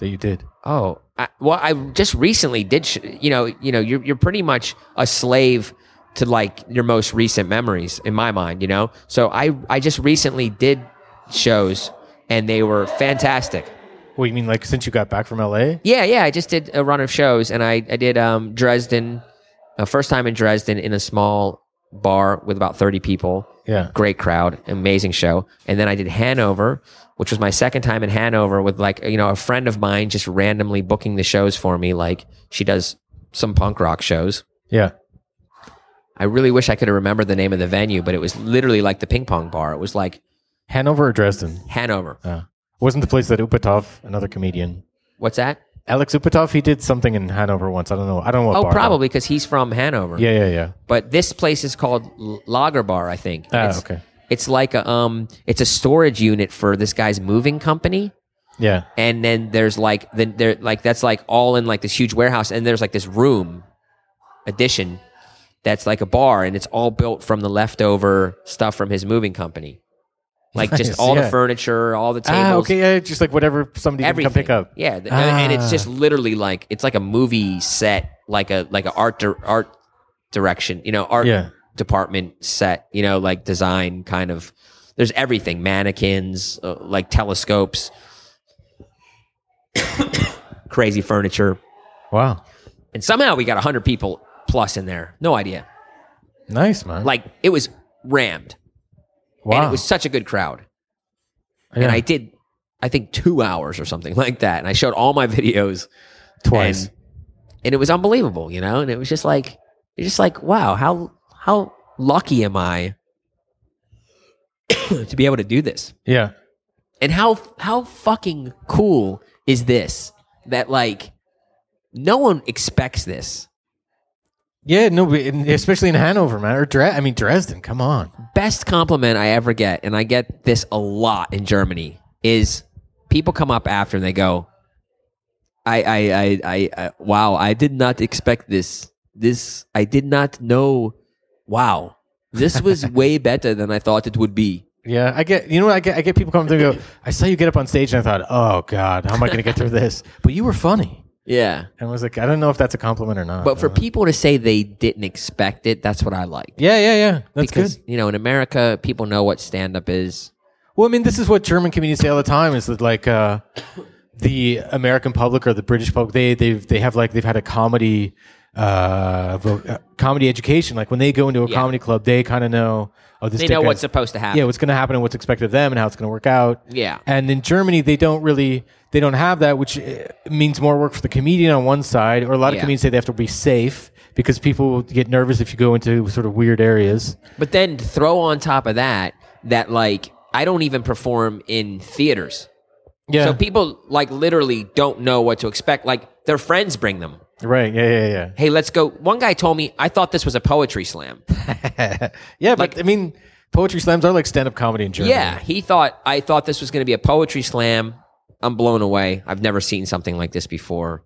that 0.00 0.08
you 0.08 0.16
did? 0.16 0.44
Oh, 0.64 1.00
I, 1.16 1.28
well, 1.40 1.58
I 1.62 1.72
just 1.92 2.14
recently 2.14 2.64
did. 2.64 2.84
Sh- 2.86 2.98
you 3.20 3.30
know, 3.30 3.46
you 3.46 3.72
know, 3.72 3.80
you're 3.80 4.04
you're 4.04 4.16
pretty 4.16 4.42
much 4.42 4.74
a 4.96 5.06
slave 5.06 5.72
to 6.14 6.26
like 6.26 6.60
your 6.68 6.82
most 6.84 7.14
recent 7.14 7.48
memories 7.48 8.00
in 8.04 8.12
my 8.14 8.32
mind. 8.32 8.60
You 8.62 8.68
know, 8.68 8.90
so 9.06 9.30
I 9.30 9.56
I 9.68 9.80
just 9.80 9.98
recently 10.00 10.50
did 10.50 10.80
shows 11.30 11.90
and 12.28 12.48
they 12.48 12.62
were 12.62 12.86
fantastic. 12.86 13.66
What 14.16 14.24
you 14.26 14.34
mean, 14.34 14.46
like 14.46 14.64
since 14.64 14.84
you 14.86 14.92
got 14.92 15.08
back 15.08 15.26
from 15.26 15.38
LA? 15.38 15.76
Yeah, 15.84 16.04
yeah. 16.04 16.24
I 16.24 16.30
just 16.30 16.50
did 16.50 16.70
a 16.74 16.84
run 16.84 17.00
of 17.00 17.10
shows 17.10 17.50
and 17.50 17.62
I 17.62 17.74
I 17.74 17.96
did 17.96 18.18
um 18.18 18.54
Dresden, 18.54 19.22
uh, 19.78 19.84
first 19.84 20.10
time 20.10 20.26
in 20.26 20.34
Dresden 20.34 20.78
in 20.78 20.92
a 20.92 21.00
small 21.00 21.66
bar 21.92 22.42
with 22.44 22.56
about 22.56 22.76
thirty 22.76 23.00
people. 23.00 23.46
Yeah. 23.66 23.90
great 23.94 24.18
crowd, 24.18 24.58
amazing 24.66 25.12
show. 25.12 25.46
And 25.68 25.78
then 25.78 25.86
I 25.86 25.94
did 25.94 26.08
Hanover, 26.08 26.82
which 27.20 27.30
was 27.30 27.38
my 27.38 27.50
second 27.50 27.82
time 27.82 28.02
in 28.02 28.08
Hanover 28.08 28.62
with 28.62 28.80
like, 28.80 29.04
you 29.04 29.18
know, 29.18 29.28
a 29.28 29.36
friend 29.36 29.68
of 29.68 29.78
mine 29.78 30.08
just 30.08 30.26
randomly 30.26 30.80
booking 30.80 31.16
the 31.16 31.22
shows 31.22 31.54
for 31.54 31.76
me. 31.76 31.92
Like 31.92 32.24
she 32.48 32.64
does 32.64 32.96
some 33.32 33.52
punk 33.52 33.78
rock 33.78 34.00
shows. 34.00 34.42
Yeah. 34.70 34.92
I 36.16 36.24
really 36.24 36.50
wish 36.50 36.70
I 36.70 36.76
could 36.76 36.88
have 36.88 36.94
remembered 36.94 37.28
the 37.28 37.36
name 37.36 37.52
of 37.52 37.58
the 37.58 37.66
venue, 37.66 38.00
but 38.00 38.14
it 38.14 38.22
was 38.22 38.36
literally 38.36 38.80
like 38.80 39.00
the 39.00 39.06
ping 39.06 39.26
pong 39.26 39.50
bar. 39.50 39.74
It 39.74 39.76
was 39.76 39.94
like 39.94 40.22
Hanover 40.70 41.08
or 41.08 41.12
Dresden? 41.12 41.56
Hanover. 41.68 42.18
Uh, 42.24 42.40
wasn't 42.80 43.02
the 43.02 43.06
place 43.06 43.28
that 43.28 43.38
Upatov, 43.38 44.02
another 44.02 44.26
comedian, 44.26 44.84
What's 45.18 45.36
that? 45.36 45.60
Alex 45.86 46.14
Upatov, 46.14 46.52
he 46.52 46.62
did 46.62 46.80
something 46.80 47.14
in 47.14 47.28
Hanover 47.28 47.70
once. 47.70 47.90
I 47.90 47.96
don't 47.96 48.06
know. 48.06 48.22
I 48.22 48.30
don't 48.30 48.44
know 48.46 48.60
what 48.60 48.68
Oh, 48.68 48.70
probably 48.70 49.08
because 49.08 49.26
he's 49.26 49.44
from 49.44 49.72
Hanover. 49.72 50.18
Yeah, 50.18 50.30
yeah, 50.30 50.48
yeah. 50.48 50.72
But 50.86 51.10
this 51.10 51.34
place 51.34 51.64
is 51.64 51.76
called 51.76 52.10
Lager 52.46 52.82
Bar, 52.82 53.10
I 53.10 53.16
think. 53.16 53.46
Ah, 53.52 53.68
it's, 53.68 53.80
okay. 53.80 54.00
It's 54.30 54.46
like 54.48 54.74
a 54.74 54.88
um, 54.88 55.28
it's 55.46 55.60
a 55.60 55.66
storage 55.66 56.20
unit 56.20 56.50
for 56.52 56.76
this 56.76 56.92
guy's 56.92 57.20
moving 57.20 57.58
company. 57.58 58.12
Yeah. 58.58 58.82
and 58.98 59.24
then 59.24 59.50
there's 59.52 59.78
like 59.78 60.10
then 60.12 60.34
there 60.36 60.54
like 60.60 60.82
that's 60.82 61.02
like 61.02 61.24
all 61.26 61.56
in 61.56 61.64
like 61.64 61.80
this 61.80 61.98
huge 61.98 62.12
warehouse 62.12 62.50
and 62.52 62.66
there's 62.66 62.82
like 62.82 62.92
this 62.92 63.06
room 63.06 63.64
addition 64.46 65.00
that's 65.64 65.86
like 65.86 66.02
a 66.02 66.06
bar 66.06 66.44
and 66.44 66.54
it's 66.54 66.66
all 66.66 66.90
built 66.90 67.22
from 67.24 67.40
the 67.40 67.48
leftover 67.48 68.36
stuff 68.44 68.74
from 68.74 68.90
his 68.90 69.06
moving 69.06 69.32
company 69.32 69.80
like 70.54 70.70
Nice, 70.72 70.78
just 70.78 71.00
all 71.00 71.14
the 71.14 71.28
furniture 71.30 71.94
all 71.94 72.12
the 72.12 72.20
tables 72.20 72.44
Ah, 72.44 72.54
okay. 72.56 72.78
Yeah, 72.80 72.98
just 72.98 73.22
like 73.22 73.32
whatever 73.32 73.70
somebody 73.76 74.04
can 74.04 74.24
come 74.24 74.32
pick 74.34 74.50
up. 74.50 74.72
yeah 74.76 74.98
th- 75.00 75.10
and 75.10 75.52
it's 75.52 75.64
Ah. 75.64 75.70
just 75.70 75.86
literally 75.86 76.34
like 76.34 76.66
it's 76.68 76.84
like 76.84 76.94
a 76.96 77.00
movie 77.00 77.60
set 77.60 78.10
like 78.28 78.50
a 78.50 78.66
like 78.70 78.84
a 78.84 78.92
art 78.92 79.20
dir- 79.20 79.42
art 79.44 79.74
direction 80.32 80.82
you 80.84 80.92
know 80.92 81.04
art 81.04 81.26
Yeah. 81.26 81.48
Department 81.76 82.34
set 82.44 82.88
you 82.92 83.02
know 83.02 83.18
like 83.18 83.44
design 83.44 84.02
kind 84.04 84.30
of 84.30 84.52
there's 84.96 85.12
everything 85.12 85.62
mannequins 85.62 86.58
uh, 86.62 86.74
like 86.80 87.08
telescopes 87.10 87.90
crazy 90.68 91.00
furniture 91.00 91.58
Wow. 92.12 92.44
and 92.92 93.02
somehow 93.04 93.36
we 93.36 93.44
got 93.44 93.54
100 93.54 93.84
people 93.84 94.20
plus 94.48 94.76
in 94.76 94.86
there 94.86 95.14
no 95.20 95.34
idea 95.34 95.66
Nice, 96.48 96.84
man. 96.84 97.04
like 97.04 97.24
it 97.42 97.50
was 97.50 97.68
rammed 98.04 98.56
wow. 99.44 99.58
and 99.58 99.66
it 99.66 99.70
was 99.70 99.82
such 99.82 100.04
a 100.04 100.08
good 100.08 100.26
crowd 100.26 100.64
Yeah. 101.76 101.84
and 101.84 101.92
i 101.92 102.00
did 102.00 102.32
i 102.82 102.88
think 102.88 103.12
two 103.12 103.42
hours 103.42 103.78
or 103.78 103.84
something 103.84 104.14
like 104.16 104.40
that 104.40 104.58
and 104.58 104.66
i 104.68 104.72
showed 104.72 104.94
all 104.94 105.12
my 105.12 105.26
videos 105.38 105.86
twice. 106.44 106.86
and, 106.86 106.92
and 107.66 107.74
it 107.74 107.78
was 107.78 107.90
unbelievable 107.90 108.50
you 108.50 108.60
know 108.60 108.80
and 108.80 108.90
it 108.90 108.98
was 108.98 109.08
just 109.08 109.24
like 109.24 109.56
you're 109.96 110.04
just 110.04 110.18
like 110.18 110.42
wow 110.42 110.74
how 110.74 111.12
how 111.40 111.72
lucky 111.98 112.44
am 112.44 112.56
i 112.56 112.94
to 115.08 115.16
be 115.16 115.26
able 115.26 115.36
to 115.36 115.44
do 115.44 115.62
this 115.62 115.92
yeah. 116.04 116.30
and 117.00 117.12
how 117.12 117.38
how 117.58 117.84
fucking 117.84 118.52
cool 118.66 119.22
is 119.46 119.64
this 119.64 120.12
that 120.46 120.70
like 120.70 121.12
no 121.92 122.16
one 122.18 122.42
expects 122.46 123.04
this 123.04 123.48
Yeah, 124.64 124.90
no, 124.90 125.12
especially 125.14 125.88
in 125.88 125.94
Hanover, 125.94 126.38
man, 126.38 126.56
or 126.56 126.66
Dre- 126.66 126.90
I 126.90 127.00
mean 127.00 127.14
Dresden. 127.14 127.62
Come 127.62 127.80
on. 127.80 128.12
best 128.34 128.66
compliment 128.66 129.16
I 129.16 129.28
ever 129.28 129.54
get, 129.54 129.80
and 129.84 129.96
I 129.96 130.04
get 130.04 130.44
this 130.44 130.66
a 130.70 130.78
lot 130.78 131.32
in 131.32 131.46
Germany, 131.46 131.98
is 132.22 132.62
people 133.08 133.32
come 133.32 133.50
up 133.50 133.66
after 133.66 133.96
and 133.96 134.04
they 134.04 134.12
go, 134.12 134.46
I, 135.64 135.82
I, 135.82 135.96
I, 135.96 136.40
I, 136.44 136.70
I 136.76 136.90
wow, 136.98 137.34
I 137.34 137.54
did 137.54 137.72
not 137.72 138.00
expect 138.00 138.48
this. 138.48 138.90
This, 139.14 139.64
I 139.74 139.84
did 139.84 140.04
not 140.04 140.40
know. 140.40 140.94
Wow, 141.50 141.96
this 142.32 142.62
was 142.62 142.86
way 143.00 143.18
better 143.18 143.54
than 143.54 143.70
I 143.70 143.78
thought 143.80 144.06
it 144.06 144.16
would 144.16 144.34
be. 144.34 144.64
Yeah, 144.86 145.12
I 145.14 145.24
get. 145.24 145.50
You 145.50 145.58
know 145.60 145.66
what? 145.66 145.74
I 145.74 145.80
get. 145.80 145.98
I 145.98 146.02
get 146.02 146.16
people 146.16 146.32
coming 146.32 146.48
through. 146.48 146.64
and 146.70 146.78
Go. 146.78 146.82
I 147.04 147.10
saw 147.10 147.26
you 147.26 147.36
get 147.36 147.48
up 147.48 147.56
on 147.56 147.66
stage, 147.66 147.92
and 147.92 148.00
I 148.00 148.02
thought, 148.08 148.22
oh 148.30 148.62
god, 148.62 149.04
how 149.06 149.14
am 149.16 149.22
I 149.22 149.26
going 149.26 149.36
to 149.44 149.48
get 149.50 149.56
through 149.56 149.70
this? 149.70 150.02
But 150.22 150.32
you 150.32 150.44
were 150.44 150.54
funny, 150.54 151.04
Yeah. 151.26 151.66
and 151.78 151.88
I 151.88 151.92
was 151.92 152.02
like, 152.02 152.16
I 152.16 152.24
don't 152.24 152.40
know 152.40 152.50
if 152.50 152.56
that's 152.56 152.74
a 152.74 152.78
compliment 152.78 153.18
or 153.18 153.24
not. 153.26 153.44
But 153.44 153.58
for 153.60 153.68
people 153.68 154.06
to 154.06 154.12
say 154.12 154.38
they 154.38 154.62
didn't 154.62 155.04
expect 155.04 155.66
it, 155.66 155.82
that's 155.82 156.02
what 156.02 156.14
I 156.14 156.24
like. 156.24 156.54
yeah, 156.56 156.78
yeah, 156.86 156.94
yeah, 157.04 157.20
that's 157.34 157.50
because, 157.50 157.76
good. 157.76 157.84
you 157.90 157.96
know, 157.98 158.08
in 158.08 158.14
America, 158.14 158.78
people 158.82 159.04
know 159.06 159.22
what 159.24 159.38
stand 159.40 159.76
up 159.76 159.88
is. 159.90 160.32
Well, 160.76 160.88
I 160.88 160.90
mean, 160.90 161.02
this 161.02 161.18
is 161.18 161.28
what 161.28 161.42
German 161.42 161.70
comedians 161.72 162.00
say 162.00 162.08
all 162.08 162.16
the 162.16 162.22
time: 162.38 162.54
is 162.54 162.64
that 162.66 162.80
like 162.80 163.06
uh, 163.06 163.40
the 164.16 164.58
American 164.72 165.12
public 165.12 165.46
or 165.46 165.52
the 165.52 165.62
British 165.62 165.92
public, 165.92 166.14
they 166.14 166.34
they 166.34 166.52
they 166.54 166.78
have 166.80 166.96
like 166.96 167.12
they've 167.12 167.24
had 167.32 167.36
a 167.36 167.42
comedy 167.42 168.14
uh, 168.56 169.38
vo- 169.38 169.62
uh 169.68 169.78
comedy 169.96 170.28
education. 170.28 170.76
Like 170.76 170.90
when 170.90 170.98
they 170.98 171.12
go 171.12 171.28
into 171.28 171.42
a 171.42 171.48
Yeah. 171.48 171.54
comedy 171.54 171.78
club, 171.78 172.04
they 172.04 172.22
kind 172.22 172.44
of 172.44 172.50
know. 172.50 172.90
Oh, 173.22 173.28
this 173.28 173.40
They 173.42 173.48
know 173.48 173.60
what's 173.60 173.80
supposed 173.82 174.14
to 174.14 174.18
happen. 174.18 174.38
yeah, 174.38 174.44
what's 174.44 174.56
going 174.56 174.68
to 174.68 174.74
happen 174.74 174.96
and 174.96 175.02
what's 175.02 175.14
expected 175.14 175.44
of 175.44 175.50
them 175.50 175.72
and 175.72 175.78
how 175.78 175.86
it's 175.86 175.94
going 175.94 176.06
to 176.06 176.10
work 176.10 176.26
out. 176.26 176.62
Yeah. 176.70 176.98
And 177.06 177.30
in 177.30 177.42
Germany, 177.42 177.82
they 177.82 177.96
don't 177.98 178.22
really 178.22 178.64
they 178.92 178.98
don't 179.00 179.12
have 179.12 179.40
that, 179.40 179.58
which 179.58 179.78
uh, 179.78 180.04
means 180.30 180.60
more 180.60 180.78
work 180.78 180.94
for 180.94 181.02
the 181.02 181.08
comedian 181.08 181.52
on 181.52 181.64
one 181.66 181.82
side, 181.82 182.24
or 182.24 182.32
a 182.32 182.38
lot 182.38 182.48
of 182.48 182.54
Yeah. 182.54 182.60
comedians 182.62 182.80
say 182.82 182.88
they 182.88 182.96
have 182.96 183.04
to 183.04 183.12
be 183.12 183.26
safe 183.26 183.90
because 184.14 184.38
people 184.38 184.82
get 184.82 185.06
nervous 185.08 185.40
if 185.40 185.52
you 185.52 185.58
go 185.58 185.74
into 185.74 186.08
sort 186.08 186.24
of 186.26 186.34
weird 186.34 186.60
areas. 186.60 187.16
But 187.38 187.52
then 187.52 187.76
throw 187.76 188.18
on 188.20 188.40
top 188.40 188.66
of 188.66 188.74
that 188.76 189.12
that 189.44 189.70
like 189.70 190.10
I 190.32 190.44
don't 190.46 190.62
even 190.62 190.82
perform 190.82 191.42
in 191.46 191.78
theaters. 191.78 192.48
Yeah, 193.08 193.26
So 193.26 193.34
people 193.34 193.80
like 193.88 194.10
literally 194.10 194.64
don't 194.74 195.00
know 195.00 195.20
what 195.20 195.40
to 195.40 195.48
expect. 195.48 195.84
Like 195.84 196.08
their 196.24 196.38
friends 196.38 196.76
bring 196.76 197.00
them. 197.00 197.16
Right. 197.42 197.72
Yeah, 197.72 198.06
yeah, 198.08 198.30
Hey, 198.36 198.50
let's 198.50 198.70
go. 198.70 198.88
One 198.90 199.18
guy 199.18 199.32
told 199.34 199.56
me 199.56 199.74
I 199.78 199.88
thought 199.88 200.12
this 200.12 200.24
was 200.24 200.34
a 200.34 200.40
poetry 200.40 200.84
slam. 200.84 201.22
yeah. 201.28 202.08
yeah, 202.38 202.54
but 202.54 202.58
Like- 202.76 202.78
I 202.78 202.82
mean, 202.82 203.12
poetry 203.52 203.80
slams 203.80 204.04
are 204.04 204.12
like 204.12 204.26
stand 204.26 204.46
up 204.48 204.54
comedy 204.54 204.84
in 204.84 204.92
Germany. 204.92 205.14
Yeah, 205.14 205.38
he 205.38 205.60
thought 205.60 206.00
I 206.06 206.20
thought 206.20 206.46
this 206.46 206.60
was 206.60 206.70
going 206.70 206.80
to 206.82 206.86
be 206.86 206.92
a 206.92 206.98
poetry 206.98 207.42
slam. 207.42 207.94
I'm 208.42 208.54
blown 208.56 208.80
away. 208.82 209.22
I've 209.26 209.42
never 209.42 209.60
seen 209.60 209.84
something 209.86 210.16
like 210.16 210.32
this 210.32 210.46
before. 210.46 211.02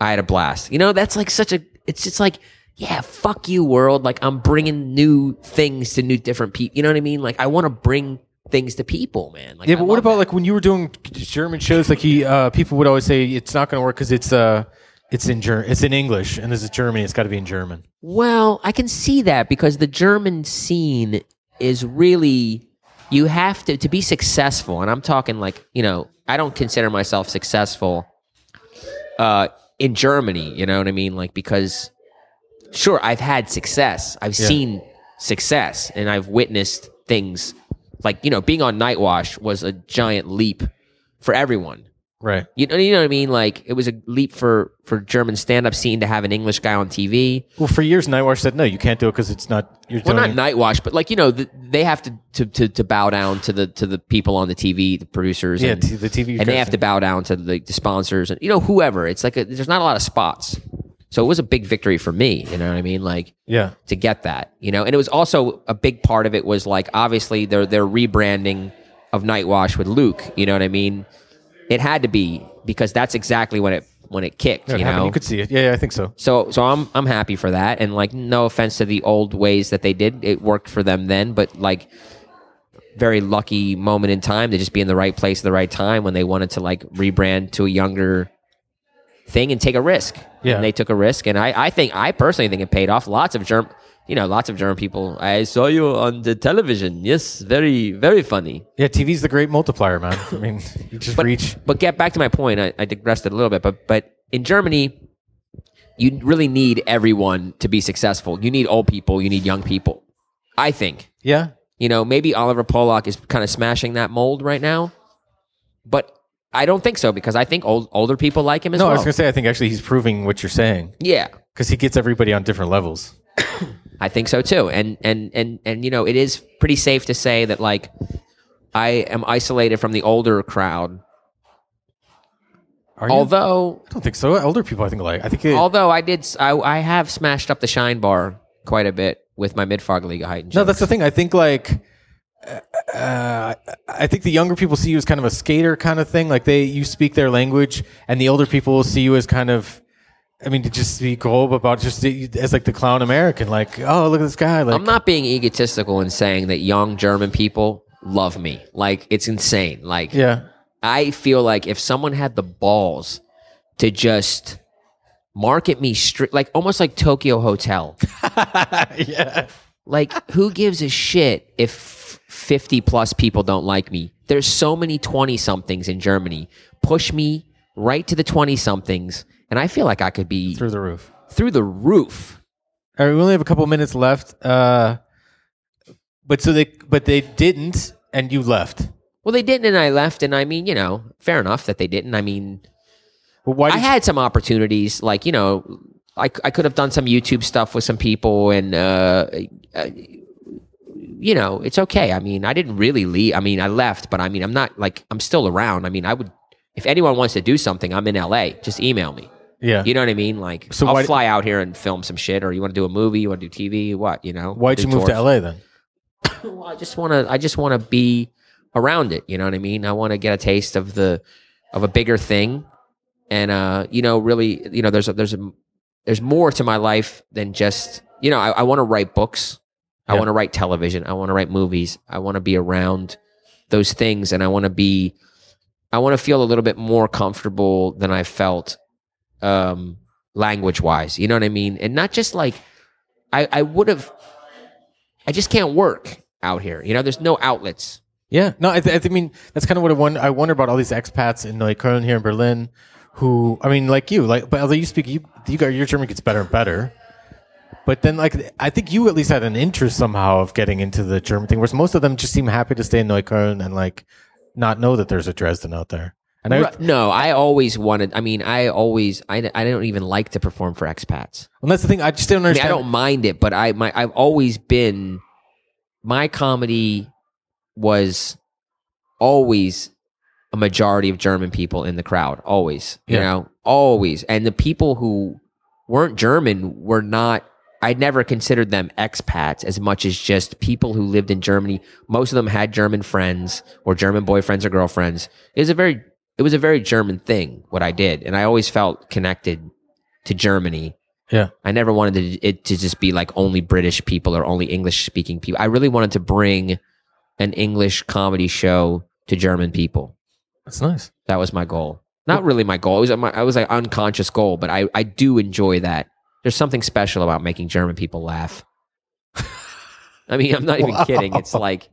I 0.00 0.10
had 0.10 0.18
a 0.18 0.22
blast. 0.22 0.70
You 0.72 0.78
know, 0.78 0.92
that's 0.92 1.16
like 1.16 1.30
such 1.30 1.52
a. 1.52 1.60
It's 1.86 2.02
just 2.04 2.20
like, 2.20 2.36
yeah, 2.76 3.00
fuck 3.00 3.48
you, 3.48 3.64
world. 3.64 4.04
Like 4.04 4.22
I'm 4.22 4.38
bringing 4.38 4.94
new 4.94 5.36
things 5.42 5.94
to 5.94 6.02
new 6.02 6.16
different 6.16 6.54
people. 6.54 6.76
You 6.76 6.82
know 6.84 6.88
what 6.88 6.96
I 6.96 7.00
mean? 7.00 7.20
Like 7.22 7.40
I 7.40 7.46
want 7.48 7.64
to 7.64 7.70
bring 7.70 8.18
things 8.50 8.76
to 8.76 8.84
people, 8.84 9.30
man. 9.32 9.58
Like, 9.58 9.68
Yeah, 9.68 9.76
I 9.76 9.78
but 9.78 9.84
what 9.86 9.98
about 9.98 10.12
that. 10.12 10.16
like 10.18 10.32
when 10.32 10.44
you 10.44 10.52
were 10.54 10.60
doing 10.60 10.90
German 11.12 11.60
shows? 11.60 11.88
Like 11.88 11.98
he, 11.98 12.24
uh, 12.24 12.50
people 12.50 12.78
would 12.78 12.86
always 12.86 13.04
say 13.04 13.24
it's 13.26 13.52
not 13.54 13.68
going 13.68 13.80
to 13.80 13.84
work 13.84 13.96
because 13.96 14.10
it's 14.12 14.32
uh, 14.32 14.64
it's 15.12 15.28
in 15.28 15.40
Ger- 15.40 15.64
it's 15.66 15.82
in 15.82 15.92
English, 15.92 16.38
and 16.38 16.50
this 16.52 16.62
is 16.62 16.70
Germany. 16.70 17.04
It's 17.04 17.12
got 17.12 17.24
to 17.24 17.28
be 17.28 17.38
in 17.38 17.46
German. 17.46 17.84
Well, 18.02 18.60
I 18.64 18.72
can 18.72 18.88
see 18.88 19.22
that 19.22 19.48
because 19.48 19.78
the 19.78 19.86
German 19.86 20.44
scene 20.44 21.20
is 21.58 21.84
really 21.84 22.66
you 23.10 23.26
have 23.26 23.64
to 23.64 23.76
to 23.76 23.88
be 23.88 24.00
successful, 24.00 24.82
and 24.82 24.90
I'm 24.90 25.00
talking 25.02 25.40
like 25.40 25.64
you 25.72 25.82
know 25.82 26.08
I 26.28 26.36
don't 26.36 26.54
consider 26.54 26.90
myself 26.90 27.28
successful 27.28 28.06
uh, 29.18 29.48
in 29.78 29.94
Germany. 29.94 30.54
You 30.54 30.66
know 30.66 30.78
what 30.78 30.88
I 30.88 30.92
mean? 30.92 31.16
Like 31.16 31.34
because 31.34 31.90
sure 32.72 33.00
I've 33.02 33.20
had 33.20 33.50
success, 33.50 34.16
I've 34.22 34.38
Yeah. 34.38 34.46
seen 34.46 34.82
success, 35.18 35.90
and 35.94 36.08
I've 36.08 36.28
witnessed 36.28 36.88
things 37.06 37.54
like 38.04 38.24
you 38.24 38.30
know 38.30 38.40
being 38.40 38.62
on 38.62 38.78
Nightwash 38.78 39.38
was 39.38 39.62
a 39.62 39.72
giant 39.72 40.28
leap 40.30 40.62
for 41.20 41.34
everyone. 41.34 41.84
Right. 42.22 42.46
You 42.54 42.66
know, 42.66 42.76
you 42.76 42.92
know 42.92 42.98
what 42.98 43.04
I 43.04 43.08
mean? 43.08 43.30
Like 43.30 43.62
it 43.64 43.72
was 43.72 43.88
a 43.88 43.94
leap 44.06 44.32
for 44.32 44.72
for 44.84 45.00
German 45.00 45.36
stand 45.36 45.66
up 45.66 45.74
scene 45.74 46.00
to 46.00 46.06
have 46.06 46.24
an 46.24 46.32
English 46.32 46.60
guy 46.60 46.74
on 46.74 46.88
TV. 46.90 47.44
Well, 47.58 47.66
for 47.66 47.80
years, 47.80 48.08
Nightwash 48.08 48.40
said 48.40 48.54
no, 48.54 48.64
you 48.64 48.76
can't 48.76 49.00
do 49.00 49.08
it 49.08 49.12
because 49.12 49.30
it's 49.30 49.48
not. 49.48 49.84
You're 49.88 50.02
Well, 50.04 50.14
not 50.16 50.30
Nightwash, 50.30 50.82
but 50.84 50.92
like 50.92 51.08
you 51.08 51.16
know, 51.16 51.30
the, 51.30 51.48
they 51.70 51.82
have 51.82 52.02
to, 52.02 52.12
to 52.34 52.44
to 52.46 52.68
to 52.68 52.84
bow 52.84 53.08
down 53.08 53.40
to 53.40 53.54
the 53.54 53.66
to 53.68 53.86
the 53.86 53.98
people 53.98 54.36
on 54.36 54.48
the 54.48 54.54
TV, 54.54 54.98
the 55.00 55.06
producers, 55.06 55.62
Yeah, 55.62 55.72
and, 55.72 55.82
t- 55.82 55.96
the 55.96 56.10
TV 56.10 56.38
and 56.38 56.46
they 56.46 56.58
have 56.58 56.70
to 56.70 56.78
bow 56.78 57.00
down 57.00 57.24
to 57.24 57.36
the, 57.36 57.58
the 57.60 57.72
sponsors 57.72 58.30
and 58.30 58.38
you 58.42 58.50
know 58.50 58.60
whoever. 58.60 59.06
It's 59.06 59.24
like 59.24 59.38
a, 59.38 59.44
there's 59.44 59.66
not 59.68 59.80
a 59.80 59.84
lot 59.84 59.96
of 59.96 60.02
spots, 60.02 60.60
so 61.08 61.24
it 61.24 61.26
was 61.26 61.38
a 61.38 61.42
big 61.42 61.64
victory 61.64 61.96
for 61.96 62.12
me. 62.12 62.44
You 62.50 62.58
know 62.58 62.68
what 62.68 62.76
I 62.76 62.82
mean? 62.82 63.02
Like 63.02 63.32
Yeah. 63.46 63.70
to 63.86 63.96
get 63.96 64.24
that, 64.24 64.52
you 64.60 64.72
know, 64.72 64.84
and 64.84 64.92
it 64.92 64.98
was 64.98 65.08
also 65.08 65.62
a 65.66 65.74
big 65.74 66.02
part 66.02 66.26
of 66.26 66.34
it 66.34 66.44
was 66.44 66.66
like 66.66 66.90
obviously 66.92 67.46
their 67.46 67.64
their 67.64 67.86
rebranding 67.86 68.72
of 69.12 69.22
Nightwash 69.22 69.78
with 69.78 69.86
Luke. 69.86 70.22
You 70.36 70.44
know 70.44 70.52
what 70.52 70.62
I 70.62 70.68
mean? 70.68 71.06
It 71.70 71.80
had 71.80 72.02
to 72.02 72.08
be 72.08 72.44
because 72.66 72.92
that's 72.92 73.14
exactly 73.14 73.60
when 73.60 73.72
it 73.72 73.86
when 74.08 74.24
it 74.24 74.38
kicked. 74.38 74.68
It 74.68 74.80
you 74.80 74.84
happened. 74.84 74.98
know, 74.98 75.06
you 75.06 75.12
could 75.12 75.24
see 75.24 75.40
it. 75.40 75.50
Yeah, 75.52 75.66
yeah, 75.66 75.72
I 75.72 75.76
think 75.76 75.92
so. 75.92 76.12
so 76.16 76.50
so 76.50 76.64
I'm 76.64 76.90
I'm 76.94 77.06
happy 77.06 77.36
for 77.36 77.52
that. 77.52 77.80
And 77.80 77.94
like 77.94 78.12
no 78.12 78.44
offense 78.44 78.78
to 78.78 78.84
the 78.84 79.02
old 79.02 79.34
ways 79.34 79.70
that 79.70 79.82
they 79.82 79.92
did. 79.94 80.24
It 80.24 80.42
worked 80.42 80.68
for 80.68 80.82
them 80.82 81.06
then, 81.06 81.32
but 81.32 81.56
like 81.56 81.88
very 82.96 83.20
lucky 83.20 83.76
moment 83.76 84.10
in 84.10 84.20
time 84.20 84.50
to 84.50 84.58
just 84.58 84.72
be 84.72 84.80
in 84.80 84.88
the 84.88 84.96
right 84.96 85.16
place 85.16 85.40
at 85.40 85.44
the 85.44 85.52
right 85.52 85.70
time 85.70 86.02
when 86.02 86.12
they 86.12 86.24
wanted 86.24 86.50
to 86.50 86.60
like 86.60 86.82
rebrand 86.90 87.52
to 87.52 87.66
a 87.66 87.68
younger 87.68 88.28
thing 89.28 89.52
and 89.52 89.60
take 89.60 89.76
a 89.76 89.80
risk. 89.80 90.16
Yeah. 90.42 90.56
And 90.56 90.64
they 90.64 90.72
took 90.72 90.90
a 90.90 90.94
risk 90.94 91.28
and 91.28 91.38
I, 91.38 91.66
I 91.66 91.70
think 91.70 91.94
I 91.94 92.10
personally 92.10 92.48
think 92.48 92.62
it 92.62 92.70
paid 92.72 92.90
off. 92.90 93.06
Lots 93.06 93.36
of 93.36 93.44
Germ 93.44 93.68
you 94.06 94.14
know, 94.16 94.26
lots 94.26 94.48
of 94.48 94.56
German 94.56 94.76
people. 94.76 95.16
I 95.20 95.44
saw 95.44 95.66
you 95.66 95.86
on 95.96 96.22
the 96.22 96.34
television. 96.34 97.04
Yes, 97.04 97.40
very, 97.40 97.92
very 97.92 98.22
funny. 98.22 98.64
Yeah, 98.76 98.88
TV's 98.88 99.22
the 99.22 99.28
great 99.28 99.50
multiplier, 99.50 100.00
man. 100.00 100.18
I 100.32 100.36
mean, 100.36 100.60
you 100.90 100.98
just 100.98 101.16
But, 101.16 101.26
reach. 101.26 101.56
but 101.64 101.78
get 101.78 101.96
back 101.96 102.12
to 102.14 102.18
my 102.18 102.28
point. 102.28 102.58
I, 102.58 102.72
I 102.78 102.84
digressed 102.86 103.26
it 103.26 103.32
a 103.32 103.36
little 103.36 103.50
bit, 103.50 103.62
but 103.62 103.86
but 103.86 104.10
in 104.32 104.42
Germany, 104.44 104.98
you 105.98 106.18
really 106.22 106.48
need 106.48 106.82
everyone 106.86 107.54
to 107.60 107.68
be 107.68 107.80
successful. 107.80 108.42
You 108.42 108.50
need 108.50 108.66
old 108.66 108.86
people. 108.88 109.20
You 109.22 109.28
need 109.28 109.44
young 109.44 109.62
people. 109.62 110.02
I 110.58 110.72
think. 110.72 111.10
Yeah. 111.22 111.48
You 111.78 111.88
know, 111.88 112.04
maybe 112.04 112.34
Oliver 112.34 112.64
Polak 112.64 113.06
is 113.06 113.16
kind 113.16 113.42
of 113.44 113.48
smashing 113.50 113.94
that 113.94 114.10
mold 114.10 114.42
right 114.42 114.60
now, 114.60 114.92
but 115.86 116.12
I 116.52 116.66
don't 116.66 116.82
think 116.82 116.98
so 116.98 117.12
because 117.12 117.36
I 117.36 117.44
think 117.44 117.64
old, 117.64 117.88
older 117.92 118.16
people 118.16 118.42
like 118.42 118.66
him 118.66 118.74
as 118.74 118.80
No, 118.80 118.88
I 118.88 118.92
was 118.92 119.00
gonna 119.00 119.12
say 119.14 119.28
I 119.28 119.32
think 119.32 119.46
actually 119.46 119.68
he's 119.70 119.80
proving 119.80 120.24
what 120.26 120.42
you're 120.42 120.50
saying 120.50 120.94
yeah, 121.00 121.28
because 121.54 121.68
he 121.68 121.76
gets 121.78 121.96
everybody 121.96 122.32
on 122.34 122.42
different 122.42 122.70
levels. 122.70 123.14
I 124.00 124.08
think 124.08 124.28
so 124.28 124.40
too. 124.42 124.70
And 124.70 124.96
and 125.02 125.30
and 125.34 125.58
and 125.64 125.84
you 125.84 125.90
know, 125.90 126.06
it 126.06 126.16
is 126.16 126.42
pretty 126.58 126.76
safe 126.76 127.06
to 127.06 127.14
say 127.14 127.44
that 127.44 127.60
like 127.60 127.90
I 128.74 128.88
am 129.08 129.24
isolated 129.26 129.76
from 129.78 129.92
the 129.92 130.02
older 130.02 130.42
crowd. 130.42 131.00
Are 132.96 133.08
you? 133.08 133.14
Although 133.14 133.82
I 133.88 133.92
don't 133.92 134.02
think 134.02 134.14
so. 134.16 134.38
Older 134.38 134.62
people, 134.62 134.84
I 134.84 134.88
think 134.88 135.02
like 135.02 135.24
I 135.24 135.28
think. 135.28 135.44
It, 135.44 135.54
Although 135.54 135.90
I 135.90 136.00
did, 136.02 136.20
s- 136.20 136.36
I, 136.38 136.50
I 136.58 136.78
have 136.80 137.10
smashed 137.10 137.50
up 137.50 137.60
the 137.60 137.66
shine 137.66 137.98
bar 138.00 138.40
quite 138.66 138.86
a 138.86 138.92
bit 138.92 139.20
with 139.36 139.56
my 139.56 139.64
mid 139.64 139.80
fog 139.80 140.04
league 140.04 140.22
height. 140.22 140.54
no, 140.54 140.64
that's 140.64 140.80
the 140.80 140.86
thing. 140.86 141.02
I 141.02 141.10
think 141.10 141.32
like 141.34 141.80
uh, 142.94 143.54
I 143.88 144.06
think 144.06 144.22
the 144.22 144.30
younger 144.30 144.54
people 144.56 144.76
see 144.76 144.90
you 144.90 144.96
as 144.98 145.04
kind 145.04 145.18
of 145.18 145.24
a 145.24 145.30
skater 145.30 145.76
kind 145.76 145.98
of 146.00 146.08
thing. 146.08 146.28
Like 146.28 146.44
they, 146.44 146.64
you 146.64 146.84
speak 146.84 147.14
their 147.14 147.30
language, 147.30 147.84
and 148.08 148.20
the 148.20 148.28
older 148.28 148.46
people 148.46 148.74
will 148.74 148.84
see 148.84 149.02
you 149.02 149.16
as 149.16 149.26
kind 149.26 149.50
of. 149.50 149.80
I 150.44 150.48
mean, 150.48 150.62
to 150.62 150.70
just 150.70 151.00
be 151.00 151.16
globe 151.16 151.52
about 151.52 151.80
just 151.80 152.04
as 152.04 152.52
like 152.52 152.64
the 152.64 152.72
clown 152.72 153.02
American, 153.02 153.48
like, 153.48 153.78
oh, 153.80 154.08
look 154.08 154.20
at 154.20 154.24
this 154.24 154.36
guy. 154.36 154.62
Like, 154.62 154.74
I'm 154.74 154.84
not 154.84 155.04
being 155.04 155.24
egotistical 155.24 156.00
in 156.00 156.08
saying 156.10 156.46
that 156.46 156.58
young 156.58 156.96
German 156.96 157.30
people 157.30 157.84
love 158.02 158.38
me. 158.38 158.62
Like 158.72 159.06
it's 159.10 159.28
insane. 159.28 159.80
Like 159.82 160.14
yeah, 160.14 160.48
I 160.82 161.10
feel 161.10 161.42
like 161.42 161.66
if 161.66 161.78
someone 161.78 162.12
had 162.14 162.36
the 162.36 162.42
balls 162.42 163.20
to 163.78 163.90
just 163.90 164.58
market 165.34 165.80
me 165.80 165.94
straight, 165.94 166.32
like 166.32 166.50
almost 166.54 166.80
like 166.80 166.96
Tokio 166.96 167.40
Hotel. 167.40 167.98
yeah, 168.96 169.48
Like, 169.86 170.30
who 170.32 170.50
gives 170.50 170.82
a 170.82 170.88
shit 170.88 171.52
if 171.58 171.72
50 172.28 172.80
plus 172.82 173.12
people 173.12 173.42
don't 173.42 173.64
like 173.64 173.90
me? 173.90 174.12
There's 174.28 174.46
so 174.46 174.76
many 174.76 174.98
20 174.98 175.36
somethings 175.36 175.88
in 175.88 176.00
Germany. 176.00 176.48
Push 176.82 177.12
me 177.12 177.46
right 177.76 178.06
to 178.06 178.14
the 178.14 178.24
20 178.24 178.56
somethings, 178.56 179.24
and 179.50 179.58
I 179.58 179.66
feel 179.66 179.84
like 179.84 180.00
I 180.00 180.10
could 180.10 180.28
be 180.28 180.54
through 180.54 180.70
the 180.70 180.80
roof. 180.80 181.12
through 181.30 181.50
the 181.50 181.62
roof. 181.62 182.40
All 182.98 183.06
right, 183.06 183.14
we 183.14 183.20
only 183.20 183.32
have 183.32 183.40
a 183.40 183.44
couple 183.44 183.66
minutes 183.66 183.94
left. 183.94 184.34
Uh, 184.44 184.98
but 186.26 186.40
so 186.40 186.52
they, 186.52 186.66
but 186.88 187.04
they 187.06 187.20
didn't, 187.22 187.92
and 188.12 188.30
you 188.32 188.42
left. 188.42 188.88
Well, 189.24 189.32
they 189.32 189.42
didn't, 189.42 189.66
and 189.66 189.76
I 189.76 189.90
left, 189.90 190.22
and 190.22 190.34
I 190.34 190.44
mean, 190.44 190.66
you 190.66 190.74
know, 190.74 191.04
fair 191.18 191.40
enough 191.40 191.66
that 191.66 191.78
they 191.78 191.86
didn't. 191.86 192.14
I 192.14 192.20
mean, 192.22 192.60
Well, 193.44 193.56
why? 193.56 193.70
I 193.70 193.78
had 193.78 194.04
some 194.04 194.18
opportunities, 194.18 195.02
like, 195.02 195.26
you 195.26 195.32
know, 195.32 195.80
I, 196.16 196.30
I 196.44 196.50
could 196.50 196.64
have 196.64 196.74
done 196.74 196.90
some 196.90 197.06
YouTube 197.06 197.42
stuff 197.42 197.74
with 197.74 197.84
some 197.84 197.96
people, 197.96 198.50
and, 198.50 198.74
uh, 198.74 199.26
uh, 199.74 199.90
you 201.22 201.34
know, 201.34 201.60
it's 201.60 201.78
okay. 201.78 202.12
I 202.12 202.18
mean, 202.18 202.44
I 202.44 202.52
didn't 202.52 202.76
really 202.76 203.04
leave. 203.06 203.34
I 203.34 203.40
mean, 203.40 203.60
I 203.60 203.68
left, 203.68 204.10
but 204.10 204.20
I 204.20 204.28
mean, 204.28 204.42
I'm 204.42 204.52
not 204.52 204.78
like, 204.78 205.04
I'm 205.10 205.20
still 205.20 205.46
around. 205.48 205.84
I 205.84 205.90
mean, 205.90 206.06
I 206.06 206.14
would, 206.14 206.30
if 206.74 206.86
anyone 206.86 207.16
wants 207.16 207.34
to 207.34 207.40
do 207.42 207.58
something, 207.58 207.92
I'm 207.92 208.06
in 208.08 208.14
LA. 208.14 208.50
Just 208.62 208.80
email 208.80 209.12
me. 209.12 209.28
Yeah. 209.60 209.84
You 209.84 209.94
know 209.94 210.00
what 210.00 210.08
I 210.08 210.14
mean? 210.14 210.38
Like, 210.40 210.72
So 210.72 210.86
I'll 210.86 211.02
fly 211.04 211.26
out 211.26 211.44
here 211.44 211.60
and 211.60 211.76
film 211.76 212.02
some 212.02 212.16
shit, 212.16 212.42
or 212.44 212.52
you 212.52 212.60
want 212.60 212.74
to 212.74 212.78
do 212.80 212.84
a 212.84 212.88
movie, 212.88 213.20
you 213.20 213.28
want 213.28 213.40
to 213.42 213.48
do 213.48 213.70
TV, 213.70 213.94
what, 213.96 214.24
you 214.24 214.32
know? 214.32 214.54
Why'd 214.54 214.80
you 214.80 214.88
move 214.88 215.06
to. 215.06 215.20
LA 215.20 215.40
then? 215.40 215.56
Well, 216.44 216.64
I 216.64 216.76
just 216.76 216.96
want 216.96 217.12
to. 217.12 217.26
I 217.30 217.36
just 217.38 217.58
want 217.58 217.78
to 217.80 217.86
be 217.88 218.30
around 218.74 219.12
it. 219.12 219.24
You 219.26 219.36
know 219.38 219.44
what 219.44 219.54
I 219.54 219.58
mean? 219.58 219.84
I 219.84 219.92
want 219.92 220.12
to 220.12 220.18
get 220.18 220.32
a 220.32 220.36
taste 220.36 220.74
of 220.76 220.94
the 220.94 221.20
of 221.74 221.82
a 221.82 221.88
bigger 221.88 222.16
thing, 222.18 222.64
and 223.30 223.50
uh, 223.50 223.86
you 223.90 224.00
know, 224.02 224.18
really, 224.18 224.66
you 224.74 224.80
know, 224.82 224.90
there's 224.90 225.08
a, 225.08 225.12
there's 225.12 225.34
a 225.34 225.50
there's 226.06 226.20
more 226.22 226.50
to 226.52 226.64
my 226.64 226.76
life 226.76 227.22
than 227.32 227.52
just 227.52 228.02
you 228.22 228.30
know. 228.30 228.38
I, 228.38 228.50
I 228.50 228.62
want 228.62 228.78
to 228.78 228.82
write 228.84 229.14
books. 229.14 229.58
I 230.08 230.12
Yeah. 230.14 230.18
want 230.20 230.28
to 230.28 230.32
write 230.32 230.52
television. 230.52 231.06
I 231.06 231.12
want 231.12 231.28
to 231.28 231.34
write 231.34 231.50
movies. 231.50 231.98
I 232.08 232.18
want 232.18 232.34
to 232.36 232.40
be 232.40 232.56
around 232.56 233.16
those 233.68 233.92
things, 233.92 234.32
and 234.32 234.42
I 234.42 234.48
want 234.48 234.64
to 234.64 234.70
be. 234.70 235.14
I 235.92 235.98
want 235.98 236.14
to 236.14 236.18
feel 236.18 236.42
a 236.42 236.44
little 236.44 236.62
bit 236.64 236.76
more 236.78 237.06
comfortable 237.08 237.92
than 237.92 238.10
I 238.10 238.22
felt, 238.22 238.78
um, 239.42 239.98
language 240.34 240.80
wise. 240.80 241.18
You 241.18 241.28
know 241.28 241.34
what 241.34 241.44
I 241.44 241.48
mean? 241.48 241.76
And 241.78 241.94
not 241.94 242.12
just 242.12 242.34
like 242.34 242.54
I, 243.32 243.48
I 243.50 243.62
would 243.62 243.88
have. 243.88 244.12
I 245.26 245.32
just 245.32 245.50
can't 245.50 245.74
work 245.74 246.22
out 246.42 246.62
here. 246.62 246.82
You 246.82 246.94
know, 246.94 247.02
there's 247.02 247.20
no 247.20 247.38
outlets. 247.40 248.00
Yeah, 248.30 248.52
no, 248.60 248.70
I, 248.70 248.80
th- 248.80 248.94
I 248.94 248.98
th- 248.98 249.12
mean 249.12 249.32
that's 249.52 249.66
kind 249.66 249.76
of 249.76 249.82
what 249.82 249.90
I 249.90 249.94
wonder. 249.94 250.20
I 250.20 250.30
wonder 250.30 250.52
about 250.52 250.68
all 250.68 250.76
these 250.76 250.92
expats 250.92 251.44
in 251.44 251.56
Neukölln 251.56 252.04
here 252.04 252.16
in 252.16 252.22
Berlin, 252.22 252.68
who 253.14 253.58
I 253.60 253.68
mean, 253.68 253.88
like 253.88 254.10
you, 254.10 254.24
like, 254.24 254.48
but 254.48 254.60
although 254.60 254.74
you 254.74 254.86
speak, 254.86 255.08
you, 255.08 255.24
you 255.48 255.58
got 255.58 255.68
your 255.68 255.84
German 255.86 256.06
gets 256.06 256.20
better 256.20 256.40
and 256.40 256.50
better. 256.50 256.92
But 257.86 258.02
then, 258.02 258.16
like, 258.16 258.52
I 258.60 258.70
think 258.70 258.92
you 258.92 259.08
at 259.08 259.14
least 259.14 259.30
had 259.30 259.42
an 259.42 259.56
interest 259.56 259.96
somehow 259.96 260.40
of 260.40 260.54
getting 260.54 260.78
into 260.80 261.02
the 261.02 261.20
German 261.20 261.48
thing, 261.48 261.58
whereas 261.58 261.74
most 261.74 261.94
of 261.94 262.02
them 262.02 262.16
just 262.16 262.32
seem 262.32 262.46
happy 262.46 262.74
to 262.76 262.84
stay 262.84 263.00
in 263.00 263.08
Neukölln 263.08 263.64
and 263.64 263.74
like 263.74 264.06
not 264.54 264.78
know 264.78 264.94
that 264.96 265.08
there's 265.08 265.26
a 265.26 265.34
Dresden 265.34 265.74
out 265.74 265.88
there. 265.88 266.14
And 266.42 266.54
I, 266.54 266.72
No, 266.80 267.10
I 267.10 267.32
always 267.32 267.76
wanted. 267.78 268.12
I 268.14 268.20
mean, 268.20 268.40
I 268.42 268.68
always. 268.68 269.22
I, 269.28 269.50
I 269.54 269.64
don't 269.64 269.84
even 269.84 270.02
like 270.02 270.30
to 270.30 270.40
perform 270.40 270.74
for 270.74 270.86
expats. 270.86 271.48
well, 271.60 271.68
that's 271.70 271.82
the 271.82 271.88
thing. 271.88 272.00
I 272.00 272.10
just 272.12 272.28
don't 272.28 272.44
I 272.46 272.52
mean, 272.52 272.62
I 272.62 272.68
don't 272.68 272.88
mind 272.88 273.24
it, 273.26 273.40
but 273.40 273.52
I 273.52 273.72
my 273.72 273.92
I've 273.94 274.10
always 274.12 274.56
been. 274.58 275.20
My 276.02 276.28
comedy 276.28 277.08
was 277.76 278.38
always 279.20 279.90
a 280.52 280.56
majority 280.56 281.10
of 281.10 281.18
German 281.18 281.50
people 281.50 281.84
in 281.84 281.96
the 281.96 282.02
crowd. 282.02 282.40
Always, 282.44 282.98
you 283.06 283.16
Yeah. 283.16 283.22
know, 283.22 283.48
always, 283.64 284.22
and 284.24 284.44
the 284.46 284.52
people 284.52 284.96
who 284.96 285.36
weren't 285.88 286.16
German 286.16 286.74
were 286.82 287.02
not. 287.02 287.44
I 287.82 287.94
never 287.94 288.24
considered 288.24 288.70
them 288.70 288.90
expats 288.98 289.64
as 289.64 289.80
much 289.80 290.04
as 290.04 290.18
just 290.18 290.60
people 290.60 290.92
who 290.92 291.02
lived 291.02 291.30
in 291.30 291.40
Germany. 291.40 291.80
Most 292.08 292.30
of 292.30 292.36
them 292.36 292.48
had 292.48 292.72
German 292.72 293.00
friends 293.00 293.62
or 293.86 293.94
German 293.94 294.26
boyfriends 294.26 294.66
or 294.66 294.70
girlfriends. 294.70 295.30
It 295.54 295.60
was 295.60 295.70
a 295.70 295.74
very 295.74 296.02
it 296.38 296.42
was 296.42 296.52
a 296.54 296.58
very 296.58 296.80
German 296.80 297.18
thing 297.18 297.64
what 297.70 297.82
I 297.82 297.92
did, 297.92 298.22
and 298.22 298.36
I 298.36 298.44
always 298.44 298.68
felt 298.68 299.10
connected 299.10 299.70
to 300.24 300.34
Germany. 300.34 300.94
Yeah. 301.30 301.50
I 301.64 301.70
never 301.72 301.92
wanted 301.92 302.14
to, 302.14 302.46
it 302.46 302.64
to 302.64 302.76
just 302.76 302.98
be 302.98 303.12
like 303.12 303.30
only 303.36 303.60
British 303.60 304.04
people 304.04 304.36
or 304.36 304.44
only 304.44 304.66
English 304.66 305.06
speaking 305.06 305.38
people. 305.38 305.60
I 305.62 305.66
really 305.66 305.88
wanted 305.88 306.10
to 306.12 306.20
bring 306.20 306.78
an 307.38 307.52
English 307.52 308.02
comedy 308.04 308.48
show 308.48 309.04
to 309.28 309.36
German 309.36 309.70
people. 309.70 310.16
That's 310.64 310.80
nice. 310.80 311.10
That 311.26 311.38
was 311.38 311.52
my 311.52 311.64
goal. 311.64 312.02
Not 312.26 312.42
really 312.44 312.64
my 312.64 312.78
goal. 312.78 312.98
It 312.98 313.00
was 313.00 313.16
my, 313.16 313.30
I 313.30 313.42
was 313.44 313.54
like 313.56 313.68
unconscious 313.70 314.28
goal, 314.28 314.56
but 314.56 314.70
I, 314.70 314.88
I 314.94 315.04
do 315.04 315.38
enjoy 315.38 315.80
that. 315.80 316.08
There's 316.42 316.56
something 316.56 316.82
special 316.82 317.22
about 317.22 317.42
making 317.42 317.68
German 317.68 317.94
people 317.96 318.22
laugh. 318.24 318.64
I 320.28 320.36
mean, 320.36 320.54
I'm 320.54 320.64
not 320.64 320.80
even 320.80 320.92
Wow. 320.94 321.04
kidding. 321.04 321.34
It's 321.36 321.54
like, 321.54 321.88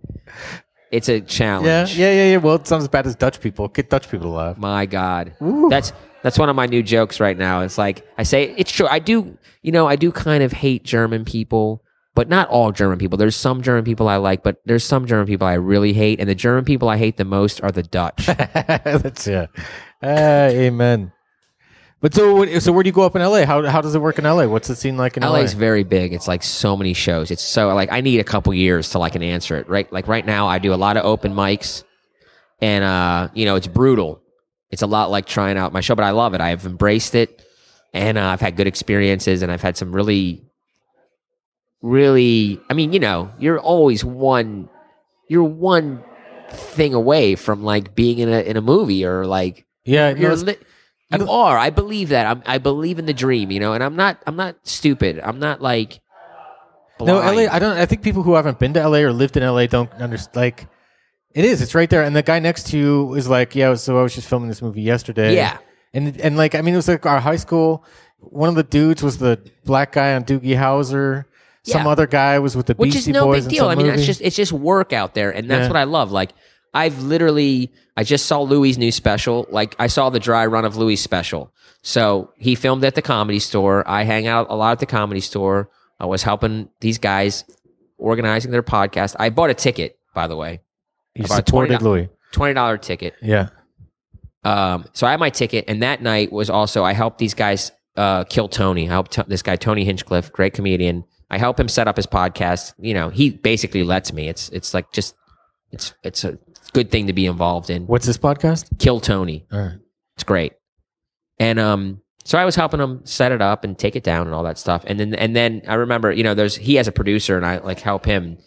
it's 0.91 1.09
a 1.09 1.21
challenge. 1.21 1.95
Yeah, 1.95 2.07
yeah, 2.07 2.13
yeah, 2.13 2.31
yeah. 2.31 2.37
Well, 2.37 2.55
it's 2.55 2.71
not 2.71 2.81
as 2.81 2.87
bad 2.87 3.05
as 3.07 3.15
Dutch 3.15 3.41
people. 3.41 3.67
Get 3.67 3.89
Dutch 3.89 4.09
people 4.09 4.27
to 4.31 4.35
laugh. 4.35 4.57
My 4.57 4.85
God, 4.85 5.33
Ooh. 5.41 5.67
that's 5.69 5.93
that's 6.23 6.39
one 6.39 6.49
of 6.49 6.55
my 6.55 6.65
new 6.65 6.83
jokes 6.83 7.19
right 7.19 7.37
now. 7.37 7.61
It's 7.61 7.77
like 7.77 8.05
I 8.17 8.23
say, 8.23 8.53
it's 8.57 8.71
true. 8.71 8.87
I 8.87 8.99
do, 8.99 9.37
you 9.61 9.71
know, 9.71 9.87
I 9.87 9.95
do 9.95 10.11
kind 10.11 10.43
of 10.43 10.51
hate 10.51 10.83
German 10.83 11.25
people, 11.25 11.83
but 12.15 12.29
not 12.29 12.49
all 12.49 12.71
German 12.71 12.97
people. 12.97 13.17
There's 13.17 13.35
some 13.35 13.61
German 13.61 13.83
people 13.83 14.07
I 14.07 14.17
like, 14.17 14.43
but 14.43 14.61
there's 14.65 14.83
some 14.83 15.05
German 15.05 15.27
people 15.27 15.47
I 15.47 15.53
really 15.53 15.93
hate, 15.93 16.19
and 16.19 16.29
the 16.29 16.35
German 16.35 16.65
people 16.65 16.89
I 16.89 16.97
hate 16.97 17.17
the 17.17 17.25
most 17.25 17.61
are 17.61 17.71
the 17.71 17.83
Dutch. 17.83 18.25
That's 18.25 19.27
yeah. 19.27 19.47
Uh, 20.01 20.49
amen. 20.51 21.11
But 21.99 22.13
so, 22.13 22.45
so 22.59 22.71
where 22.71 22.83
do 22.83 22.87
you 22.89 22.93
go 22.93 23.01
up 23.01 23.15
in 23.15 23.23
LA? 23.23 23.45
How 23.45 23.65
how 23.65 23.81
does 23.81 23.95
it 23.95 23.99
work 23.99 24.19
in 24.19 24.25
LA? 24.25 24.45
What's 24.45 24.67
the 24.67 24.75
scene 24.75 24.97
like 24.97 25.17
in 25.17 25.23
LA? 25.23 25.29
LA 25.29 25.39
is 25.39 25.53
very 25.53 25.83
big. 25.83 26.13
It's 26.13 26.27
like 26.27 26.43
so 26.43 26.77
many 26.77 26.93
shows. 26.93 27.31
It's 27.31 27.41
so 27.41 27.73
like 27.73 27.91
I 27.91 28.01
need 28.01 28.19
a 28.19 28.23
couple 28.23 28.53
years 28.53 28.91
to 28.91 28.99
like 28.99 29.13
can 29.13 29.23
answer 29.23 29.57
it. 29.57 29.67
Right, 29.67 29.91
like 29.91 30.07
right 30.07 30.25
now 30.25 30.47
I 30.47 30.59
do 30.59 30.73
a 30.73 30.75
lot 30.75 30.97
of 30.97 31.05
open 31.05 31.33
mics, 31.33 31.83
and 32.61 32.83
uh, 32.83 33.29
you 33.33 33.45
know 33.45 33.55
it's 33.55 33.67
brutal. 33.67 34.21
It's 34.69 34.83
a 34.83 34.87
lot 34.87 35.09
like 35.09 35.25
trying 35.25 35.57
out 35.57 35.73
my 35.73 35.81
show, 35.81 35.95
but 35.95 36.03
I 36.03 36.11
love 36.11 36.35
it. 36.35 36.41
I've 36.41 36.65
embraced 36.67 37.15
it, 37.15 37.43
and 37.93 38.17
uh, 38.17 38.25
I've 38.25 38.41
had 38.41 38.57
good 38.57 38.67
experiences, 38.67 39.41
and 39.41 39.51
I've 39.51 39.63
had 39.63 39.75
some 39.75 39.91
really, 39.91 40.45
really. 41.81 42.59
I 42.69 42.73
mean, 42.75 42.93
you 42.93 42.99
know, 42.99 43.31
you're 43.39 43.59
always 43.59 44.05
one. 44.05 44.69
You're 45.29 45.43
one 45.43 46.03
thing 46.51 46.93
away 46.93 47.35
from 47.35 47.63
like 47.63 47.95
being 47.95 48.19
in 48.19 48.29
a 48.29 48.39
in 48.41 48.55
a 48.55 48.61
movie 48.61 49.03
or 49.03 49.25
like 49.25 49.65
yeah, 49.83 50.13
you're 50.15 50.35
li- 50.35 50.57
you 51.11 51.29
are. 51.29 51.57
I 51.57 51.69
believe 51.69 52.09
that. 52.09 52.25
I'm, 52.27 52.43
I 52.45 52.57
believe 52.57 52.99
in 52.99 53.05
the 53.05 53.13
dream, 53.13 53.51
you 53.51 53.59
know, 53.59 53.73
and 53.73 53.83
I'm 53.83 53.95
not. 53.95 54.21
I'm 54.27 54.35
not 54.35 54.55
stupid. 54.63 55.19
I'm 55.23 55.39
not 55.39 55.61
like. 55.61 55.99
no, 56.99 57.05
blind. 57.21 57.37
LA. 57.37 57.43
I 57.53 57.59
don't. 57.59 57.77
I 57.77 57.85
think 57.85 58.01
people 58.01 58.23
who 58.23 58.33
haven't 58.35 58.59
been 58.59 58.73
to 58.73 58.87
LA 58.87 58.99
or 58.99 59.13
lived 59.13 59.37
in 59.37 59.43
LA 59.43 59.67
don't 59.67 59.91
understand. 59.93 60.35
Like, 60.35 60.67
it 61.33 61.45
is. 61.45 61.61
It's 61.61 61.75
right 61.75 61.89
there. 61.89 62.03
And 62.03 62.15
the 62.15 62.23
guy 62.23 62.39
next 62.39 62.67
to 62.71 62.77
you 62.77 63.13
is 63.15 63.29
like, 63.29 63.55
yeah. 63.55 63.73
So 63.75 63.97
I 63.99 64.03
was 64.03 64.15
just 64.15 64.27
filming 64.27 64.49
this 64.49 64.61
movie 64.61 64.81
yesterday. 64.81 65.35
Yeah. 65.35 65.57
And 65.93 66.19
and 66.19 66.35
like, 66.37 66.55
I 66.55 66.61
mean, 66.61 66.73
it 66.73 66.77
was 66.77 66.87
like 66.87 67.05
our 67.05 67.19
high 67.19 67.35
school. 67.37 67.85
One 68.19 68.49
of 68.49 68.55
the 68.55 68.63
dudes 68.63 69.03
was 69.03 69.19
the 69.19 69.39
black 69.63 69.91
guy 69.93 70.15
on 70.15 70.23
Doogie 70.23 70.55
Howser. 70.57 71.25
Some 71.63 71.83
Yeah. 71.83 71.89
other 71.89 72.07
guy 72.07 72.39
was 72.39 72.55
with 72.55 72.65
the 72.67 72.73
which 72.75 72.93
Beastie 72.93 73.11
is 73.11 73.13
no 73.13 73.25
Boys. 73.25 73.45
big 73.45 73.55
deal. 73.55 73.67
I 73.67 73.75
mean, 73.75 73.85
movie. 73.87 73.97
it's 73.97 74.05
just 74.05 74.21
it's 74.21 74.35
just 74.35 74.51
work 74.51 74.91
out 74.93 75.13
there, 75.13 75.31
and 75.31 75.49
that's 75.49 75.63
Yeah. 75.63 75.67
what 75.67 75.75
I 75.77 75.83
love. 75.83 76.11
Like 76.11 76.31
I've 76.73 77.01
literally 77.03 77.71
I 77.95 78.03
just 78.03 78.25
saw 78.25 78.41
Louis' 78.41 78.77
new 78.77 78.91
special. 78.91 79.47
Like 79.49 79.75
I 79.79 79.87
saw 79.87 80.09
the 80.09 80.19
dry 80.19 80.45
run 80.45 80.65
of 80.65 80.77
Louis' 80.77 80.97
special. 80.97 81.51
So 81.81 82.31
he 82.37 82.55
filmed 82.55 82.83
at 82.83 82.95
the 82.95 83.01
comedy 83.01 83.39
store. 83.39 83.87
I 83.87 84.03
hang 84.03 84.27
out 84.27 84.47
a 84.49 84.55
lot 84.55 84.73
at 84.73 84.79
the 84.79 84.85
comedy 84.85 85.21
store. 85.21 85.69
I 85.99 86.05
was 86.05 86.23
helping 86.23 86.69
these 86.81 86.97
guys 86.97 87.43
organizing 87.97 88.51
their 88.51 88.63
podcast. 88.63 89.15
I 89.19 89.29
bought 89.29 89.49
a 89.49 89.53
ticket, 89.53 89.97
by 90.13 90.27
the 90.27 90.35
way, 90.35 90.61
you 91.15 91.25
supported 91.25 91.79
$20 91.79 91.81
Louis. 91.81 92.09
twenty 92.31 92.53
dollar 92.53 92.77
ticket. 92.77 93.15
Yeah. 93.21 93.49
Um, 94.43 94.85
so 94.93 95.07
I 95.07 95.11
had 95.11 95.19
my 95.19 95.29
ticket, 95.29 95.65
and 95.67 95.81
that 95.83 96.01
night 96.01 96.31
was 96.31 96.49
also 96.49 96.83
I 96.83 96.93
helped 96.93 97.17
these 97.17 97.33
guys 97.33 97.71
uh, 97.95 98.23
kill 98.25 98.47
Tony. 98.47 98.85
I 98.87 98.91
helped 98.91 99.11
t- 99.13 99.23
this 99.27 99.41
guy 99.41 99.55
Tony 99.55 99.83
Hinchcliffe, 99.83 100.31
great 100.31 100.53
comedian. 100.53 101.03
I 101.29 101.37
help 101.37 101.59
him 101.59 101.67
set 101.67 101.87
up 101.87 101.97
his 101.97 102.05
podcast. 102.07 102.73
You 102.79 102.93
know, 102.93 103.09
he 103.09 103.31
basically 103.31 103.83
lets 103.83 104.13
me. 104.13 104.29
It's 104.29 104.49
it's 104.49 104.73
like 104.73 104.91
just 104.93 105.15
it's 105.71 105.93
it's 106.03 106.23
a 106.23 106.37
good 106.71 106.91
thing 106.91 107.07
to 107.07 107.13
be 107.13 107.25
involved 107.25 107.69
in. 107.69 107.87
What's 107.87 108.05
this 108.05 108.17
podcast? 108.17 108.77
Kill 108.79 108.99
Tony. 108.99 109.45
All 109.51 109.59
right. 109.59 109.77
It's 110.15 110.23
great. 110.23 110.53
And 111.39 111.59
um, 111.59 112.01
so 112.23 112.37
I 112.37 112.45
was 112.45 112.55
helping 112.55 112.79
him 112.79 113.01
set 113.05 113.31
it 113.31 113.41
up 113.41 113.63
and 113.63 113.77
take 113.77 113.95
it 113.95 114.03
down 114.03 114.25
and 114.27 114.33
all 114.35 114.43
that 114.43 114.57
stuff. 114.57 114.83
And 114.87 114.99
then 114.99 115.13
and 115.13 115.35
then 115.35 115.61
I 115.67 115.75
remember, 115.75 116.11
you 116.11 116.23
know, 116.23 116.33
there's 116.33 116.55
he 116.55 116.75
has 116.75 116.87
a 116.87 116.91
producer, 116.91 117.37
and 117.37 117.45
I 117.45 117.59
like 117.59 117.79
help 117.79 118.05
him. 118.05 118.37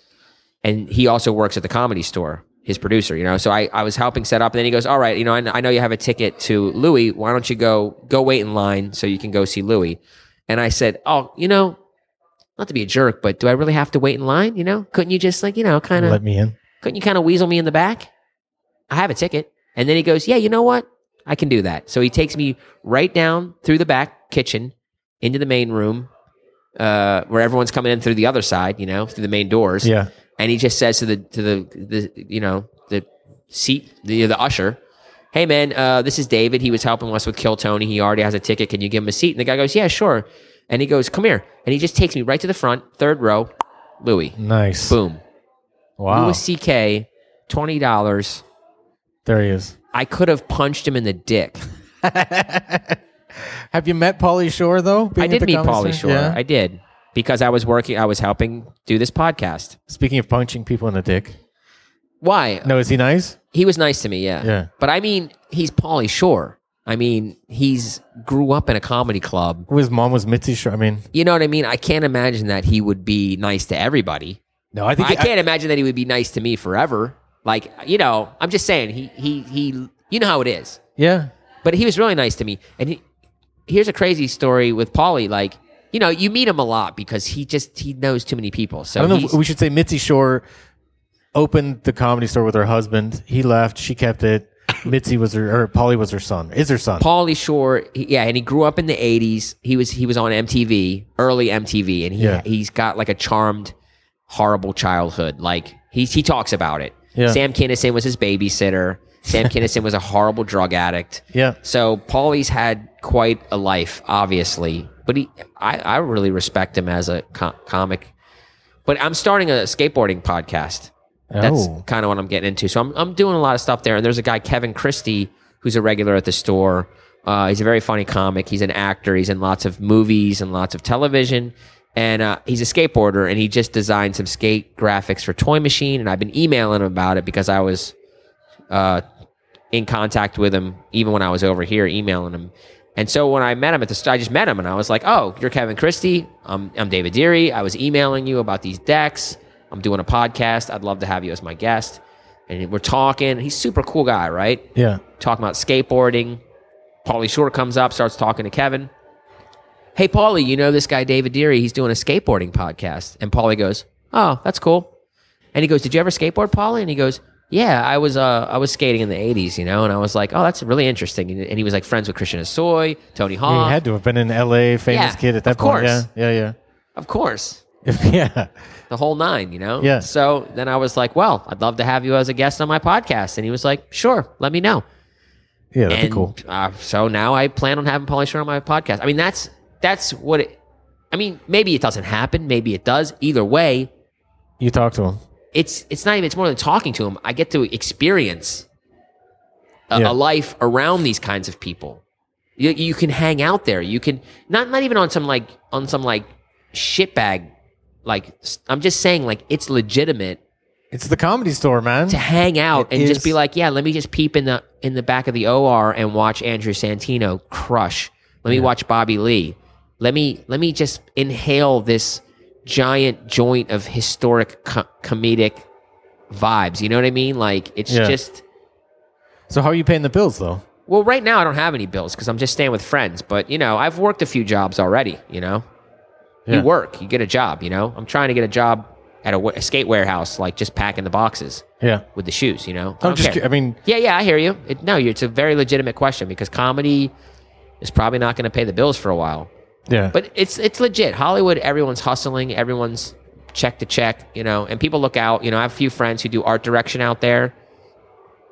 and 0.64 0.89
he 0.89 1.07
also 1.07 1.33
works 1.33 1.57
at 1.57 1.62
the 1.62 1.68
comedy 1.68 2.03
store. 2.03 2.45
His 2.62 2.77
producer, 2.77 3.16
you 3.16 3.25
know, 3.25 3.39
so 3.39 3.51
I, 3.51 3.71
I 3.73 3.83
was 3.85 3.97
helping 3.97 4.25
set 4.27 4.43
up, 4.43 4.53
and 4.53 4.59
then 4.59 4.66
he 4.66 4.71
goes, 4.71 4.85
"All 4.85 4.99
right, 4.99 5.16
you 5.16 5.25
know, 5.25 5.35
I, 5.35 5.57
I 5.57 5.61
know 5.62 5.71
you 5.71 5.81
have 5.81 5.93
a 5.93 5.97
ticket 5.97 6.39
to 6.41 6.71
Louis. 6.73 7.11
Why 7.11 7.33
don't 7.33 7.49
you 7.49 7.57
go 7.57 8.05
go 8.09 8.21
wait 8.21 8.41
in 8.41 8.53
line 8.53 8.93
so 8.93 9.07
you 9.07 9.18
can 9.18 9.31
go 9.31 9.47
see 9.47 9.62
Louis?" 9.62 9.99
And 10.47 10.61
I 10.61 10.68
said, 10.68 11.01
"Oh, 11.07 11.33
you 11.39 11.49
know, 11.49 11.79
not 12.59 12.68
to 12.68 12.75
be 12.75 12.83
a 12.83 12.87
jerk, 12.87 13.23
but 13.23 13.41
do 13.41 13.49
I 13.49 13.53
really 13.53 13.73
have 13.73 13.91
to 13.93 13.99
wait 13.99 14.16
in 14.16 14.27
line? 14.27 14.57
You 14.57 14.64
know, 14.64 14.85
couldn't 14.93 15.11
you 15.11 15.18
just 15.18 15.43
like 15.43 15.57
you 15.57 15.64
know, 15.64 15.81
kind 15.81 16.05
of 16.05 16.11
Let 16.11 16.23
me 16.23 16.37
in. 16.37 16.55
Couldn't 16.81 16.97
you 16.97 17.03
kind 17.03 17.18
of 17.18 17.24
weasel 17.24 17.47
me 17.47 17.59
in 17.59 17.64
the 17.64 17.72
back? 17.72 18.11
I 18.91 18.97
have 18.97 19.11
a 19.11 19.14
ticket. 19.14 19.53
And 19.76 19.89
then 19.89 19.97
he 19.97 20.03
goes, 20.03 20.26
Yeah, 20.26 20.37
you 20.37 20.49
know 20.49 20.62
what? 20.62 20.87
I 21.26 21.35
can 21.35 21.49
do 21.49 21.62
that. 21.62 21.91
So 21.91 22.01
he 22.01 22.11
takes 22.11 22.37
me 22.37 22.57
right 22.83 23.12
down 23.12 23.55
through 23.62 23.78
the 23.78 23.87
back 23.87 24.31
kitchen 24.31 24.72
into 25.20 25.39
the 25.39 25.47
main 25.47 25.70
room 25.70 26.09
uh, 26.78 27.24
where 27.28 27.43
everyone's 27.43 27.70
coming 27.70 27.93
in 27.93 28.01
through 28.01 28.14
the 28.14 28.26
other 28.26 28.43
side, 28.43 28.81
you 28.81 28.87
know, 28.87 29.07
through 29.07 29.22
the 29.22 29.28
main 29.28 29.49
doors. 29.49 29.87
Yeah. 29.87 30.09
And 30.39 30.51
he 30.51 30.57
just 30.57 30.78
says 30.78 30.99
to 30.99 31.07
the, 31.07 31.16
to 31.16 31.43
the, 31.43 31.68
the 31.74 32.11
you 32.28 32.41
know, 32.41 32.68
the 32.89 33.05
seat, 33.49 33.93
the, 34.05 34.26
the 34.26 34.39
usher, 34.39 34.78
Hey 35.33 35.47
man, 35.47 35.72
uh, 35.74 36.03
this 36.03 36.18
is 36.18 36.26
David. 36.26 36.61
He 36.61 36.72
was 36.72 36.83
helping 36.83 37.14
us 37.14 37.24
with 37.24 37.37
Kill 37.37 37.57
Tony. 37.57 37.87
He 37.87 38.01
already 38.01 38.22
has 38.22 38.35
a 38.35 38.41
ticket. 38.41 38.68
Can 38.68 38.81
you 38.81 38.89
give 38.89 39.05
him 39.05 39.09
a 39.09 39.12
seat? 39.12 39.31
And 39.31 39.41
the 39.41 39.45
guy 39.45 39.57
goes, 39.57 39.76
Yeah, 39.76 39.87
sure. 39.87 40.26
And 40.68 40.83
he 40.83 40.87
goes, 40.87 41.09
Come 41.09 41.24
here. 41.24 41.45
And 41.64 41.72
he 41.72 41.78
just 41.78 41.97
takes 41.97 42.16
me 42.16 42.22
right 42.22 42.41
to 42.41 42.49
the 42.49 42.55
front, 42.55 42.83
third 42.97 43.20
row, 43.20 43.49
Louis. 44.03 44.35
Nice. 44.37 44.89
Boom. 44.89 45.20
Wow. 46.01 46.24
Louis 46.24 46.38
C.K., 46.38 47.09
$20. 47.51 48.42
there 49.26 49.42
he 49.42 49.48
is. 49.51 49.76
I 49.92 50.05
could 50.07 50.28
have 50.28 50.48
punched 50.48 50.88
him 50.88 50.96
in 50.96 51.05
the 51.05 51.12
dick. 51.12 51.59
Have 53.70 53.86
you 53.86 53.94
met 53.94 54.18
Pauly 54.18 54.53
Shore 54.53 54.80
though? 54.82 55.12
I 55.16 55.24
at 55.24 55.30
did 55.30 55.42
the 55.42 55.46
meet 55.46 55.57
Comedy 55.57 55.92
Store? 55.92 56.11
Shore. 56.11 56.18
Yeah. 56.18 56.32
I 56.34 56.42
did 56.42 56.80
because 57.14 57.42
I 57.42 57.48
was 57.51 57.64
working. 57.66 57.98
I 57.98 58.05
was 58.07 58.18
helping 58.18 58.66
do 58.86 58.98
this 58.98 59.11
podcast. 59.11 59.76
Speaking 59.88 60.18
of 60.18 60.28
punching 60.28 60.64
people 60.64 60.88
in 60.88 60.94
the 60.94 61.03
dick. 61.03 61.34
Why? 62.20 62.61
No, 62.66 62.78
is 62.78 62.88
he 62.88 62.96
nice? 62.96 63.36
He 63.53 63.64
was 63.64 63.78
nice 63.78 64.03
to 64.03 64.09
me. 64.09 64.24
Yeah. 64.24 64.44
Yeah. 64.44 64.66
But 64.78 64.90
I 64.90 65.01
mean, 65.01 65.30
he's 65.51 65.70
Pauly 65.70 66.09
Shore. 66.09 66.59
I 66.86 66.96
mean, 66.96 67.36
he's 67.48 68.01
grew 68.24 68.53
up 68.53 68.68
in 68.70 68.76
a 68.76 68.80
comedy 68.80 69.20
club. 69.20 69.66
His 69.70 69.90
mom 69.90 70.12
was 70.12 70.26
Mitzi 70.26 70.55
Shore. 70.55 70.72
I 70.72 70.76
mean, 70.76 70.98
You 71.12 71.24
know 71.24 71.32
what 71.32 71.42
I 71.42 71.46
mean? 71.46 71.64
I 71.64 71.76
can't 71.76 72.05
imagine 72.05 72.48
that 72.48 72.64
he 72.64 72.80
would 72.80 73.05
be 73.05 73.36
nice 73.36 73.66
to 73.66 73.78
everybody. 73.78 74.42
No, 74.73 74.87
I 74.87 74.95
think 74.95 75.11
I 75.11 75.14
can't 75.16 75.41
imagine 75.41 75.68
that 75.68 75.79
he 75.79 75.85
would 75.85 75.95
be 75.95 76.05
nice 76.05 76.31
to 76.33 76.41
me 76.41 76.57
forever. 76.57 77.16
Like, 77.45 77.73
you 77.87 77.99
know, 77.99 78.29
I'm 78.41 78.51
just 78.51 78.66
saying 78.66 78.91
he 78.91 79.07
he 79.16 79.43
he. 79.43 79.89
You 80.11 80.18
know 80.21 80.27
how 80.27 80.41
it 80.41 80.47
is. 80.49 80.81
yeah. 80.97 81.29
But 81.62 81.75
he 81.75 81.85
was 81.85 81.99
really 81.99 82.14
nice 82.14 82.35
to 82.37 82.45
me. 82.45 82.59
And 82.79 82.89
he, 82.89 83.03
here's 83.66 83.87
a 83.87 83.93
crazy 83.93 84.27
story 84.29 84.73
with 84.73 84.93
Pauly. 84.95 85.29
Like, 85.29 85.55
you 85.93 86.01
know, 86.01 86.09
you 86.09 86.31
meet 86.31 86.49
him 86.49 86.59
a 86.59 86.64
lot 86.64 86.97
because 86.97 87.27
he 87.27 87.45
just 87.45 87.79
he 87.79 87.93
knows 87.93 88.25
too 88.25 88.35
many 88.37 88.51
people. 88.51 88.85
So 88.85 89.01
I 89.01 89.07
don't 89.07 89.21
know. 89.21 89.27
If 89.27 89.33
we 89.35 89.45
should 89.45 89.59
say 89.59 89.68
Mitzi 89.68 89.99
Shore 89.99 90.43
opened 91.35 91.83
the 91.85 91.93
comedy 91.93 92.27
store 92.27 92.45
with 92.45 92.55
her 92.55 92.64
husband. 92.64 93.23
He 93.27 93.43
left. 93.43 93.79
She 93.79 93.95
kept 93.95 94.23
it. 94.23 94.49
Mitzi 94.85 95.16
was 95.16 95.33
her, 95.35 95.62
or 95.62 95.68
Pauly 95.68 95.97
was 95.97 96.11
her 96.12 96.21
son. 96.21 96.53
Is 96.53 96.68
her 96.68 96.79
son? 96.79 97.01
Pauly 97.01 97.37
Shore, 97.37 97.85
yeah, 97.95 98.23
and 98.25 98.37
he 98.37 98.41
grew 98.41 98.62
up 98.62 98.79
in 98.79 98.87
the 98.87 98.97
'80s. 98.97 99.57
He 99.62 99.77
was 99.77 99.91
he 99.91 100.07
was 100.07 100.16
on 100.16 100.31
MTV, 100.31 101.07
early 101.18 101.47
MTV, 101.49 102.07
and 102.07 102.14
he 102.14 102.23
Yeah. 102.23 102.43
he's 102.45 102.71
got 102.71 102.97
like 102.97 103.09
a 103.09 103.14
charmed, 103.14 103.75
horrible 104.31 104.72
childhood. 104.72 105.41
Like 105.41 105.74
he 105.91 106.05
he 106.05 106.22
talks 106.22 106.53
about 106.53 106.81
it. 106.81 106.95
Yeah. 107.14 107.33
Sam 107.33 107.53
Kinison 107.53 107.93
was 107.93 108.05
his 108.05 108.16
babysitter. 108.16 108.99
Sam 109.22 109.47
Kinison 109.53 109.83
was 109.83 109.93
a 109.95 109.99
horrible 109.99 110.45
drug 110.45 110.72
addict. 110.72 111.22
Yeah. 111.35 111.55
So 111.62 111.97
Pauly's 111.97 112.49
had 112.49 112.89
quite 113.03 113.41
a 113.51 113.57
life, 113.57 114.01
obviously, 114.07 114.89
but 115.07 115.16
he 115.16 115.28
I, 115.57 115.78
I 115.78 115.97
really 115.99 116.31
respect 116.31 116.78
him 116.78 116.89
as 116.89 117.09
a 117.09 117.22
co- 117.33 117.57
comic. 117.66 118.12
But 118.87 119.01
I'm 119.03 119.14
starting 119.14 119.51
a 119.51 119.64
skateboarding 119.64 120.22
podcast. 120.22 120.91
That's 121.28 121.66
Oh. 121.68 121.83
kind 121.87 122.05
of 122.05 122.09
what 122.09 122.18
I'm 122.18 122.26
getting 122.28 122.49
into. 122.49 122.68
So 122.68 122.81
I'm 122.81 122.93
I'm 122.97 123.14
doing 123.14 123.35
a 123.35 123.41
lot 123.41 123.55
of 123.55 123.61
stuff 123.61 123.83
there. 123.83 123.97
And 123.97 124.05
there's 124.05 124.18
a 124.18 124.22
guy 124.22 124.39
Kevin 124.39 124.72
Christy 124.74 125.28
who's 125.61 125.76
a 125.76 125.83
regular 125.83 126.14
at 126.14 126.24
the 126.24 126.33
store. 126.33 126.89
Uh, 127.26 127.49
he's 127.49 127.61
a 127.61 127.64
very 127.64 127.81
funny 127.81 128.05
comic. 128.05 128.49
He's 128.49 128.62
an 128.62 128.70
actor. 128.70 129.14
He's 129.14 129.28
in 129.28 129.41
lots 129.41 129.64
of 129.66 129.78
movies 129.81 130.41
and 130.41 130.53
lots 130.53 130.74
of 130.74 130.83
television. 130.83 131.53
And 131.97 132.22
uh, 132.22 132.38
he's 132.47 132.61
a 132.61 132.64
skateboarder, 132.64 133.28
and 133.28 133.38
he 133.38 133.49
just 133.49 133.72
designed 133.72 134.14
some 134.14 134.26
skate 134.26 134.76
graphics 134.76 135.24
for 135.24 135.32
Toy 135.32 135.59
Machine. 135.59 136.01
And 136.01 136.09
I've 136.09 136.20
been 136.20 136.36
emailing 136.36 136.80
him 136.82 136.86
about 136.86 137.16
it 137.16 137.24
because 137.24 137.49
I 137.49 137.61
was 137.61 137.95
uh, 138.70 139.01
in 139.72 139.86
contact 139.86 140.38
with 140.38 140.55
him 140.55 140.76
even 140.93 141.12
when 141.12 141.22
I 141.22 141.30
was 141.30 141.43
over 141.43 141.64
here 141.64 141.86
emailing 141.86 142.32
him. 142.32 142.53
And 142.97 143.09
so 143.09 143.28
when 143.30 143.43
I 143.43 143.55
met 143.55 143.74
him 143.74 143.82
at 143.82 143.88
the 143.88 143.95
st- 143.95 144.12
I 144.12 144.18
just 144.18 144.30
met 144.30 144.49
him 144.49 144.59
and 144.59 144.68
I 144.68 144.74
was 144.74 144.91
like, 144.91 145.03
"Oh, 145.05 145.34
you're 145.41 145.51
Kevin 145.51 145.76
Christy. 145.76 146.26
I'm 146.45 146.70
I'm 146.76 146.88
David 146.88 147.12
Deary. 147.12 147.53
I 147.53 147.62
was 147.62 147.76
emailing 147.76 148.26
you 148.26 148.38
about 148.38 148.62
these 148.62 148.78
decks. 148.78 149.36
I'm 149.70 149.80
doing 149.80 150.01
a 150.01 150.05
podcast. 150.05 150.72
I'd 150.72 150.82
love 150.82 150.99
to 151.01 151.07
have 151.07 151.24
you 151.24 151.32
as 151.32 151.43
my 151.43 151.55
guest." 151.55 152.01
And 152.49 152.70
we're 152.70 152.78
talking. 152.80 153.38
He's 153.38 153.55
a 153.55 153.59
super 153.59 153.82
cool 153.84 154.05
guy, 154.05 154.28
right? 154.28 154.68
Yeah. 154.74 154.99
Talking 155.20 155.45
about 155.45 155.55
skateboarding. 155.55 156.41
Pauly 157.07 157.30
Shore 157.30 157.51
comes 157.51 157.76
up, 157.76 157.93
starts 157.93 158.16
talking 158.16 158.45
to 158.45 158.51
Kevin. 158.51 158.91
Hey, 159.97 160.09
Pauly, 160.09 160.45
you 160.47 160.57
know 160.57 160.72
this 160.72 160.86
guy 160.86 161.05
David 161.05 161.32
Deary? 161.32 161.61
He's 161.61 161.72
doing 161.72 161.91
a 161.91 161.95
skateboarding 161.95 162.53
podcast. 162.53 163.16
And 163.20 163.30
Pauly 163.30 163.57
goes, 163.59 163.84
"Oh, 164.12 164.41
that's 164.45 164.59
cool." 164.59 164.97
And 165.55 165.62
he 165.62 165.68
goes, 165.68 165.82
"Did 165.82 165.95
you 165.95 166.01
ever 166.01 166.11
skateboard, 166.11 166.51
Pauly?" 166.53 166.80
And 166.80 166.88
he 166.88 166.95
goes, 166.95 167.20
"Yeah, 167.51 167.82
I 167.84 167.99
was. 167.99 168.16
Uh, 168.16 168.47
I 168.51 168.59
was 168.59 168.70
skating 168.72 169.01
in 169.01 169.09
the 169.09 169.16
'80s, 169.16 169.59
you 169.59 169.64
know." 169.64 169.84
And 169.84 169.93
I 169.93 169.97
was 169.99 170.14
like, 170.14 170.32
"Oh, 170.32 170.43
that's 170.43 170.62
really 170.62 170.86
interesting." 170.86 171.30
And 171.30 171.59
he 171.59 171.64
was 171.64 171.72
like 171.74 171.84
friends 171.84 172.09
with 172.09 172.16
Christian 172.16 172.41
Hosoi, 172.41 172.97
Tony 173.14 173.34
Hawk. 173.34 173.66
He 173.68 173.72
had 173.72 173.84
to 173.84 173.93
have 173.93 174.03
been 174.05 174.16
an 174.16 174.30
L.A. 174.30 174.76
famous 174.78 175.12
Yeah, 175.12 175.14
kid 175.16 175.36
at 175.36 175.45
that 175.45 175.53
of 175.53 175.59
point. 175.59 175.84
Yeah, 175.84 176.03
Yeah. 176.14 176.30
Yeah. 176.32 176.53
of 176.97 177.07
course, 177.07 177.62
Yeah. 177.84 178.47
the 178.88 178.97
whole 178.97 179.16
nine, 179.16 179.53
you 179.53 179.59
know. 179.59 179.82
Yeah. 179.82 179.99
So 180.01 180.49
then 180.55 180.68
I 180.68 180.76
was 180.76 180.97
like, 180.97 181.14
"Well, 181.16 181.45
I'd 181.49 181.61
love 181.61 181.76
to 181.76 181.84
have 181.84 182.05
you 182.05 182.14
as 182.14 182.28
a 182.28 182.34
guest 182.34 182.61
on 182.61 182.68
my 182.68 182.78
podcast." 182.78 183.36
And 183.38 183.45
he 183.45 183.51
was 183.51 183.64
like, 183.64 183.93
"Sure, 183.93 184.28
let 184.38 184.53
me 184.53 184.61
know." 184.61 184.82
Yeah. 185.74 185.88
That'd 185.88 185.99
and 185.99 186.09
be 186.11 186.14
cool. 186.14 186.36
uh, 186.49 186.70
so 186.78 187.09
now 187.09 187.34
I 187.34 187.49
plan 187.49 187.78
on 187.78 187.86
having 187.86 188.07
Pauly 188.07 188.26
Shore 188.26 188.41
on 188.41 188.47
my 188.47 188.61
podcast. 188.61 189.01
I 189.03 189.07
mean, 189.07 189.16
that's 189.16 189.51
that's 189.83 190.12
what 190.12 190.41
it. 190.41 190.61
I 191.12 191.16
mean, 191.16 191.41
maybe 191.49 191.74
it 191.74 191.83
doesn't 191.83 192.05
happen. 192.05 192.47
Maybe 192.47 192.74
it 192.74 192.85
does. 192.85 193.12
Either 193.20 193.45
way, 193.45 193.91
You 194.61 194.70
talk 194.70 194.93
to 194.95 195.03
him. 195.05 195.18
it's 195.53 195.85
it's 195.91 196.05
not 196.07 196.12
even. 196.12 196.24
It's 196.24 196.37
more 196.37 196.47
than 196.47 196.57
talking 196.57 196.93
to 196.95 197.07
him. 197.07 197.18
I 197.24 197.33
get 197.33 197.51
to 197.53 197.62
experience 197.74 198.68
a, 199.91 200.01
Yeah. 200.01 200.11
a 200.11 200.12
life 200.12 200.55
around 200.61 201.03
these 201.03 201.18
kinds 201.18 201.49
of 201.49 201.59
people. 201.61 202.05
You, 202.57 202.70
you 202.70 202.95
can 202.95 203.11
hang 203.11 203.41
out 203.43 203.64
there. 203.64 203.81
You 203.81 204.01
can 204.01 204.20
not 204.49 204.70
not 204.70 204.83
even 204.83 204.97
on 204.97 205.11
some 205.11 205.24
like 205.26 205.49
on 205.72 205.89
some 205.89 206.03
like 206.03 206.24
shitbag. 206.74 207.51
Like 208.05 208.33
I'm 208.68 208.81
just 208.81 209.01
saying, 209.01 209.26
like 209.26 209.43
it's 209.49 209.68
legitimate 209.70 210.41
It's 210.93 211.09
the 211.09 211.16
comedy 211.16 211.51
store, 211.53 211.81
man. 211.81 212.09
to 212.09 212.18
hang 212.18 212.59
out 212.59 212.93
It 212.93 212.99
and 212.99 213.07
just 213.09 213.24
be 213.24 213.33
like, 213.33 213.57
yeah, 213.57 213.68
let 213.70 213.85
me 213.85 213.93
just 213.93 214.11
peep 214.11 214.37
in 214.37 214.45
the 214.45 214.62
in 214.83 214.95
the 214.95 215.03
back 215.03 215.26
of 215.28 215.35
the 215.35 215.47
OR 215.49 215.93
and 215.93 216.14
watch 216.14 216.43
Andrew 216.43 216.72
Santino 216.72 217.41
crush. 217.51 218.11
Let 218.45 218.51
me 218.53 218.61
watch 218.61 218.87
Bobby 218.87 219.18
Lee. 219.18 219.57
Let 220.01 220.14
me 220.14 220.44
let 220.48 220.59
me 220.61 220.72
just 220.72 221.01
inhale 221.14 221.80
this 221.80 222.20
giant 222.64 223.26
joint 223.26 223.70
of 223.70 223.86
historic 223.86 224.64
co- 224.64 224.84
comedic 225.03 225.62
vibes. 226.32 226.80
You 226.80 226.88
know 226.88 226.96
what 226.96 227.05
I 227.05 227.11
mean? 227.11 227.38
Like 227.38 227.70
it's 227.76 227.92
Yeah. 227.92 228.05
just 228.09 228.42
So 229.48 229.62
how 229.62 229.68
are 229.68 229.74
you 229.74 229.84
paying 229.84 230.03
the 230.03 230.09
bills 230.11 230.38
though? 230.38 230.62
well, 230.86 231.05
right 231.05 231.22
now 231.22 231.38
I 231.38 231.44
don't 231.44 231.55
have 231.55 231.74
any 231.74 231.86
bills 231.86 232.14
because 232.16 232.26
I'm 232.28 232.38
just 232.38 232.53
staying 232.53 232.70
with 232.72 232.82
friends. 232.82 233.22
But 233.22 233.48
you 233.51 233.59
know, 233.59 233.76
I've 233.76 233.98
worked 233.98 234.22
a 234.22 234.26
few 234.26 234.42
jobs 234.44 234.78
already. 234.80 235.18
You 235.30 235.40
know, 235.40 235.64
Yeah. 236.46 236.57
you 236.57 236.62
work, 236.62 237.01
you 237.03 237.07
get 237.09 237.20
a 237.20 237.26
job. 237.26 237.62
You 237.62 237.70
know, 237.70 237.92
I'm 237.96 238.07
trying 238.07 238.28
to 238.28 238.34
get 238.34 238.42
a 238.44 238.48
job 238.48 238.86
at 239.22 239.34
a, 239.34 239.38
a 239.48 239.61
skate 239.61 239.86
warehouse, 239.86 240.38
like 240.38 240.57
just 240.57 240.74
packing 240.74 241.05
the 241.05 241.11
boxes 241.11 241.62
Yeah. 241.82 242.01
with 242.14 242.24
the 242.24 242.32
shoes. 242.32 242.66
You 242.66 242.72
know, 242.74 242.96
I 243.03 243.09
I'm 243.09 243.14
just. 243.16 243.32
care. 243.32 243.44
I 243.44 243.48
mean, 243.48 243.76
Yeah, 243.84 243.98
yeah, 243.98 244.16
I 244.16 244.22
hear 244.24 244.38
you. 244.38 244.57
It, 244.66 244.82
no, 244.82 244.96
it's 244.96 245.22
a 245.22 245.28
very 245.28 245.55
legitimate 245.55 245.94
question 245.94 246.26
because 246.26 246.48
comedy 246.48 247.11
is 247.82 247.90
probably 247.90 248.18
not 248.18 248.34
going 248.36 248.44
to 248.44 248.51
pay 248.51 248.64
the 248.64 248.72
bills 248.72 248.96
for 248.96 249.11
a 249.11 249.16
while. 249.16 249.51
Yeah. 249.89 250.11
But 250.12 250.31
it's 250.35 250.59
it's 250.59 250.81
legit. 250.81 251.14
Hollywood, 251.14 251.59
everyone's 251.59 252.01
hustling, 252.01 252.55
everyone's 252.55 253.14
check 253.53 253.78
to 253.81 253.87
check, 253.87 254.31
you 254.35 254.45
know, 254.45 254.66
and 254.66 254.78
people 254.78 255.01
look 255.01 255.16
out. 255.16 255.43
You 255.45 255.51
know, 255.51 255.59
I 255.59 255.62
have 255.62 255.72
a 255.72 255.74
few 255.74 255.91
friends 255.91 256.22
who 256.22 256.28
do 256.28 256.43
art 256.43 256.62
direction 256.62 257.01
out 257.01 257.20
there. 257.20 257.55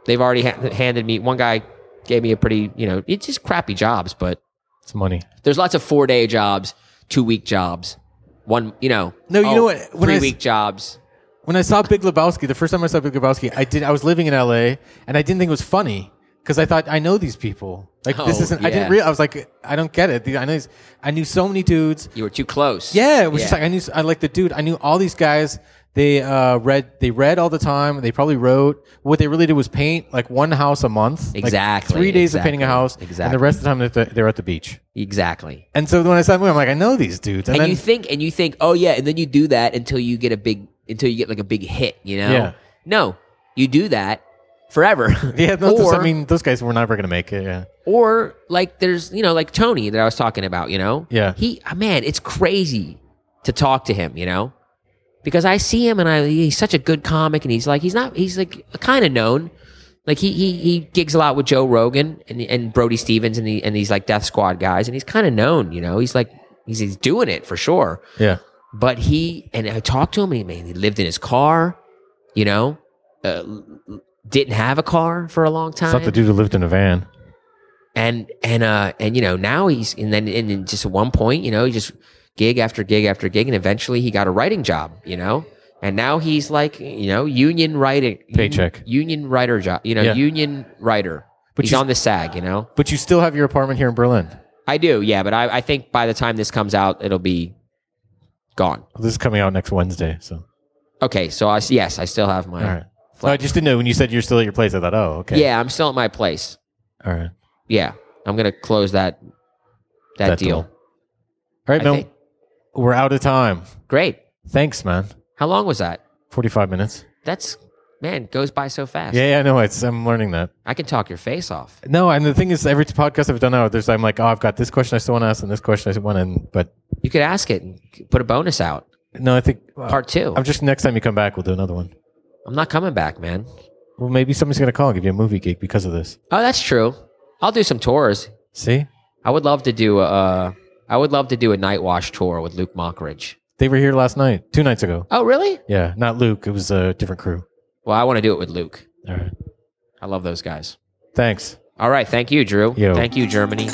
They've 0.07 0.21
already 0.21 0.43
ha- 0.43 0.71
handed 0.71 1.05
me 1.07 1.19
one 1.19 1.37
guy 1.37 1.63
gave 2.07 2.23
me 2.23 2.33
a 2.33 2.37
pretty, 2.37 2.71
you 2.75 2.87
know, 2.87 3.03
it's 3.07 3.27
just 3.27 3.43
crappy 3.43 3.75
jobs, 3.75 4.15
but 4.15 4.43
it's 4.83 4.95
money. 4.95 5.21
there's 5.43 5.59
lots 5.59 5.75
of 5.75 5.83
four 5.83 6.07
day 6.07 6.27
jobs, 6.27 6.75
two 7.09 7.23
week 7.23 7.45
jobs, 7.45 7.99
one, 8.45 8.73
you 8.81 8.89
know, 8.89 9.13
No, 9.29 9.41
you 9.41 9.47
know 9.55 9.61
oh, 9.61 9.65
what? 9.65 9.95
When 9.95 10.03
I 10.05 10.07
three 10.07 10.15
s- 10.17 10.21
week 10.23 10.39
jobs. 10.39 10.99
When 11.45 11.57
I 11.57 11.63
saw 11.63 11.83
Big 11.83 12.03
Lebowski, 12.03 12.47
the 12.47 12.55
first 12.55 12.73
time 12.73 12.83
I 12.85 12.89
saw 12.89 13.01
Big 13.01 13.13
Lebowski, 13.15 13.51
I 13.57 13.65
did. 13.65 13.83
I 13.83 13.91
was 13.91 14.05
living 14.05 14.27
in 14.27 14.35
L.A. 14.35 14.79
and 15.07 15.17
I 15.17 15.23
didn't 15.23 15.39
think 15.39 15.49
it 15.49 15.51
was 15.51 15.63
funny 15.63 16.13
because 16.49 16.59
I 16.59 16.65
thought 16.65 16.89
I 16.89 16.99
know 16.99 17.19
these 17.19 17.37
people. 17.37 17.91
Like 18.07 18.17
this 18.17 18.39
Oh, 18.39 18.43
isn't. 18.43 18.65
I 18.65 18.71
didn't 18.71 18.91
real. 18.91 19.05
I 19.05 19.11
was 19.11 19.19
like, 19.19 19.53
I 19.63 19.77
don't 19.77 19.93
get 19.93 20.09
it. 20.09 20.27
I 20.27 20.47
know. 20.47 20.53
these- 20.55 20.71
I 21.03 21.11
knew 21.11 21.27
so 21.27 21.47
many 21.47 21.63
dudes. 21.63 22.09
You 22.15 22.23
were 22.23 22.31
too 22.31 22.47
close. 22.47 22.95
Yeah, 22.95 23.23
it 23.25 23.31
was 23.31 23.43
just 23.43 23.53
like 23.53 23.61
I 23.63 23.69
knew. 23.69 23.83
I 23.95 24.01
like 24.01 24.21
the 24.21 24.29
dude. 24.29 24.55
I 24.55 24.63
knew 24.63 24.77
all 24.81 24.97
these 24.97 25.15
guys. 25.15 25.59
They 25.93 26.23
uh, 26.23 26.57
read. 26.57 27.01
They 27.01 27.11
read 27.11 27.39
all 27.39 27.51
the 27.51 27.59
time. 27.59 28.01
They 28.01 28.13
probably 28.13 28.37
wrote. 28.37 28.83
What 29.03 29.19
they 29.19 29.29
really 29.29 29.45
did 29.45 29.53
was 29.53 29.69
paint 29.69 30.11
like 30.11 30.31
one 30.31 30.51
house 30.53 30.85
a 30.85 30.89
month. 30.89 31.35
Like, 31.35 31.45
Exactly, 31.45 31.95
three 31.95 32.13
days 32.13 32.35
of 32.35 32.41
painting 32.41 32.63
a 32.63 32.67
house. 32.67 32.95
exactly. 32.95 33.05
And 33.05 33.11
exactly. 33.11 33.37
the 33.37 33.43
rest 33.43 33.57
of 33.59 33.63
the 33.65 33.69
time 33.69 33.79
they're, 33.79 33.87
at 33.87 33.93
the, 33.93 34.15
they're 34.15 34.29
at 34.29 34.37
the 34.37 34.43
beach. 34.43 34.81
exactly. 34.95 35.69
And 35.75 35.87
so 35.87 36.03
when 36.03 36.17
I 36.17 36.23
saw 36.23 36.33
the 36.33 36.39
movie, 36.39 36.51
I'm 36.51 36.57
like, 36.57 36.71
I 36.71 36.75
know 36.75 36.97
these 36.97 37.21
dudes. 37.21 37.49
And, 37.51 37.57
and 37.57 37.63
then 37.65 37.71
you 37.71 37.77
think 37.77 38.11
and 38.11 38.23
you 38.23 38.31
think 38.31 38.57
oh 38.63 38.73
yeah 38.73 38.93
and 38.93 39.07
then 39.07 39.19
you 39.19 39.27
do 39.27 39.49
that 39.49 39.75
until 39.75 39.99
you 39.99 40.17
get 40.17 40.33
a 40.33 40.39
big 40.39 40.69
until 40.89 41.11
you 41.11 41.17
get 41.17 41.29
like 41.29 41.41
a 41.41 41.45
big 41.45 41.63
hit. 41.63 41.99
You 42.05 42.17
know? 42.19 42.33
Yeah. 42.33 42.53
No, 42.87 43.17
you 43.55 43.69
do 43.69 43.89
that 43.89 44.23
forever. 44.71 45.15
Yeah, 45.37 45.57
those- 45.57 45.93
I 45.93 46.03
mean, 46.03 46.27
those 46.27 46.43
guys 46.43 46.63
were 46.63 46.73
never 46.73 46.97
going 46.97 47.05
to 47.05 47.09
make 47.09 47.33
it. 47.33 47.43
Yeah. 47.45 47.65
or 47.87 48.35
like 48.49 48.79
there's 48.81 49.13
you 49.13 49.23
know 49.23 49.33
like 49.33 49.51
Tony 49.51 49.91
that 49.91 50.01
I 50.01 50.05
was 50.05 50.15
talking 50.17 50.45
about. 50.45 50.71
You 50.71 50.79
know? 50.79 51.07
Yeah. 51.11 51.35
He 51.37 51.61
ah, 51.67 51.75
man, 51.75 52.05
it's 52.05 52.21
crazy 52.21 52.99
to 53.45 53.53
talk 53.53 53.85
to 53.87 53.95
him. 53.95 54.17
You 54.17 54.27
know? 54.27 54.53
Because 55.25 55.45
I 55.45 55.57
see 55.59 55.87
him 55.89 55.99
and 56.01 56.09
I 56.09 56.27
he's 56.29 56.57
such 56.57 56.75
a 56.75 56.79
good 56.79 57.03
comic 57.05 57.45
and 57.45 57.53
he's 57.53 57.67
like 57.67 57.83
he's 57.83 57.95
not 57.95 58.17
he's 58.17 58.39
like 58.39 58.65
kind 58.81 59.05
of 59.05 59.13
known. 59.13 59.51
Like 60.07 60.19
he 60.19 60.33
he 60.33 60.53
he 60.57 60.81
gigs 60.81 61.15
a 61.15 61.19
lot 61.19 61.37
with 61.37 61.47
Joe 61.47 61.67
Rogan 61.67 62.23
and 62.29 62.41
and 62.41 62.73
Brody 62.73 62.97
Stevens 62.97 63.37
and 63.37 63.47
the, 63.47 63.63
and 63.63 63.75
these 63.77 63.91
like 63.91 64.07
Death 64.07 64.25
Squad 64.25 64.59
guys 64.59 64.89
and 64.89 64.95
he's 64.95 65.05
kind 65.05 65.27
of 65.27 65.33
known. 65.35 65.73
You 65.73 65.81
know? 65.81 65.99
He's 65.99 66.15
like 66.15 66.31
he's 66.67 66.79
he's 66.79 66.97
doing 66.97 67.29
it 67.29 67.45
for 67.47 67.57
sure. 67.57 68.01
Yeah. 68.19 68.39
But 68.73 68.99
he 68.99 69.51
and 69.53 69.69
I 69.69 69.81
talked 69.81 70.15
to 70.15 70.23
him. 70.23 70.33
And 70.33 70.47
man, 70.47 70.65
he 70.67 70.73
lived 70.75 70.99
in 70.99 71.07
his 71.07 71.19
car. 71.19 71.79
You 72.35 72.45
know, 72.45 72.79
uh, 73.25 73.43
didn't 74.29 74.55
have 74.55 74.79
a 74.79 74.83
car 74.83 75.29
for 75.29 75.45
a 75.45 75.51
long 75.51 75.71
It's 75.71 75.81
not 75.81 75.93
the 75.93 75.99
time, 76.07 76.11
dude 76.13 76.27
who 76.27 76.33
lived 76.33 76.55
in 76.55 76.63
a 76.63 76.69
van. 76.69 77.07
and 77.95 78.31
and 78.43 78.63
uh 78.63 78.93
and 79.01 79.17
you 79.17 79.23
know 79.23 79.37
now 79.37 79.67
he's 79.69 79.95
and 79.95 80.13
then 80.13 80.29
and 80.29 80.49
then 80.51 80.67
just 80.67 80.85
at 80.87 80.93
one 80.93 81.11
point, 81.11 81.43
you 81.45 81.51
know, 81.51 81.65
he 81.65 81.73
just 81.73 81.93
gig 82.37 82.59
after 82.59 82.83
gig 82.85 83.05
after 83.05 83.29
gig, 83.29 83.49
and 83.49 83.55
eventually 83.57 84.01
he 84.01 84.11
got 84.11 84.27
a 84.27 84.31
writing 84.31 84.63
job. 84.63 84.93
You 85.05 85.17
know. 85.17 85.45
And 85.81 85.95
now 85.95 86.19
he's 86.19 86.51
like, 86.51 86.81
you 86.81 87.07
know, 87.07 87.25
union 87.25 87.77
writing, 87.77 88.19
Paycheck. 88.35 88.83
union 88.85 89.29
writer 89.29 89.61
job, 89.61 89.81
you 89.85 89.95
know, 89.95 90.03
Yeah. 90.03 90.15
union 90.15 90.67
writer. 90.81 91.25
But 91.55 91.67
he's 91.67 91.71
you- 91.73 91.79
on 91.79 91.87
the 91.87 91.95
SAG, 91.95 92.35
you 92.35 92.41
know. 92.41 92.69
But 92.75 92.91
you 92.91 92.97
still 92.97 93.21
have 93.21 93.37
your 93.37 93.45
apartment 93.45 93.79
here 93.79 93.89
in 93.89 93.95
Berlin. 93.95 94.27
I 94.67 94.79
do, 94.79 95.03
yeah, 95.03 95.23
but 95.23 95.33
I, 95.35 95.59
I 95.59 95.61
think 95.61 95.93
by 95.93 96.07
the 96.07 96.15
time 96.15 96.35
this 96.37 96.51
comes 96.51 96.75
out, 96.75 97.05
it'll 97.05 97.21
be 97.21 97.55
gone. 98.57 98.83
This 98.99 99.13
is 99.13 99.19
coming 99.19 99.41
out 99.41 99.53
next 99.53 99.71
Wednesday. 99.71 100.17
So, 100.21 100.45
Okay, 101.01 101.29
so 101.29 101.49
I 101.49 101.61
yes, 101.69 102.01
I 102.01 102.07
still 102.07 102.27
have 102.27 102.49
my 102.49 102.83
right. 103.23 103.29
No, 103.31 103.33
I 103.35 103.37
just 103.37 103.55
didn't 103.55 103.65
know 103.67 103.77
when 103.77 103.87
you 103.87 103.95
said 103.95 104.11
you're 104.13 104.23
still 104.23 104.39
at 104.39 104.45
your 104.45 104.53
place. 104.53 104.75
I 104.75 104.81
thought, 104.81 104.95
oh, 104.95 105.15
okay. 105.21 105.41
Yeah, 105.41 105.59
I'm 105.59 105.69
still 105.69 105.89
at 105.89 105.95
my 105.95 106.09
place. 106.09 106.57
All 107.05 107.13
right. 107.13 107.31
Yeah, 107.69 107.93
I'm 108.27 108.37
gonna 108.37 108.53
close 108.53 108.93
that 108.93 109.21
that, 110.19 110.29
That 110.29 110.39
deal. 110.39 110.49
deal. 110.49 110.57
All 110.59 110.69
right, 111.69 111.81
I 111.81 111.85
Mel. 111.85 111.95
think- 111.95 112.09
We're 112.75 112.93
out 112.93 113.13
of 113.13 113.21
time. 113.21 113.63
Great. 113.89 114.19
Thanks, 114.49 114.85
man. 114.85 115.07
How 115.37 115.47
long 115.47 115.67
was 115.67 115.79
that? 115.79 116.05
45 116.31 116.71
minutes. 116.71 117.05
That's 117.25 117.57
man 118.01 118.29
goes 118.31 118.51
by 118.51 118.69
so 118.69 118.87
fast. 118.87 119.15
Yeah, 119.15 119.31
yeah, 119.31 119.39
I 119.41 119.43
know. 119.43 119.59
It's, 119.59 119.83
I'm 119.83 120.07
learning 120.07 120.31
that. 120.33 120.51
I 120.65 120.75
can 120.75 120.87
talk 120.87 121.09
your 121.11 121.19
face 121.19 121.51
off. 121.51 121.81
No, 121.87 122.11
and 122.11 122.25
the 122.25 122.33
thing 122.35 122.51
is, 122.51 122.67
every 122.67 122.85
podcast 122.85 123.29
I've 123.31 123.41
done 123.41 123.53
now, 123.53 123.69
there's 123.69 123.89
I'm 123.89 124.03
like, 124.03 124.19
oh, 124.21 124.27
I've 124.27 124.41
got 124.41 124.57
this 124.57 124.71
question 124.71 124.97
I 124.97 124.99
still 124.99 125.13
want 125.15 125.23
to 125.23 125.27
ask, 125.27 125.43
and 125.43 125.51
this 125.51 125.61
question 125.61 125.91
I 125.91 125.93
still 125.93 126.03
want 126.05 126.19
to, 126.19 126.41
but 126.53 126.75
You 127.03 127.11
could 127.11 127.23
ask 127.23 127.51
it 127.51 127.63
and 127.63 127.79
put 128.11 128.21
a 128.21 128.25
bonus 128.25 128.61
out. 128.61 128.87
no, 129.15 129.37
I 129.37 129.41
think 129.41 129.61
uh, 129.77 129.89
Part 129.89 130.09
two. 130.09 130.33
I'm 130.37 130.45
just 130.45 130.63
next 130.63 130.83
time 130.85 130.95
you 130.95 131.01
come 131.01 131.15
back, 131.15 131.37
we'll 131.37 131.45
do 131.45 131.53
another 131.53 131.75
one. 131.75 131.93
I'm 132.49 132.55
not 132.55 132.71
coming 132.71 132.95
back, 132.95 133.21
man. 133.21 133.45
Well, 133.99 134.09
maybe 134.09 134.33
somebody's 134.33 134.59
gonna 134.59 134.73
call 134.73 134.89
and 134.89 134.97
give 134.97 135.05
you 135.05 135.11
a 135.11 135.13
movie 135.13 135.39
gig 135.39 135.61
because 135.61 135.85
of 135.85 135.93
this. 135.93 136.19
Oh, 136.31 136.39
that's 136.41 136.63
true. 136.63 136.95
I'll 137.43 137.53
do 137.53 137.63
some 137.63 137.79
tours. 137.79 138.31
See, 138.55 138.87
I 139.23 139.31
would 139.31 139.45
love 139.45 139.65
to 139.65 139.73
do 139.73 139.99
a. 140.01 140.05
Uh, 140.05 140.53
I 140.89 140.97
would 140.97 141.13
love 141.13 141.29
to 141.29 141.37
do 141.37 141.53
a 141.53 141.59
Nightwash 141.59 142.11
tour 142.11 142.41
with 142.41 142.55
Luke 142.55 142.75
Mockridge. 142.75 143.35
they 143.59 143.69
were 143.69 143.77
here 143.77 143.93
last 143.93 144.17
night, 144.17 144.51
two 144.53 144.63
nights 144.63 144.83
ago. 144.83 145.07
Oh, 145.11 145.25
really? 145.25 145.61
Yeah, 145.69 145.93
not 145.99 146.17
Luke. 146.17 146.47
It 146.47 146.53
was 146.53 146.71
a 146.71 146.95
different 146.95 147.21
crew. 147.21 147.45
Well, 147.85 147.97
I 147.99 148.05
want 148.05 148.17
to 148.17 148.23
do 148.23 148.33
it 148.33 148.39
with 148.39 148.49
Luke. 148.49 148.87
All 149.07 149.15
right. 149.15 149.33
I 150.01 150.07
love 150.07 150.23
those 150.23 150.41
guys. 150.41 150.79
Thanks. 151.15 151.59
All 151.79 151.91
right. 151.91 152.09
Thank 152.09 152.31
you, 152.31 152.47
Drew. 152.47 152.75
Yo. 152.79 152.95
Thank 152.95 153.15
you, 153.17 153.27
Germany. 153.27 153.69